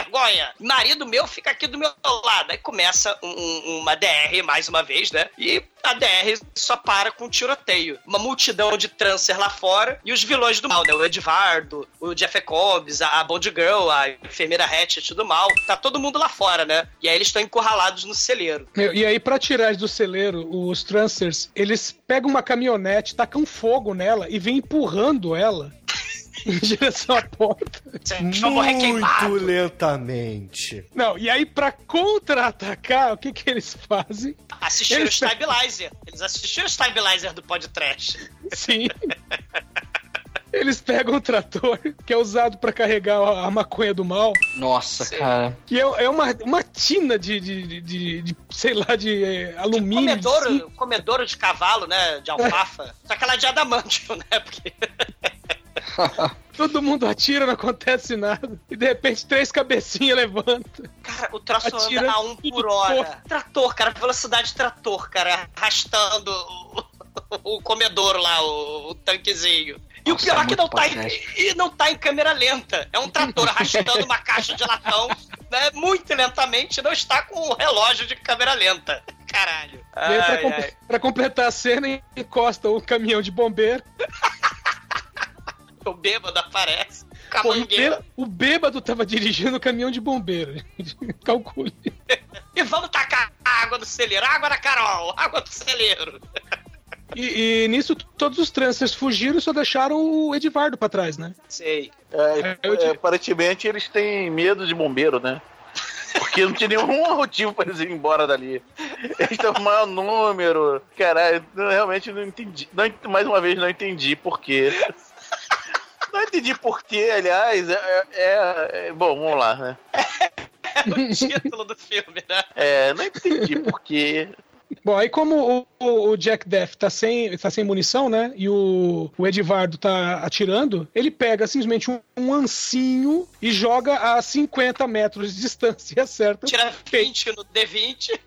Marido 0.58 1.06
meu 1.06 1.26
fica 1.26 1.50
aqui 1.50 1.66
do 1.66 1.78
meu 1.78 1.90
lado. 2.24 2.50
Aí 2.50 2.58
começa 2.58 3.16
um- 3.22 3.28
um- 3.28 3.78
uma 3.80 3.94
DR, 3.96 4.42
mais 4.44 4.68
uma 4.68 4.82
vez, 4.82 5.10
né? 5.12 5.26
E 5.38 5.62
a 5.82 5.94
DR 5.94 6.38
só 6.54 6.76
para 6.76 7.10
com 7.10 7.24
um 7.24 7.28
tiroteio. 7.28 7.98
Uma 8.06 8.18
multidão 8.18 8.76
de 8.76 8.88
trâncer 8.88 9.38
lá 9.38 9.48
fora 9.48 9.98
e 10.04 10.12
os 10.12 10.22
vilões 10.22 10.60
do 10.60 10.68
mal, 10.68 10.82
né? 10.86 10.92
O 10.94 11.04
Edvardo, 11.04 11.88
o 11.98 12.14
Jeff 12.14 12.40
Combs, 12.42 13.00
a 13.00 13.22
Bond 13.24 13.48
Girl, 13.48 13.88
a 13.90 14.08
enfermeira 14.10 14.64
Hatchet 14.64 15.14
do 15.14 15.24
mal. 15.24 15.48
Tá 15.66 15.76
todo 15.76 15.98
mundo 15.98 16.18
lá 16.18 16.28
fora, 16.28 16.64
né? 16.64 16.86
E 17.02 17.08
aí 17.08 17.14
eles 17.14 17.28
estão 17.28 17.40
encurralados 17.42 18.04
no 18.04 18.14
celeiro. 18.14 18.68
E 18.76 19.04
aí, 19.04 19.18
pra 19.18 19.38
tirar 19.38 19.74
do 19.74 19.86
celeiro, 19.88 20.46
os 20.50 20.82
Trancers, 20.82 21.50
eles 21.54 21.96
pegam 22.06 22.28
uma 22.30 22.42
caminhonete, 22.42 23.14
tacam 23.14 23.46
fogo 23.46 23.94
nela 23.94 24.26
e 24.28 24.38
vêm 24.38 24.56
empurrando 24.56 25.34
ela 25.36 25.72
em 26.46 26.58
direção 26.58 27.16
à 27.16 27.22
porta. 27.22 27.82
Muito 28.20 29.28
lentamente. 29.44 30.84
Não, 30.94 31.16
e 31.18 31.28
aí, 31.30 31.44
pra 31.46 31.72
contra-atacar, 31.72 33.12
o 33.12 33.16
que 33.18 33.32
que 33.32 33.48
eles 33.50 33.76
fazem? 33.88 34.36
Assistiram 34.60 35.02
Eles 35.02 35.12
o 35.20 35.26
Stabilizer. 35.26 35.90
Eles 36.06 36.22
assistiram 36.22 36.66
o 36.66 36.70
Stabilizer 36.70 37.32
do 37.32 37.42
podcast. 37.42 38.30
Sim. 38.52 38.88
Eles 40.52 40.80
pegam 40.80 41.14
o 41.14 41.20
trator, 41.20 41.78
que 42.04 42.12
é 42.12 42.16
usado 42.16 42.58
pra 42.58 42.72
carregar 42.72 43.20
a 43.20 43.48
maconha 43.52 43.94
do 43.94 44.04
mal, 44.04 44.32
Nossa, 44.56 45.06
cara. 45.16 45.56
que 45.64 45.78
é, 45.78 45.82
é 45.82 46.08
uma, 46.08 46.34
uma 46.42 46.60
tina 46.64 47.16
de, 47.16 47.38
de, 47.38 47.62
de, 47.62 47.80
de- 47.80 48.22
de, 48.22 48.36
sei 48.50 48.74
lá, 48.74 48.96
de 48.96 49.22
eh, 49.22 49.54
alumínio. 49.56 50.16
de 50.16 50.22
Comedouro, 50.24 50.52
zinco. 50.52 50.70
comedouro 50.72 51.24
de 51.24 51.36
cavalo, 51.36 51.86
né? 51.86 52.18
De 52.20 52.32
alfafa. 52.32 52.92
Só 53.04 53.14
que 53.14 53.22
ela 53.22 53.34
é 53.34 53.36
de 53.36 53.46
adamantio, 53.46 54.16
né? 54.16 54.40
Porque 54.40 54.72
Todo 56.56 56.82
mundo 56.82 57.06
atira, 57.06 57.46
não 57.46 57.54
acontece 57.54 58.16
nada. 58.16 58.60
E 58.70 58.76
de 58.76 58.86
repente, 58.86 59.24
três 59.24 59.50
cabecinhas 59.50 60.16
levantam. 60.16 60.84
Cara, 61.02 61.28
o 61.32 61.40
troço 61.40 61.74
Atira 61.74 62.02
anda 62.02 62.12
a 62.12 62.20
um 62.20 62.36
por 62.36 62.66
hora. 62.66 63.22
Trator, 63.26 63.74
cara, 63.74 63.90
velocidade 63.92 64.52
trator, 64.54 65.08
cara, 65.08 65.48
arrastando 65.56 66.30
o, 66.30 67.56
o 67.56 67.62
comedouro 67.62 68.20
lá, 68.20 68.42
o, 68.42 68.90
o 68.90 68.94
tanquezinho. 68.94 69.80
E 70.04 70.10
Nossa, 70.10 70.22
o 70.22 70.26
pior 70.26 70.40
é 70.40 70.44
é 70.44 70.46
que 70.46 70.56
não 70.56 70.68
tá, 70.68 70.88
em, 70.88 70.92
e 71.36 71.54
não 71.54 71.70
tá 71.70 71.90
em 71.90 71.96
câmera 71.96 72.32
lenta. 72.32 72.88
É 72.92 72.98
um 72.98 73.08
trator 73.08 73.48
arrastando 73.48 74.04
uma 74.04 74.18
caixa 74.18 74.54
de 74.54 74.64
latão, 74.64 75.08
né, 75.50 75.70
muito 75.74 76.14
lentamente, 76.14 76.82
não 76.82 76.92
está 76.92 77.22
com 77.22 77.38
o 77.38 77.54
relógio 77.54 78.06
de 78.06 78.16
câmera 78.16 78.54
lenta. 78.54 79.02
Caralho. 79.26 79.84
pra, 79.92 80.26
Ai, 80.26 80.38
com- 80.42 80.48
ai. 80.52 80.72
pra 80.88 80.98
completar 80.98 81.46
a 81.46 81.50
cena, 81.50 82.02
encosta 82.16 82.68
o 82.68 82.80
caminhão 82.82 83.22
de 83.22 83.30
bombeiro. 83.30 83.82
O 85.86 85.94
bêbado 85.94 86.38
aparece. 86.38 87.04
Pô, 87.04 87.16
o, 87.16 87.30
Camangueiro. 87.30 87.96
bê- 87.96 88.02
o 88.16 88.26
bêbado 88.26 88.80
tava 88.80 89.06
dirigindo 89.06 89.56
o 89.56 89.60
caminhão 89.60 89.90
de 89.90 90.00
bombeiro. 90.00 90.52
gente. 90.78 90.96
Calcule. 91.24 91.72
E 92.54 92.62
vamos 92.64 92.88
tacar 92.90 93.32
água 93.44 93.78
no 93.78 93.84
celeiro. 93.86 94.26
Água 94.26 94.48
na 94.48 94.58
Carol. 94.58 95.14
Água 95.16 95.40
no 95.40 95.46
celeiro. 95.46 96.20
E, 97.16 97.64
e 97.64 97.68
nisso, 97.68 97.94
todos 97.94 98.38
os 98.38 98.50
Trancers 98.50 98.92
fugiram 98.92 99.38
e 99.38 99.40
só 99.40 99.52
deixaram 99.52 99.96
o 99.96 100.34
Edvardo 100.34 100.76
pra 100.76 100.88
trás, 100.88 101.16
né? 101.16 101.34
Sei. 101.48 101.90
É, 102.12 102.54
te- 102.76 102.84
é, 102.84 102.90
aparentemente 102.90 103.66
eles 103.68 103.88
têm 103.88 104.28
medo 104.30 104.66
de 104.66 104.74
bombeiro, 104.74 105.18
né? 105.20 105.40
Porque 106.18 106.44
não 106.44 106.52
tinha 106.52 106.68
nenhum 106.68 107.16
motivo 107.16 107.52
pra 107.54 107.64
eles 107.66 107.78
irem 107.80 107.94
embora 107.94 108.26
dali. 108.26 108.60
Eles 109.18 109.38
têm 109.38 109.50
o 109.50 109.60
maior 109.60 109.86
número. 109.86 110.82
Caralho, 110.98 111.44
eu 111.56 111.68
realmente 111.68 112.12
não 112.12 112.22
entendi. 112.24 112.68
Não 112.72 113.10
mais 113.10 113.26
uma 113.26 113.40
vez, 113.40 113.56
não 113.56 113.68
entendi 113.70 114.16
por 114.16 114.40
quê. 114.40 114.72
Não 116.12 116.22
entendi 116.22 116.54
por 116.58 116.82
quê, 116.82 117.10
aliás. 117.16 117.68
É, 117.68 118.02
é- 118.12 118.70
é- 118.88 118.92
bom, 118.92 119.18
vamos 119.18 119.38
lá, 119.38 119.54
né? 119.56 119.78
É 119.92 120.90
o 120.90 121.14
título 121.14 121.64
do 121.64 121.76
filme, 121.76 122.22
né? 122.28 122.42
É, 122.54 122.94
não 122.94 123.04
entendi 123.04 123.58
por 123.58 123.80
quê. 123.80 124.28
Bom, 124.84 124.96
aí 124.96 125.08
como 125.08 125.66
o, 125.80 126.10
o- 126.10 126.16
Jack 126.16 126.48
Death 126.48 126.74
tá 126.76 126.88
sem, 126.88 127.36
tá 127.36 127.50
sem 127.50 127.64
munição, 127.64 128.08
né? 128.08 128.32
E 128.36 128.48
o, 128.48 129.10
o 129.18 129.26
Edvardo 129.26 129.76
tá 129.76 130.18
atirando, 130.20 130.86
ele 130.94 131.10
pega 131.10 131.46
simplesmente 131.48 131.90
um, 131.90 132.00
um 132.16 132.32
ancinho 132.32 133.26
e 133.42 133.50
joga 133.50 133.96
a 133.96 134.22
50 134.22 134.86
metros 134.86 135.34
de 135.34 135.40
distância 135.42 135.94
e 135.96 136.00
acerta. 136.00 136.46
Tira 136.46 136.72
20 136.90 137.36
no 137.36 137.44
D20. 137.44 138.18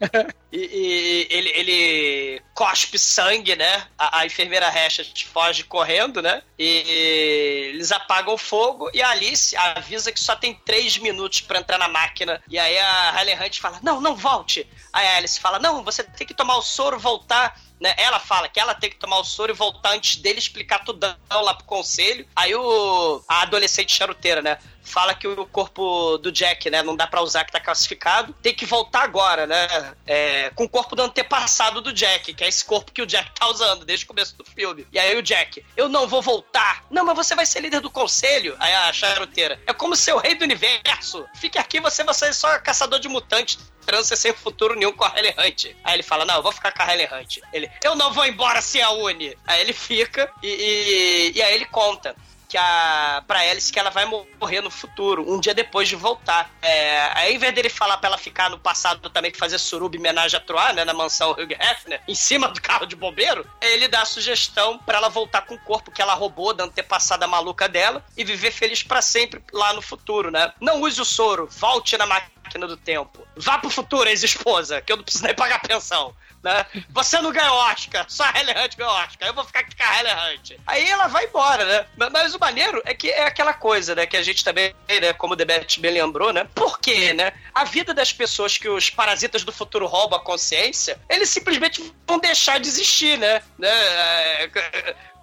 e 0.52 0.62
e 0.72 1.26
ele, 1.30 1.48
ele 1.50 2.42
cospe 2.54 2.98
sangue, 2.98 3.56
né? 3.56 3.86
A, 3.98 4.20
a 4.20 4.26
enfermeira 4.26 4.68
Hatchet 4.68 5.26
foge 5.26 5.64
correndo, 5.64 6.20
né? 6.20 6.42
E 6.58 7.70
eles 7.70 7.90
apagam 7.90 8.34
o 8.34 8.38
fogo 8.38 8.90
e 8.92 9.00
a 9.02 9.10
Alice 9.10 9.56
avisa 9.56 10.12
que 10.12 10.20
só 10.20 10.36
tem 10.36 10.54
3 10.54 10.98
minutos 10.98 11.40
pra 11.40 11.58
entrar 11.58 11.78
na 11.78 11.88
máquina. 11.88 12.42
E 12.48 12.58
aí 12.58 12.78
a 12.78 13.20
Helen 13.20 13.38
Hunt 13.40 13.58
fala: 13.60 13.80
Não, 13.82 14.00
não 14.00 14.14
volte. 14.14 14.66
Aí 14.92 15.06
a 15.06 15.16
Alice 15.16 15.40
fala: 15.40 15.58
Não, 15.58 15.82
você 15.82 16.02
tem 16.04 16.26
que 16.26 16.34
tomar 16.34 16.56
o 16.56 16.62
soro, 16.62 16.98
voltar. 16.98 17.58
Né? 17.82 17.92
Ela 17.96 18.20
fala 18.20 18.48
que 18.48 18.60
ela 18.60 18.76
tem 18.76 18.88
que 18.88 18.96
tomar 18.96 19.18
o 19.18 19.24
soro 19.24 19.50
e 19.50 19.54
voltar 19.56 19.90
antes 19.90 20.14
dele 20.14 20.38
explicar 20.38 20.84
tudão 20.84 21.16
lá 21.28 21.52
pro 21.52 21.66
conselho. 21.66 22.24
Aí 22.36 22.54
o 22.54 23.20
a 23.26 23.42
adolescente 23.42 23.92
charuteira, 23.92 24.40
né? 24.40 24.56
Fala 24.84 25.14
que 25.14 25.26
o 25.26 25.46
corpo 25.46 26.16
do 26.18 26.30
Jack, 26.30 26.70
né? 26.70 26.80
Não 26.82 26.94
dá 26.94 27.08
pra 27.08 27.22
usar 27.22 27.44
que 27.44 27.50
tá 27.50 27.58
classificado. 27.58 28.32
Tem 28.40 28.54
que 28.54 28.66
voltar 28.66 29.02
agora, 29.02 29.46
né? 29.48 29.94
É, 30.06 30.50
com 30.50 30.64
o 30.64 30.68
corpo 30.68 30.94
do 30.94 31.02
antepassado 31.02 31.80
do 31.80 31.92
Jack, 31.92 32.34
que 32.34 32.44
é 32.44 32.48
esse 32.48 32.64
corpo 32.64 32.92
que 32.92 33.02
o 33.02 33.06
Jack 33.06 33.32
tá 33.32 33.48
usando 33.48 33.84
desde 33.84 34.04
o 34.04 34.08
começo 34.08 34.36
do 34.36 34.44
filme. 34.44 34.86
E 34.92 34.98
aí 34.98 35.16
o 35.16 35.22
Jack, 35.22 35.64
eu 35.76 35.88
não 35.88 36.06
vou 36.06 36.22
voltar. 36.22 36.84
Não, 36.88 37.04
mas 37.04 37.16
você 37.16 37.34
vai 37.34 37.46
ser 37.46 37.60
líder 37.60 37.80
do 37.80 37.90
conselho. 37.90 38.54
Aí 38.60 38.72
a 38.72 38.92
charuteira, 38.92 39.60
é 39.66 39.72
como 39.72 39.96
ser 39.96 40.12
o 40.12 40.18
rei 40.18 40.36
do 40.36 40.44
universo. 40.44 41.26
Fique 41.34 41.58
aqui, 41.58 41.80
você, 41.80 42.04
você 42.04 42.26
é 42.26 42.32
só 42.32 42.58
caçador 42.60 43.00
de 43.00 43.08
mutantes. 43.08 43.58
Trança 43.84 44.16
sem 44.16 44.32
futuro 44.32 44.74
nenhum 44.74 44.92
com 44.92 45.04
a 45.04 45.12
Helen 45.16 45.34
Hunt. 45.38 45.66
Aí 45.84 45.94
ele 45.94 46.02
fala, 46.02 46.24
não, 46.24 46.36
eu 46.36 46.42
vou 46.42 46.52
ficar 46.52 46.72
com 46.72 46.82
a 46.82 46.92
Helen 46.92 47.08
Hunt. 47.12 47.38
Ele, 47.52 47.70
eu 47.82 47.94
não 47.94 48.12
vou 48.12 48.24
embora 48.24 48.60
sem 48.60 48.82
a 48.82 48.90
Uni. 48.90 49.36
Aí 49.46 49.60
ele 49.60 49.72
fica 49.72 50.30
e, 50.42 50.48
e, 50.48 51.32
e 51.36 51.42
aí 51.42 51.54
ele 51.54 51.66
conta 51.66 52.14
que 52.52 52.58
a 52.58 53.24
pra 53.26 53.40
Alice 53.40 53.72
que 53.72 53.78
ela 53.78 53.88
vai 53.88 54.04
morrer 54.04 54.60
no 54.60 54.70
futuro, 54.70 55.24
um 55.26 55.40
dia 55.40 55.54
depois 55.54 55.88
de 55.88 55.96
voltar. 55.96 56.50
É, 56.60 57.10
aí, 57.14 57.34
em 57.34 57.38
vez 57.38 57.54
dele 57.54 57.70
falar 57.70 57.96
pra 57.96 58.08
ela 58.08 58.18
ficar 58.18 58.50
no 58.50 58.58
passado 58.58 59.08
também 59.08 59.30
que 59.30 59.38
fazer 59.38 59.58
suruba 59.58 59.96
homenagem 59.96 60.36
a 60.36 60.40
Troar, 60.40 60.74
né, 60.74 60.84
na 60.84 60.92
mansão 60.92 61.30
Hugh 61.30 61.56
Hefner, 61.58 62.02
em 62.06 62.14
cima 62.14 62.48
do 62.48 62.60
carro 62.60 62.84
de 62.84 62.94
bombeiro, 62.94 63.48
ele 63.58 63.88
dá 63.88 64.02
a 64.02 64.04
sugestão 64.04 64.78
pra 64.78 64.98
ela 64.98 65.08
voltar 65.08 65.46
com 65.46 65.54
o 65.54 65.60
corpo 65.60 65.90
que 65.90 66.02
ela 66.02 66.12
roubou 66.12 66.52
da 66.52 66.64
antepassada 66.64 67.26
maluca 67.26 67.66
dela 67.66 68.04
e 68.18 68.22
viver 68.22 68.50
feliz 68.50 68.82
pra 68.82 69.00
sempre 69.00 69.42
lá 69.50 69.72
no 69.72 69.80
futuro, 69.80 70.30
né? 70.30 70.52
Não 70.60 70.82
use 70.82 71.00
o 71.00 71.06
soro, 71.06 71.48
volte 71.50 71.96
na 71.96 72.04
máquina 72.04 72.41
do 72.60 72.76
tempo. 72.76 73.26
Vá 73.36 73.58
pro 73.58 73.70
futuro, 73.70 74.08
ex-esposa, 74.08 74.80
que 74.80 74.92
eu 74.92 74.96
não 74.96 75.04
preciso 75.04 75.24
nem 75.24 75.34
pagar 75.34 75.60
pensão. 75.60 76.14
Né? 76.42 76.66
Você 76.90 77.20
não 77.20 77.30
ganhou 77.30 77.54
Oscar, 77.54 78.04
só 78.08 78.24
a 78.24 78.40
Helen 78.40 78.64
Hunt 78.64 78.76
ganhou 78.76 78.92
Oscar. 78.92 79.28
Eu 79.28 79.34
vou 79.34 79.44
ficar 79.44 79.62
com 79.62 79.70
a 79.78 80.00
Helen 80.00 80.14
Hunt. 80.14 80.52
Aí 80.66 80.90
ela 80.90 81.06
vai 81.06 81.26
embora, 81.26 81.64
né? 81.64 81.86
Mas, 82.10 82.34
o 82.34 82.38
maneiro 82.38 82.82
é 82.84 82.92
que 82.94 83.10
é 83.10 83.26
aquela 83.26 83.54
coisa, 83.54 83.94
né? 83.94 84.06
Que 84.06 84.16
a 84.16 84.22
gente 84.22 84.42
também, 84.42 84.74
né? 84.88 85.12
Como 85.12 85.34
o 85.34 85.36
Debete 85.36 85.78
bem 85.78 85.92
lembrou, 85.92 86.32
né? 86.32 86.48
Por 86.52 86.80
quê, 86.80 87.12
né? 87.12 87.32
A 87.54 87.64
vida 87.64 87.94
das 87.94 88.12
pessoas 88.12 88.58
que 88.58 88.68
os 88.68 88.90
parasitas 88.90 89.44
do 89.44 89.52
futuro 89.52 89.86
roubam 89.86 90.18
a 90.18 90.22
consciência, 90.22 90.98
eles 91.08 91.28
simplesmente 91.28 91.94
vão 92.06 92.18
deixar 92.18 92.58
de 92.58 92.66
existir, 92.66 93.16
né? 93.18 93.40
né? 93.56 93.70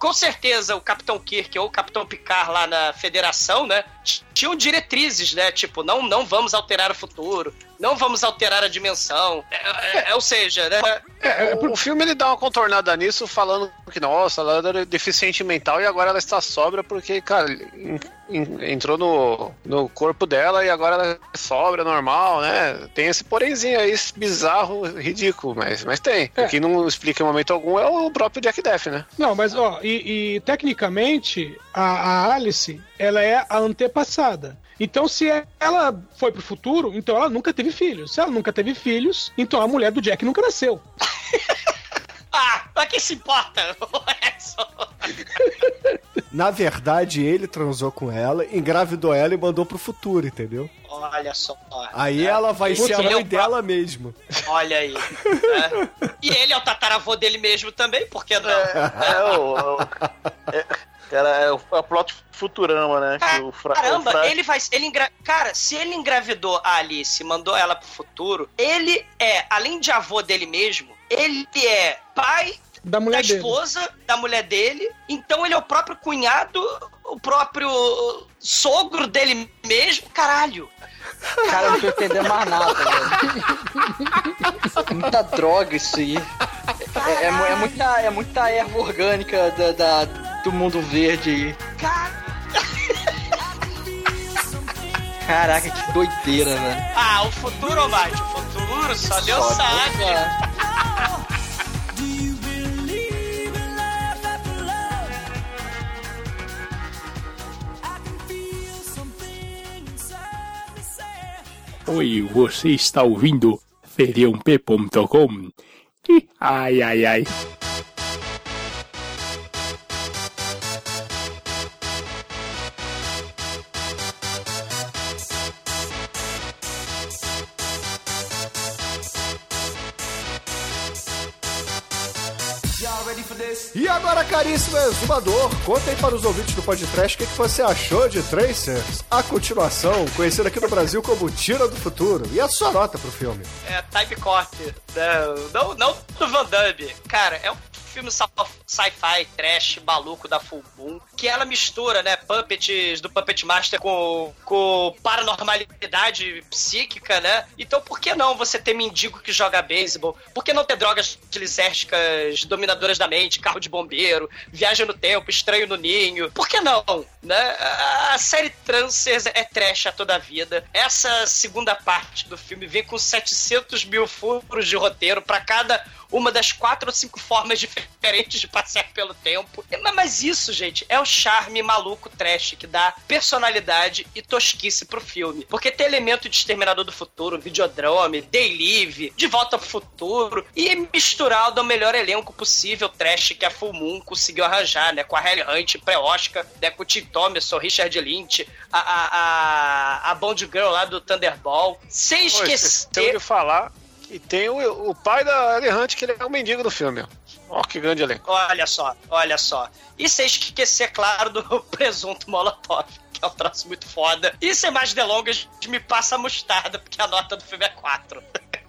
Com 0.00 0.12
certeza 0.12 0.74
o 0.74 0.80
Capitão 0.80 1.18
Kirk 1.18 1.58
ou 1.58 1.66
o 1.66 1.70
Capitão 1.70 2.06
Picard 2.06 2.50
lá 2.50 2.66
na 2.66 2.92
Federação, 2.92 3.66
né? 3.66 3.84
Tinham 4.32 4.56
diretrizes, 4.56 5.34
né? 5.34 5.52
Tipo, 5.52 5.82
não, 5.82 6.02
não 6.02 6.24
vamos 6.24 6.54
alterar 6.54 6.90
o 6.90 6.94
futuro, 6.94 7.54
não 7.78 7.96
vamos 7.96 8.24
alterar 8.24 8.64
a 8.64 8.68
dimensão. 8.68 9.44
É, 9.50 9.56
é, 9.56 10.10
é, 10.10 10.14
ou 10.14 10.20
seja, 10.20 10.68
né? 10.68 10.80
É, 11.20 11.54
o, 11.54 11.72
o 11.72 11.76
filme 11.76 12.02
ele 12.02 12.14
dá 12.14 12.28
uma 12.28 12.36
contornada 12.36 12.96
nisso, 12.96 13.26
falando 13.26 13.70
que, 13.92 14.00
nossa, 14.00 14.40
ela 14.40 14.68
era 14.68 14.86
deficiente 14.86 15.44
mental 15.44 15.80
e 15.80 15.86
agora 15.86 16.10
ela 16.10 16.18
está 16.18 16.40
sobra 16.40 16.82
porque, 16.82 17.20
cara, 17.20 17.48
entrou 18.62 18.96
no, 18.96 19.52
no 19.64 19.88
corpo 19.88 20.26
dela 20.26 20.64
e 20.64 20.70
agora 20.70 20.94
ela 20.94 21.06
é 21.12 21.18
sobra, 21.36 21.84
normal, 21.84 22.40
né? 22.40 22.88
Tem 22.94 23.06
esse 23.06 23.24
porémzinho 23.24 23.78
aí, 23.78 23.94
bizarro, 24.16 24.82
ridículo, 24.98 25.54
mas, 25.54 25.84
mas 25.84 26.00
tem. 26.00 26.30
O 26.36 26.48
que 26.48 26.60
não 26.60 26.86
explica 26.86 27.22
em 27.22 27.26
momento 27.26 27.52
algum 27.52 27.78
é 27.78 27.86
o 27.86 28.10
próprio 28.10 28.42
Jack 28.42 28.62
Death, 28.62 28.86
né? 28.86 29.04
Não, 29.18 29.34
mas 29.34 29.54
ó, 29.54 29.80
e, 29.82 30.36
e 30.36 30.40
tecnicamente 30.40 31.58
a, 31.72 31.82
a 31.82 32.34
Alice, 32.34 32.80
ela 32.98 33.22
é 33.22 33.44
a 33.48 33.58
antepassada. 33.58 34.58
Então, 34.78 35.06
se 35.06 35.28
ela 35.60 36.02
foi 36.16 36.32
pro 36.32 36.40
futuro, 36.40 36.92
então 36.94 37.14
ela 37.14 37.28
nunca 37.28 37.52
teve 37.52 37.70
filhos. 37.70 38.14
Se 38.14 38.20
ela 38.20 38.30
nunca 38.30 38.50
teve 38.50 38.74
filhos, 38.74 39.30
então 39.36 39.60
a 39.60 39.68
mulher 39.68 39.92
do 39.92 40.00
Jack 40.00 40.24
nunca 40.24 40.40
nasceu. 40.40 40.80
Ah, 42.32 42.64
pra 42.72 42.86
que 42.86 43.00
se 43.00 43.14
importa? 43.14 43.76
Edson? 44.26 44.66
Na 46.32 46.50
verdade, 46.50 47.22
ele 47.24 47.46
transou 47.48 47.90
com 47.90 48.10
ela, 48.10 48.44
engravidou 48.46 49.12
ela 49.12 49.34
e 49.34 49.36
mandou 49.36 49.66
pro 49.66 49.78
futuro, 49.78 50.26
entendeu? 50.26 50.70
Olha 50.88 51.34
só. 51.34 51.56
Aí 51.92 52.18
né? 52.22 52.24
ela 52.30 52.52
vai 52.52 52.74
Putz, 52.74 52.86
ser 52.86 52.94
a 52.94 52.98
é 53.00 53.02
mãe 53.02 53.14
o 53.16 53.24
dela 53.24 53.60
mesmo. 53.62 54.14
Olha 54.46 54.78
aí. 54.78 54.92
né? 54.94 55.88
E 56.22 56.30
ele 56.30 56.52
é 56.52 56.56
o 56.56 56.60
tataravô 56.60 57.16
dele 57.16 57.38
mesmo 57.38 57.72
também, 57.72 58.06
por 58.08 58.24
que 58.24 58.38
não? 58.38 58.50
É, 58.50 59.38
o, 59.38 59.54
o- 59.76 59.82
é, 60.52 60.64
cara, 61.10 61.28
é 61.30 61.52
o, 61.52 61.60
é 61.72 61.76
o 61.78 61.82
plot 61.82 62.14
Futurama, 62.32 63.00
né? 63.00 63.18
Que 63.18 63.40
o 63.42 63.52
fra- 63.52 63.72
o 63.72 63.74
Caramba, 63.74 64.10
fra- 64.12 64.26
ele 64.28 64.42
vai. 64.42 64.58
Ele 64.72 64.86
engra... 64.86 65.10
Cara, 65.24 65.54
se 65.54 65.74
ele 65.74 65.94
engravidou 65.94 66.60
a 66.64 66.76
Alice 66.76 67.22
e 67.22 67.26
mandou 67.26 67.56
ela 67.56 67.74
pro 67.76 67.86
futuro, 67.88 68.48
ele 68.56 69.04
é, 69.18 69.44
além 69.50 69.78
de 69.80 69.90
avô 69.90 70.22
dele 70.22 70.46
mesmo, 70.46 70.88
ele 71.10 71.46
é 71.66 71.98
pai 72.14 72.54
Da 72.84 72.98
mulher 73.00 73.22
dele. 73.22 73.34
esposa 73.38 73.90
da 74.06 74.16
mulher 74.16 74.44
dele. 74.44 74.88
Então 75.08 75.44
ele 75.44 75.54
é 75.54 75.58
o 75.58 75.62
próprio 75.62 75.96
cunhado, 75.96 76.60
o 77.04 77.18
próprio 77.20 77.68
sogro 78.38 79.06
dele 79.06 79.50
mesmo. 79.66 80.08
Caralho. 80.10 80.68
Cara, 81.50 81.66
eu 81.66 81.72
não 81.72 81.80
tô 81.80 81.88
entendendo 81.88 82.28
mais 82.28 82.48
nada, 82.48 82.72
velho. 82.72 83.00
Muita 85.00 85.22
droga 85.22 85.76
isso 85.76 85.96
aí. 85.96 86.16
É, 86.16 87.24
é 87.24 87.26
é 87.26 87.54
muita, 87.56 87.84
é 88.00 88.10
muita 88.10 88.50
erva 88.50 88.78
orgânica 88.78 89.50
da, 89.50 89.72
da- 89.72 90.04
do 90.42 90.50
mundo 90.52 90.80
verde 90.80 91.30
aí. 91.30 91.56
Caraca, 95.30 95.70
que 95.70 95.92
doideira, 95.92 96.56
velho. 96.56 96.84
Ah, 96.96 97.22
o 97.24 97.30
futuro, 97.30 97.88
Mate, 97.88 98.20
o 98.20 98.24
futuro, 98.26 98.96
só 98.96 99.20
Deus 99.20 99.38
Só 99.38 99.48
Deus 99.48 99.54
sabe. 99.54 100.50
Oi, 111.86 112.28
você 112.32 112.70
está 112.70 113.04
ouvindo 113.04 113.60
feriump.com? 113.84 115.48
Ai, 116.40 116.82
ai, 116.82 117.06
ai. 117.06 117.24
E 133.74 133.86
agora, 133.86 134.24
caríssimo 134.24 134.78
exumador, 134.78 135.50
conta 135.66 135.90
aí 135.90 135.96
para 135.96 136.14
os 136.14 136.24
ouvintes 136.24 136.54
do 136.54 136.62
podcast 136.62 137.14
o 137.14 137.18
que, 137.18 137.26
que 137.26 137.36
você 137.36 137.60
achou 137.60 138.08
de 138.08 138.22
Tracers, 138.22 139.04
a 139.10 139.22
continuação, 139.22 140.06
conhecida 140.16 140.48
aqui 140.48 140.58
no 140.60 140.68
Brasil 140.68 141.02
como 141.02 141.30
Tira 141.30 141.68
do 141.68 141.76
Futuro, 141.76 142.26
e 142.32 142.40
a 142.40 142.48
sua 142.48 142.72
nota 142.72 142.96
pro 142.96 143.12
filme. 143.12 143.44
É, 143.68 143.82
Time 143.82 144.16
Corp. 144.18 144.54
Não, 144.96 145.48
não, 145.52 145.74
não 145.74 145.96
do 146.18 146.28
Van 146.28 146.46
Damme. 146.46 146.94
Cara, 147.06 147.36
é 147.42 147.50
um 147.50 147.56
filme 147.90 148.10
sci-fi, 148.10 149.24
trash, 149.36 149.80
maluco 149.84 150.28
da 150.28 150.38
Full 150.38 150.62
Moon, 150.76 151.00
que 151.16 151.28
ela 151.28 151.44
mistura, 151.44 152.02
né, 152.02 152.16
puppets 152.16 153.00
do 153.00 153.10
Puppet 153.10 153.44
Master 153.44 153.80
com, 153.80 154.32
com 154.44 154.96
paranormalidade 155.02 156.44
psíquica, 156.48 157.20
né? 157.20 157.46
Então 157.58 157.80
por 157.80 157.98
que 157.98 158.14
não 158.14 158.36
você 158.36 158.58
ter 158.58 158.74
mendigo 158.74 159.20
que 159.20 159.32
joga 159.32 159.60
beisebol? 159.60 160.16
Por 160.32 160.44
que 160.44 160.52
não 160.52 160.64
ter 160.64 160.76
drogas 160.76 161.18
lisérgicas 161.34 162.44
dominadoras 162.44 162.98
da 162.98 163.08
mente, 163.08 163.40
carro 163.40 163.60
de 163.60 163.68
bombeiro, 163.68 164.30
viagem 164.48 164.86
no 164.86 164.94
tempo, 164.94 165.30
estranho 165.30 165.66
no 165.66 165.76
ninho? 165.76 166.30
Por 166.30 166.48
que 166.48 166.60
não? 166.60 166.84
Né? 167.22 167.56
A 168.12 168.18
série 168.18 168.50
Trancers 168.64 169.26
é 169.26 169.44
trash 169.44 169.86
a 169.86 169.92
toda 169.92 170.14
a 170.14 170.18
vida. 170.18 170.64
Essa 170.72 171.26
segunda 171.26 171.74
parte 171.74 172.28
do 172.28 172.38
filme 172.38 172.66
vem 172.66 172.84
com 172.84 172.98
700 172.98 173.84
mil 173.84 174.06
furos 174.06 174.68
de 174.68 174.76
roteiro 174.76 175.20
pra 175.20 175.40
cada 175.40 175.84
uma 176.10 176.32
das 176.32 176.52
quatro 176.52 176.88
ou 176.88 176.94
cinco 176.94 177.20
formas 177.20 177.58
diferentes 177.58 178.40
de 178.40 178.48
passear 178.48 178.88
pelo 178.92 179.14
tempo. 179.14 179.64
Mas- 179.94 180.22
isso, 180.22 180.52
gente, 180.52 180.84
é 180.88 180.98
o 181.00 181.04
charme 181.04 181.62
maluco 181.62 182.10
trash 182.10 182.54
que 182.58 182.66
dá 182.66 182.94
personalidade 183.06 184.06
e 184.14 184.20
tosquice 184.20 184.84
pro 184.84 185.00
filme. 185.00 185.46
Porque 185.48 185.70
tem 185.70 185.86
elemento 185.86 186.28
de 186.28 186.36
Exterminador 186.36 186.84
do 186.84 186.92
Futuro, 186.92 187.38
Videodrome, 187.40 188.20
Day 188.22 188.56
Live, 188.56 189.12
De 189.16 189.26
Volta 189.26 189.56
pro 189.56 189.66
Futuro 189.66 190.46
e 190.54 190.74
misturado 190.92 191.60
ao 191.60 191.66
melhor 191.66 191.94
elenco 191.94 192.32
possível 192.32 192.88
trash 192.88 193.34
que 193.38 193.44
a 193.44 193.50
Full 193.50 193.72
Moon 193.72 194.00
conseguiu 194.00 194.44
arranjar, 194.44 194.92
né? 194.92 195.04
Com 195.04 195.16
a 195.16 195.20
Halle 195.20 195.42
Hunt 195.42 195.76
pré-Oscar, 195.84 196.44
né? 196.60 196.70
Com 196.70 196.82
o 196.82 196.86
Tim 196.86 197.04
Thomerson, 197.04 197.58
Richard 197.58 198.00
Lynch, 198.00 198.46
a, 198.72 198.78
a, 198.78 199.06
a, 199.06 200.10
a 200.10 200.14
Bond 200.14 200.48
Girl 200.52 200.70
lá 200.70 200.84
do 200.84 201.00
Thunderball. 201.00 201.80
Sem 201.88 202.20
Pô, 202.20 202.26
esquecer... 202.26 202.66
esqueceu 202.66 203.12
de 203.12 203.20
falar 203.20 203.72
que 204.10 204.18
tem 204.18 204.48
o, 204.48 204.90
o 204.90 204.94
pai 204.94 205.22
da 205.22 205.56
Ellie 205.56 205.72
Hunt, 205.72 205.94
que 205.94 206.04
ele 206.04 206.16
é 206.18 206.24
o 206.24 206.28
mendigo 206.28 206.64
do 206.64 206.70
filme. 206.70 207.06
Ó, 207.48 207.62
que 207.62 207.78
grande 207.78 208.02
elenco. 208.02 208.28
Olha 208.28 208.66
só, 208.66 208.96
olha 209.08 209.38
só. 209.38 209.68
E 209.96 210.08
sem 210.08 210.26
esquecer, 210.26 210.88
claro, 210.90 211.30
do 211.30 211.60
presunto 211.70 212.28
Molotov, 212.28 212.86
que 213.12 213.24
é 213.24 213.28
um 213.28 213.30
troço 213.30 213.68
muito 213.68 213.86
foda. 213.86 214.34
E 214.40 214.52
sem 214.52 214.72
mais 214.72 214.92
delongas, 214.92 215.48
me 215.68 215.78
passa 215.78 216.16
a 216.16 216.18
mostarda, 216.18 216.80
porque 216.80 217.00
a 217.00 217.06
nota 217.06 217.36
do 217.36 217.44
filme 217.44 217.64
é 217.64 217.68
4. 217.68 218.22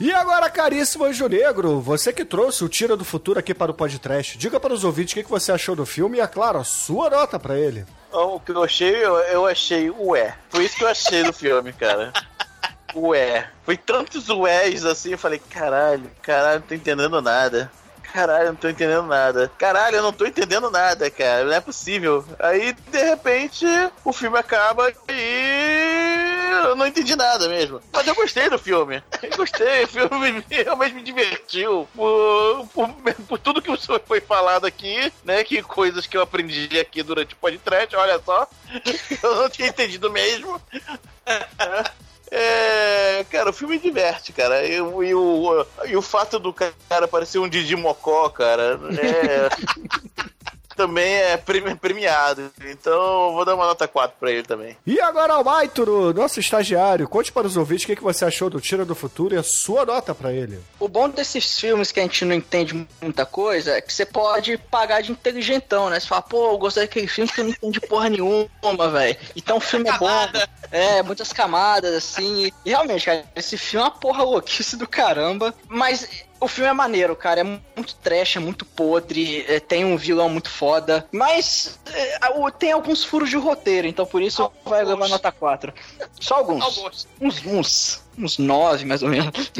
E 0.00 0.14
agora, 0.14 0.48
caríssimo 0.48 1.04
Anjo 1.04 1.26
Negro, 1.26 1.80
você 1.80 2.12
que 2.12 2.24
trouxe 2.24 2.62
o 2.62 2.68
Tira 2.68 2.96
do 2.96 3.04
Futuro 3.04 3.40
aqui 3.40 3.52
para 3.52 3.72
o 3.72 3.74
podcast, 3.74 4.38
diga 4.38 4.60
para 4.60 4.72
os 4.72 4.84
ouvintes 4.84 5.10
o 5.10 5.14
que, 5.16 5.24
que 5.24 5.28
você 5.28 5.50
achou 5.50 5.74
do 5.74 5.84
filme 5.84 6.18
e, 6.18 6.20
é 6.20 6.26
claro, 6.28 6.56
a 6.56 6.62
sua 6.62 7.10
nota 7.10 7.36
para 7.36 7.58
ele. 7.58 7.84
Então, 8.08 8.36
O 8.36 8.38
que 8.38 8.52
eu 8.52 8.62
achei, 8.62 8.94
eu, 8.94 9.16
eu 9.16 9.44
achei 9.44 9.90
ué. 9.90 10.36
Foi 10.50 10.64
isso 10.64 10.76
que 10.76 10.84
eu 10.84 10.88
achei 10.88 11.24
do 11.24 11.32
filme, 11.32 11.72
cara. 11.72 12.12
Ué. 12.94 13.48
Foi 13.64 13.76
tantos 13.76 14.28
ués 14.28 14.84
assim, 14.84 15.12
eu 15.12 15.18
falei, 15.18 15.40
caralho, 15.50 16.10
caralho, 16.22 16.60
não 16.60 16.66
tô 16.66 16.74
entendendo 16.74 17.20
nada. 17.20 17.70
Caralho, 18.12 18.48
não 18.48 18.56
tô 18.56 18.68
entendendo 18.68 19.06
nada. 19.06 19.52
Caralho, 19.58 19.96
eu 19.96 20.02
não 20.02 20.12
tô 20.12 20.24
entendendo 20.24 20.70
nada, 20.70 21.10
cara. 21.10 21.44
Não 21.44 21.52
é 21.52 21.60
possível. 21.60 22.24
Aí, 22.38 22.72
de 22.72 23.02
repente, 23.02 23.66
o 24.02 24.12
filme 24.12 24.38
acaba 24.38 24.90
e 25.10 26.38
eu 26.68 26.74
não 26.74 26.86
entendi 26.86 27.14
nada 27.14 27.48
mesmo. 27.48 27.80
Mas 27.92 28.06
eu 28.06 28.14
gostei 28.14 28.48
do 28.48 28.58
filme. 28.58 29.02
Eu 29.22 29.36
gostei, 29.36 29.84
o 29.84 29.88
filme 29.88 30.44
realmente 30.50 30.94
me 30.94 31.02
divertiu. 31.02 31.86
Por, 31.94 32.66
por, 32.72 32.88
por 33.28 33.38
tudo 33.38 33.62
que 33.62 33.70
foi 34.06 34.20
falado 34.20 34.66
aqui, 34.66 35.12
né? 35.24 35.44
Que 35.44 35.62
coisas 35.62 36.06
que 36.06 36.16
eu 36.16 36.22
aprendi 36.22 36.78
aqui 36.78 37.02
durante 37.02 37.34
o 37.34 37.38
podcast, 37.38 37.94
olha 37.94 38.20
só. 38.24 38.48
Eu 39.22 39.34
não 39.36 39.50
tinha 39.50 39.68
entendido 39.68 40.10
mesmo. 40.10 40.60
É, 42.30 43.24
cara, 43.30 43.50
o 43.50 43.52
filme 43.52 43.78
diverte, 43.78 44.32
cara. 44.32 44.64
E, 44.66 44.74
e 44.74 44.82
o, 44.82 45.66
e 45.86 45.96
o 45.96 46.02
fato 46.02 46.38
do 46.38 46.52
cara 46.52 47.08
parecer 47.08 47.38
um 47.38 47.48
Didi 47.48 47.76
Mocó, 47.76 48.28
cara, 48.28 48.78
é, 48.98 49.48
também 50.78 51.12
é 51.12 51.36
premi- 51.36 51.74
premiado. 51.74 52.50
Então 52.64 53.26
eu 53.26 53.32
vou 53.32 53.44
dar 53.44 53.56
uma 53.56 53.66
nota 53.66 53.88
4 53.88 54.16
pra 54.18 54.30
ele 54.30 54.44
também. 54.44 54.76
E 54.86 55.00
agora 55.00 55.34
ao 55.34 55.42
Maituro, 55.44 56.14
nosso 56.14 56.38
estagiário, 56.38 57.08
conte 57.08 57.32
para 57.32 57.46
os 57.48 57.56
ouvintes 57.56 57.82
o 57.84 57.86
que, 57.88 57.96
que 57.96 58.02
você 58.02 58.24
achou 58.24 58.48
do 58.48 58.60
Tira 58.60 58.84
do 58.84 58.94
Futuro 58.94 59.34
e 59.34 59.38
a 59.38 59.42
sua 59.42 59.84
nota 59.84 60.14
pra 60.14 60.32
ele. 60.32 60.60
O 60.78 60.86
bom 60.88 61.08
desses 61.08 61.58
filmes 61.58 61.90
que 61.90 61.98
a 61.98 62.04
gente 62.04 62.24
não 62.24 62.34
entende 62.34 62.86
muita 63.02 63.26
coisa 63.26 63.72
é 63.72 63.80
que 63.80 63.92
você 63.92 64.06
pode 64.06 64.56
pagar 64.56 65.02
de 65.02 65.10
inteligentão, 65.10 65.90
né? 65.90 65.98
Você 65.98 66.06
fala, 66.06 66.22
pô, 66.22 66.52
eu 66.52 66.58
gostei 66.58 66.84
daquele 66.84 67.08
filme 67.08 67.28
que 67.30 67.40
eu 67.40 67.44
não 67.44 67.50
entendi 67.50 67.80
porra 67.80 68.08
nenhuma, 68.08 68.88
velho. 68.92 69.16
Então 69.34 69.56
o 69.56 69.60
filme 69.60 69.88
é 69.90 69.98
bom. 69.98 70.08
É, 70.70 71.02
muitas 71.02 71.32
camadas, 71.32 71.92
assim. 71.94 72.52
E 72.64 72.70
realmente, 72.70 73.04
cara, 73.06 73.24
esse 73.34 73.56
filme 73.56 73.84
é 73.84 73.88
uma 73.88 73.94
porra 73.98 74.22
louquice 74.22 74.76
do 74.76 74.86
caramba. 74.86 75.52
Mas 75.68 76.08
o 76.40 76.48
filme 76.48 76.70
é 76.70 76.72
maneiro, 76.72 77.14
cara. 77.16 77.40
É 77.40 77.44
muito 77.44 77.94
trash, 78.02 78.36
é 78.36 78.40
muito 78.40 78.64
podre. 78.64 79.44
é, 79.48 79.58
tem 79.60 79.84
um 79.84 79.96
vilão 79.96 80.28
muito 80.28 80.48
foda. 80.50 81.06
Mas 81.12 81.78
é, 81.92 82.28
o- 82.36 82.50
tem 82.50 82.72
alguns 82.72 83.04
furos 83.04 83.30
de 83.30 83.36
roteiro, 83.36 83.86
então 83.86 84.06
por 84.06 84.22
isso 84.22 84.50
vai 84.64 84.84
levar 84.84 85.08
nota 85.08 85.30
4. 85.32 85.72
Só 86.20 86.36
alguns. 86.36 87.06
Uns, 87.20 87.44
uns, 87.46 88.02
uns 88.18 88.38
9, 88.38 88.84
mais 88.84 89.02
ou 89.02 89.08
menos. 89.08 89.50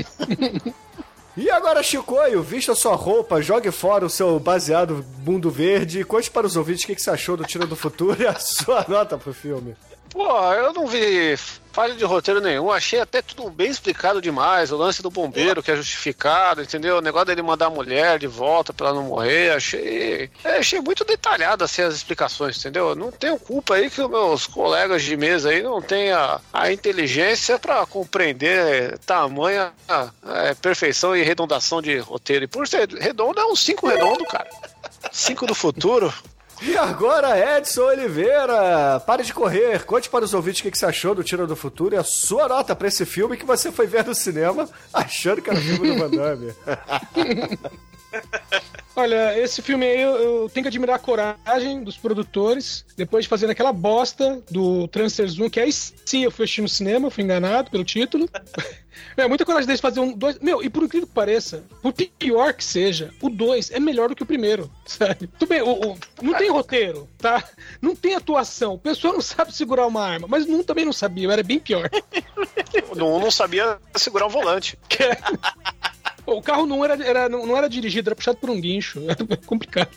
E 1.37 1.49
agora, 1.51 1.83
Chicoio, 1.85 2.43
vista 2.43 2.75
sua 2.75 2.97
roupa, 2.97 3.41
jogue 3.41 3.71
fora 3.71 4.05
o 4.05 4.11
seu 4.11 4.41
baseado 4.41 5.05
mundo 5.25 5.51
verde 5.51 6.01
e 6.01 6.05
conte 6.05 6.29
para 6.31 6.47
os 6.47 6.57
ouvintes 6.57 6.83
o 6.83 6.87
que, 6.89 6.97
que 6.97 7.03
você 7.03 7.11
achou 7.11 7.37
do 7.37 7.45
Tira 7.45 7.65
do 7.65 7.77
Futuro 7.77 8.21
e 8.21 8.27
a 8.27 8.35
sua 8.41 8.85
nota 8.89 9.17
pro 9.17 9.33
filme. 9.33 9.77
Pô, 10.11 10.53
eu 10.55 10.73
não 10.73 10.87
vi 10.87 11.37
falha 11.79 11.95
de 11.95 12.05
roteiro 12.05 12.41
nenhum. 12.41 12.73
Achei 12.73 12.99
até 12.99 13.23
tudo 13.23 13.49
bem 13.51 13.71
explicado 13.71 14.21
demais. 14.21 14.73
O 14.73 14.77
lance 14.77 15.01
do 15.01 15.11
bombeiro 15.11 15.63
que 15.63 15.71
é 15.71 15.77
justificado, 15.77 16.61
entendeu? 16.61 16.99
O 16.99 17.01
negócio 17.01 17.27
dele 17.27 17.41
mandar 17.41 17.67
a 17.67 17.71
mulher 17.71 18.19
de 18.19 18.27
volta 18.27 18.73
pra 18.73 18.89
ela 18.89 18.97
não 18.97 19.09
morrer. 19.09 19.53
Achei. 19.53 20.29
é, 20.43 20.59
achei 20.59 20.81
muito 20.81 21.05
detalhado 21.05 21.63
assim 21.63 21.83
as 21.83 21.95
explicações, 21.95 22.59
entendeu? 22.59 22.97
Não 22.97 23.13
tenho 23.13 23.39
culpa 23.39 23.75
aí 23.75 23.89
que 23.89 24.01
os 24.01 24.11
meus 24.11 24.45
colegas 24.45 25.05
de 25.05 25.17
mesa 25.17 25.51
aí 25.51 25.63
não 25.63 25.81
têm 25.81 26.11
a, 26.11 26.41
inteligência 26.73 27.57
pra 27.59 27.87
compreender 27.87 28.99
tamanha 28.99 29.73
é, 30.27 30.55
perfeição 30.55 31.17
e 31.17 31.23
redondação 31.23 31.81
de 31.81 31.97
roteiro. 31.99 32.45
E 32.45 32.49
por 32.49 32.67
ser 32.67 32.89
redondo, 32.89 33.39
é 33.39 33.47
um 33.47 33.55
5 33.55 33.87
redondo, 33.87 34.25
cara. 34.25 34.51
5 35.13 35.47
do 35.47 35.55
futuro. 35.55 36.13
E 36.61 36.77
agora, 36.77 37.59
Edson 37.59 37.83
Oliveira, 37.83 39.01
pare 39.07 39.23
de 39.23 39.33
correr, 39.33 39.85
conte 39.85 40.11
para 40.11 40.25
os 40.25 40.35
ouvintes 40.35 40.61
o 40.61 40.71
que, 40.71 40.77
você 40.77 40.87
achou 40.87 41.15
do 41.15 41.23
Tira 41.23 41.47
do 41.47 41.55
Futuro 41.55 41.95
e 41.95 41.99
a 41.99 42.03
sua 42.03 42.49
nota 42.49 42.75
pra 42.75 42.89
esse 42.89 43.07
filme 43.07 43.37
que 43.37 43.45
você 43.45 43.71
foi 43.71 43.87
ver 43.87 44.05
no 44.05 44.15
cinema 44.15 44.69
achando 44.93 45.41
que 45.41 45.51
era 45.51 45.59
o 45.59 45.63
filme 45.63 45.93
do 45.93 45.99
Van 45.99 46.11
Damme. 46.11 46.53
Olha, 48.97 49.39
esse 49.39 49.63
filme 49.63 49.87
aí 49.87 50.01
eu, 50.01 50.17
eu 50.17 50.51
tenho 50.53 50.65
que 50.65 50.69
admirar 50.69 50.97
a 50.97 50.99
coragem 50.99 51.85
dos 51.85 51.97
produtores, 51.97 52.85
depois 52.97 53.25
de 53.25 53.29
fazer 53.29 53.49
aquela 53.49 53.73
bosta 53.73 54.43
do 54.51 54.89
Transfers 54.89 55.39
1, 55.39 55.51
que 55.51 55.61
aí 55.61 55.73
sim 55.73 56.25
eu 56.25 56.31
fui 56.33 56.45
assistir 56.45 56.63
no 56.63 56.69
cinema, 56.69 57.11
fui 57.11 57.23
enganado 57.23 57.71
pelo 57.71 57.85
título. 57.85 58.29
É, 59.17 59.27
muita 59.27 59.45
coragem 59.45 59.67
deles 59.67 59.81
fazer 59.81 60.01
um 60.01 60.13
dois. 60.13 60.39
Meu, 60.39 60.63
e 60.63 60.69
por 60.71 60.83
incrível 60.85 61.07
que 61.09 61.15
pareça, 61.15 61.65
por 61.83 61.93
pior 61.93 62.53
que 62.55 62.65
seja, 62.65 63.13
o 63.21 63.29
2 63.29 63.71
é 63.73 63.81
melhor 63.81 64.09
do 64.09 64.17
que 64.17 64.23
o 64.23 64.27
primeiro, 64.27 64.71
sabe? 64.87 65.27
Tudo 65.39 65.49
bem, 65.49 65.63
o, 65.63 65.71
o- 65.93 65.99
não 66.23 66.35
tem 66.35 66.51
roteiro, 66.51 67.09
tá? 67.19 67.43
Não 67.83 67.95
tem 67.97 68.15
atuação, 68.15 68.75
o 68.75 68.79
pessoal 68.79 69.15
não 69.15 69.21
sabe 69.21 69.55
segurar 69.55 69.87
uma 69.87 70.03
arma, 70.03 70.27
mas 70.29 70.47
um 70.49 70.63
também 70.63 70.85
não 70.85 70.93
sabia, 70.93 71.31
era 71.33 71.43
bem 71.43 71.59
pior. 71.59 71.89
Não, 72.95 73.19
não 73.21 73.31
sabia 73.31 73.79
segurar 73.97 74.27
o 74.27 74.31
volante. 74.31 74.79
O 76.31 76.43
carro 76.43 76.67
não 76.67 76.85
era, 76.85 77.03
era- 77.05 77.29
não 77.29 77.57
era 77.57 77.69
dirigido, 77.69 78.09
era 78.11 78.17
puxado 78.17 78.39
por 78.39 78.51
um 78.51 78.61
guincho. 78.61 79.03
Era 79.09 79.17
complicado. 79.47 79.89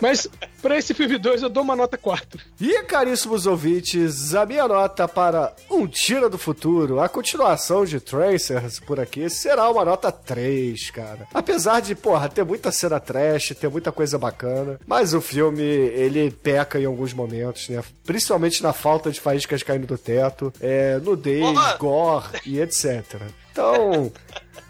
Mas 0.00 0.28
pra 0.62 0.78
esse 0.78 0.94
filme 0.94 1.18
2 1.18 1.42
eu 1.42 1.48
dou 1.50 1.62
uma 1.62 1.76
nota 1.76 1.98
4. 1.98 2.40
E, 2.60 2.82
caríssimos 2.84 3.46
ouvintes, 3.46 4.34
a 4.34 4.46
minha 4.46 4.66
nota 4.66 5.06
para 5.06 5.54
Um 5.70 5.86
Tira 5.86 6.28
do 6.30 6.38
Futuro, 6.38 7.00
a 7.00 7.08
continuação 7.08 7.84
de 7.84 8.00
Tracers 8.00 8.80
por 8.80 8.98
aqui, 8.98 9.28
será 9.28 9.70
uma 9.70 9.84
nota 9.84 10.10
3, 10.10 10.90
cara. 10.90 11.26
Apesar 11.32 11.80
de, 11.80 11.94
porra, 11.94 12.28
ter 12.28 12.44
muita 12.44 12.72
cena 12.72 12.98
trash, 12.98 13.54
ter 13.58 13.68
muita 13.68 13.92
coisa 13.92 14.18
bacana, 14.18 14.80
mas 14.86 15.12
o 15.14 15.20
filme, 15.20 15.62
ele 15.62 16.30
peca 16.30 16.78
em 16.80 16.86
alguns 16.86 17.12
momentos, 17.12 17.68
né? 17.68 17.82
Principalmente 18.04 18.62
na 18.62 18.72
falta 18.72 19.10
de 19.10 19.20
faíscas 19.20 19.62
caindo 19.62 19.86
do 19.86 19.98
teto, 19.98 20.52
é, 20.60 20.98
nudez, 20.98 21.40
Porra! 21.44 21.76
gore 21.76 22.26
e 22.46 22.60
etc. 22.60 23.04
Então... 23.54 24.12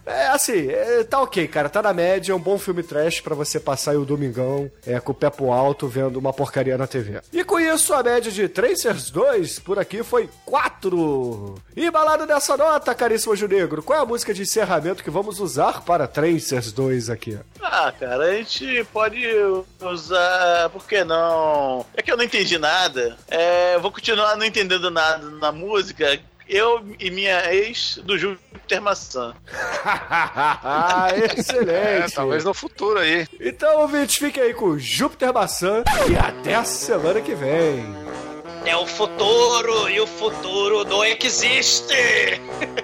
É 0.06 0.26
assim, 0.28 0.68
é, 0.68 1.02
tá 1.04 1.20
ok, 1.22 1.48
cara. 1.48 1.68
Tá 1.68 1.80
na 1.80 1.92
média, 1.92 2.32
é 2.32 2.34
um 2.34 2.40
bom 2.40 2.58
filme 2.58 2.82
trash 2.82 3.20
pra 3.20 3.34
você 3.34 3.58
passar 3.58 3.92
aí 3.92 3.96
o 3.96 4.04
domingão 4.04 4.70
é, 4.86 5.00
com 5.00 5.12
o 5.12 5.14
pé 5.14 5.30
pro 5.30 5.50
alto 5.50 5.88
vendo 5.88 6.18
uma 6.18 6.32
porcaria 6.32 6.76
na 6.76 6.86
TV. 6.86 7.20
E 7.32 7.42
com 7.42 7.58
isso, 7.58 7.94
a 7.94 8.02
média 8.02 8.30
de 8.30 8.48
Tracers 8.48 9.10
2 9.10 9.60
por 9.60 9.78
aqui 9.78 10.02
foi 10.02 10.28
4. 10.44 11.54
E 11.74 11.90
balado 11.90 12.26
dessa 12.26 12.56
nota, 12.56 12.94
caríssimo 12.94 13.34
Ju 13.34 13.48
Negro, 13.48 13.82
qual 13.82 13.98
é 13.98 14.02
a 14.02 14.06
música 14.06 14.34
de 14.34 14.42
encerramento 14.42 15.02
que 15.02 15.10
vamos 15.10 15.40
usar 15.40 15.82
para 15.82 16.06
Tracers 16.06 16.70
2 16.72 17.08
aqui? 17.08 17.38
Ah, 17.62 17.92
cara, 17.98 18.24
a 18.24 18.32
gente 18.34 18.84
pode 18.92 19.26
usar. 19.80 20.68
Por 20.70 20.86
que 20.86 21.02
não? 21.02 21.86
É 21.94 22.02
que 22.02 22.12
eu 22.12 22.16
não 22.16 22.24
entendi 22.24 22.58
nada. 22.58 23.16
É, 23.28 23.78
vou 23.78 23.90
continuar 23.90 24.36
não 24.36 24.44
entendendo 24.44 24.90
nada 24.90 25.30
na 25.30 25.50
música. 25.50 26.20
Eu 26.48 26.84
e 27.00 27.10
minha 27.10 27.52
ex 27.52 27.98
do 28.04 28.18
Júpiter 28.18 28.80
Maçã. 28.82 29.34
ah, 29.84 31.08
excelente. 31.36 31.70
É, 31.70 32.06
talvez 32.14 32.44
no 32.44 32.52
futuro 32.52 32.98
aí. 32.98 33.26
Então, 33.40 33.80
ouvintes, 33.80 34.16
fiquem 34.16 34.42
aí 34.42 34.54
com 34.54 34.78
Júpiter 34.78 35.32
Maçã 35.32 35.82
e 36.10 36.16
até 36.16 36.54
a 36.54 36.64
semana 36.64 37.20
que 37.20 37.34
vem. 37.34 37.84
É 38.66 38.76
o 38.76 38.86
futuro 38.86 39.88
e 39.90 40.00
o 40.00 40.06
futuro 40.06 40.84
não 40.84 41.04
existe. 41.04 41.94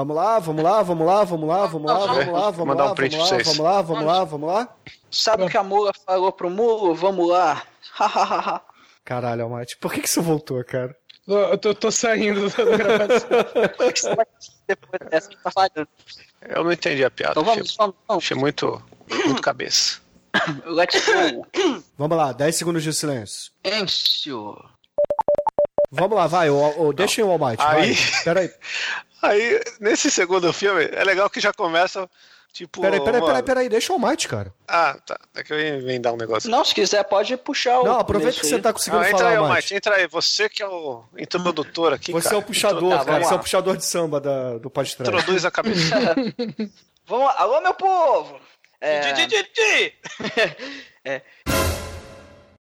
Vamos 0.00 0.16
lá, 0.16 0.38
vamos 0.38 0.64
lá, 0.64 0.82
vamos 0.82 1.06
lá, 1.06 1.24
vamos 1.24 1.48
lá, 1.48 1.66
vamos 1.66 1.90
lá, 1.90 1.98
vamos 2.06 2.32
lá, 2.32 2.50
vamos 2.50 2.68
Mandar 2.68 2.84
lá, 2.84 2.92
um 2.92 2.94
print 2.94 3.16
vamos 3.18 3.28
lá, 3.28 3.42
vamos 3.42 3.58
lá, 3.58 3.82
vamos 3.82 4.06
lá, 4.06 4.24
vamos 4.24 4.48
lá. 4.48 4.76
Sabe 5.10 5.44
o 5.44 5.48
que 5.50 5.58
a 5.58 5.62
Mula 5.62 5.92
falou 6.06 6.32
pro 6.32 6.48
Muro? 6.48 6.94
Vamos 6.94 7.28
lá. 7.28 7.62
Caralho, 9.04 9.42
Almighty, 9.44 9.76
por 9.76 9.92
que 9.92 10.00
que 10.00 10.08
você 10.08 10.22
voltou, 10.22 10.64
cara? 10.64 10.96
Eu 11.28 11.58
tô, 11.58 11.74
tô 11.74 11.90
saindo 11.90 12.48
da 12.48 12.64
gravação. 12.78 13.28
Depois 14.66 15.10
dessa, 15.10 15.28
tá 15.42 15.50
falhando. 15.50 15.88
Eu 16.48 16.64
não 16.64 16.72
entendi 16.72 17.04
a 17.04 17.10
piada. 17.10 17.32
Então 17.32 17.44
vamos, 17.44 17.76
vamos. 17.76 17.94
achei 18.08 18.36
muito, 18.38 18.82
muito 19.26 19.42
cabeça. 19.42 20.00
Let's 20.64 21.04
go. 21.04 21.46
Vamos 21.98 22.16
lá, 22.16 22.32
10 22.32 22.56
segundos 22.56 22.82
de 22.82 22.94
silêncio. 22.94 23.52
Encio. 23.62 24.56
Vamos 25.90 26.16
lá, 26.16 26.26
vai, 26.26 26.48
o, 26.50 26.80
o, 26.88 26.92
deixem 26.92 27.24
o 27.24 27.30
Almighty, 27.30 27.62
vai. 27.62 27.80
Aí- 27.82 27.96
Peraí, 28.24 28.50
Aí, 29.22 29.60
nesse 29.80 30.10
segundo 30.10 30.50
filme, 30.52 30.84
é 30.92 31.04
legal 31.04 31.28
que 31.28 31.40
já 31.40 31.52
começa, 31.52 32.08
tipo. 32.54 32.80
peraí, 32.80 33.00
peraí, 33.00 33.14
mano- 33.20 33.26
peraí, 33.26 33.42
peraí, 33.42 33.68
deixa 33.68 33.92
o 33.92 33.96
Almighty, 33.96 34.26
cara. 34.28 34.50
Ah, 34.66 34.96
tá. 35.04 35.18
É 35.36 35.42
que 35.44 35.52
eu 35.52 35.60
ia 35.60 35.76
emendar 35.76 36.14
um 36.14 36.16
negócio. 36.16 36.48
Não, 36.50 36.64
se 36.64 36.74
quiser, 36.74 37.04
pode 37.04 37.36
puxar 37.36 37.80
o. 37.80 37.84
Não, 37.84 37.98
aproveita 38.00 38.40
que 38.40 38.46
você 38.46 38.54
aí. 38.54 38.62
tá 38.62 38.72
conseguindo 38.72 39.02
Ah, 39.02 39.06
entra 39.08 39.18
falar, 39.18 39.30
aí, 39.30 39.36
Almighty. 39.36 39.52
Almighty, 39.52 39.74
entra 39.74 39.96
aí. 39.96 40.06
Você 40.06 40.48
que 40.48 40.62
é 40.62 40.66
o 40.66 41.04
introdutor 41.18 41.92
aqui, 41.92 42.12
Você 42.12 42.24
cara. 42.30 42.36
é 42.36 42.38
o 42.38 42.42
puxador, 42.42 42.98
Tá, 42.98 43.04
cara, 43.04 43.24
você 43.24 43.32
é 43.34 43.36
o 43.36 43.40
puxador 43.40 43.76
de 43.76 43.84
samba 43.84 44.20
da, 44.20 44.56
do 44.56 44.70
Trás. 44.70 44.96
Introduz 44.98 45.44
a 45.44 45.50
cabeça. 45.50 45.94
Vamos 47.06 47.26
lá. 47.26 47.34
Alô, 47.36 47.60
meu 47.60 47.74
povo! 47.74 48.40
É... 48.80 49.12
Di, 49.12 49.26
di, 49.26 49.26
di, 49.26 49.42
di. 49.52 49.92
é, 51.04 51.20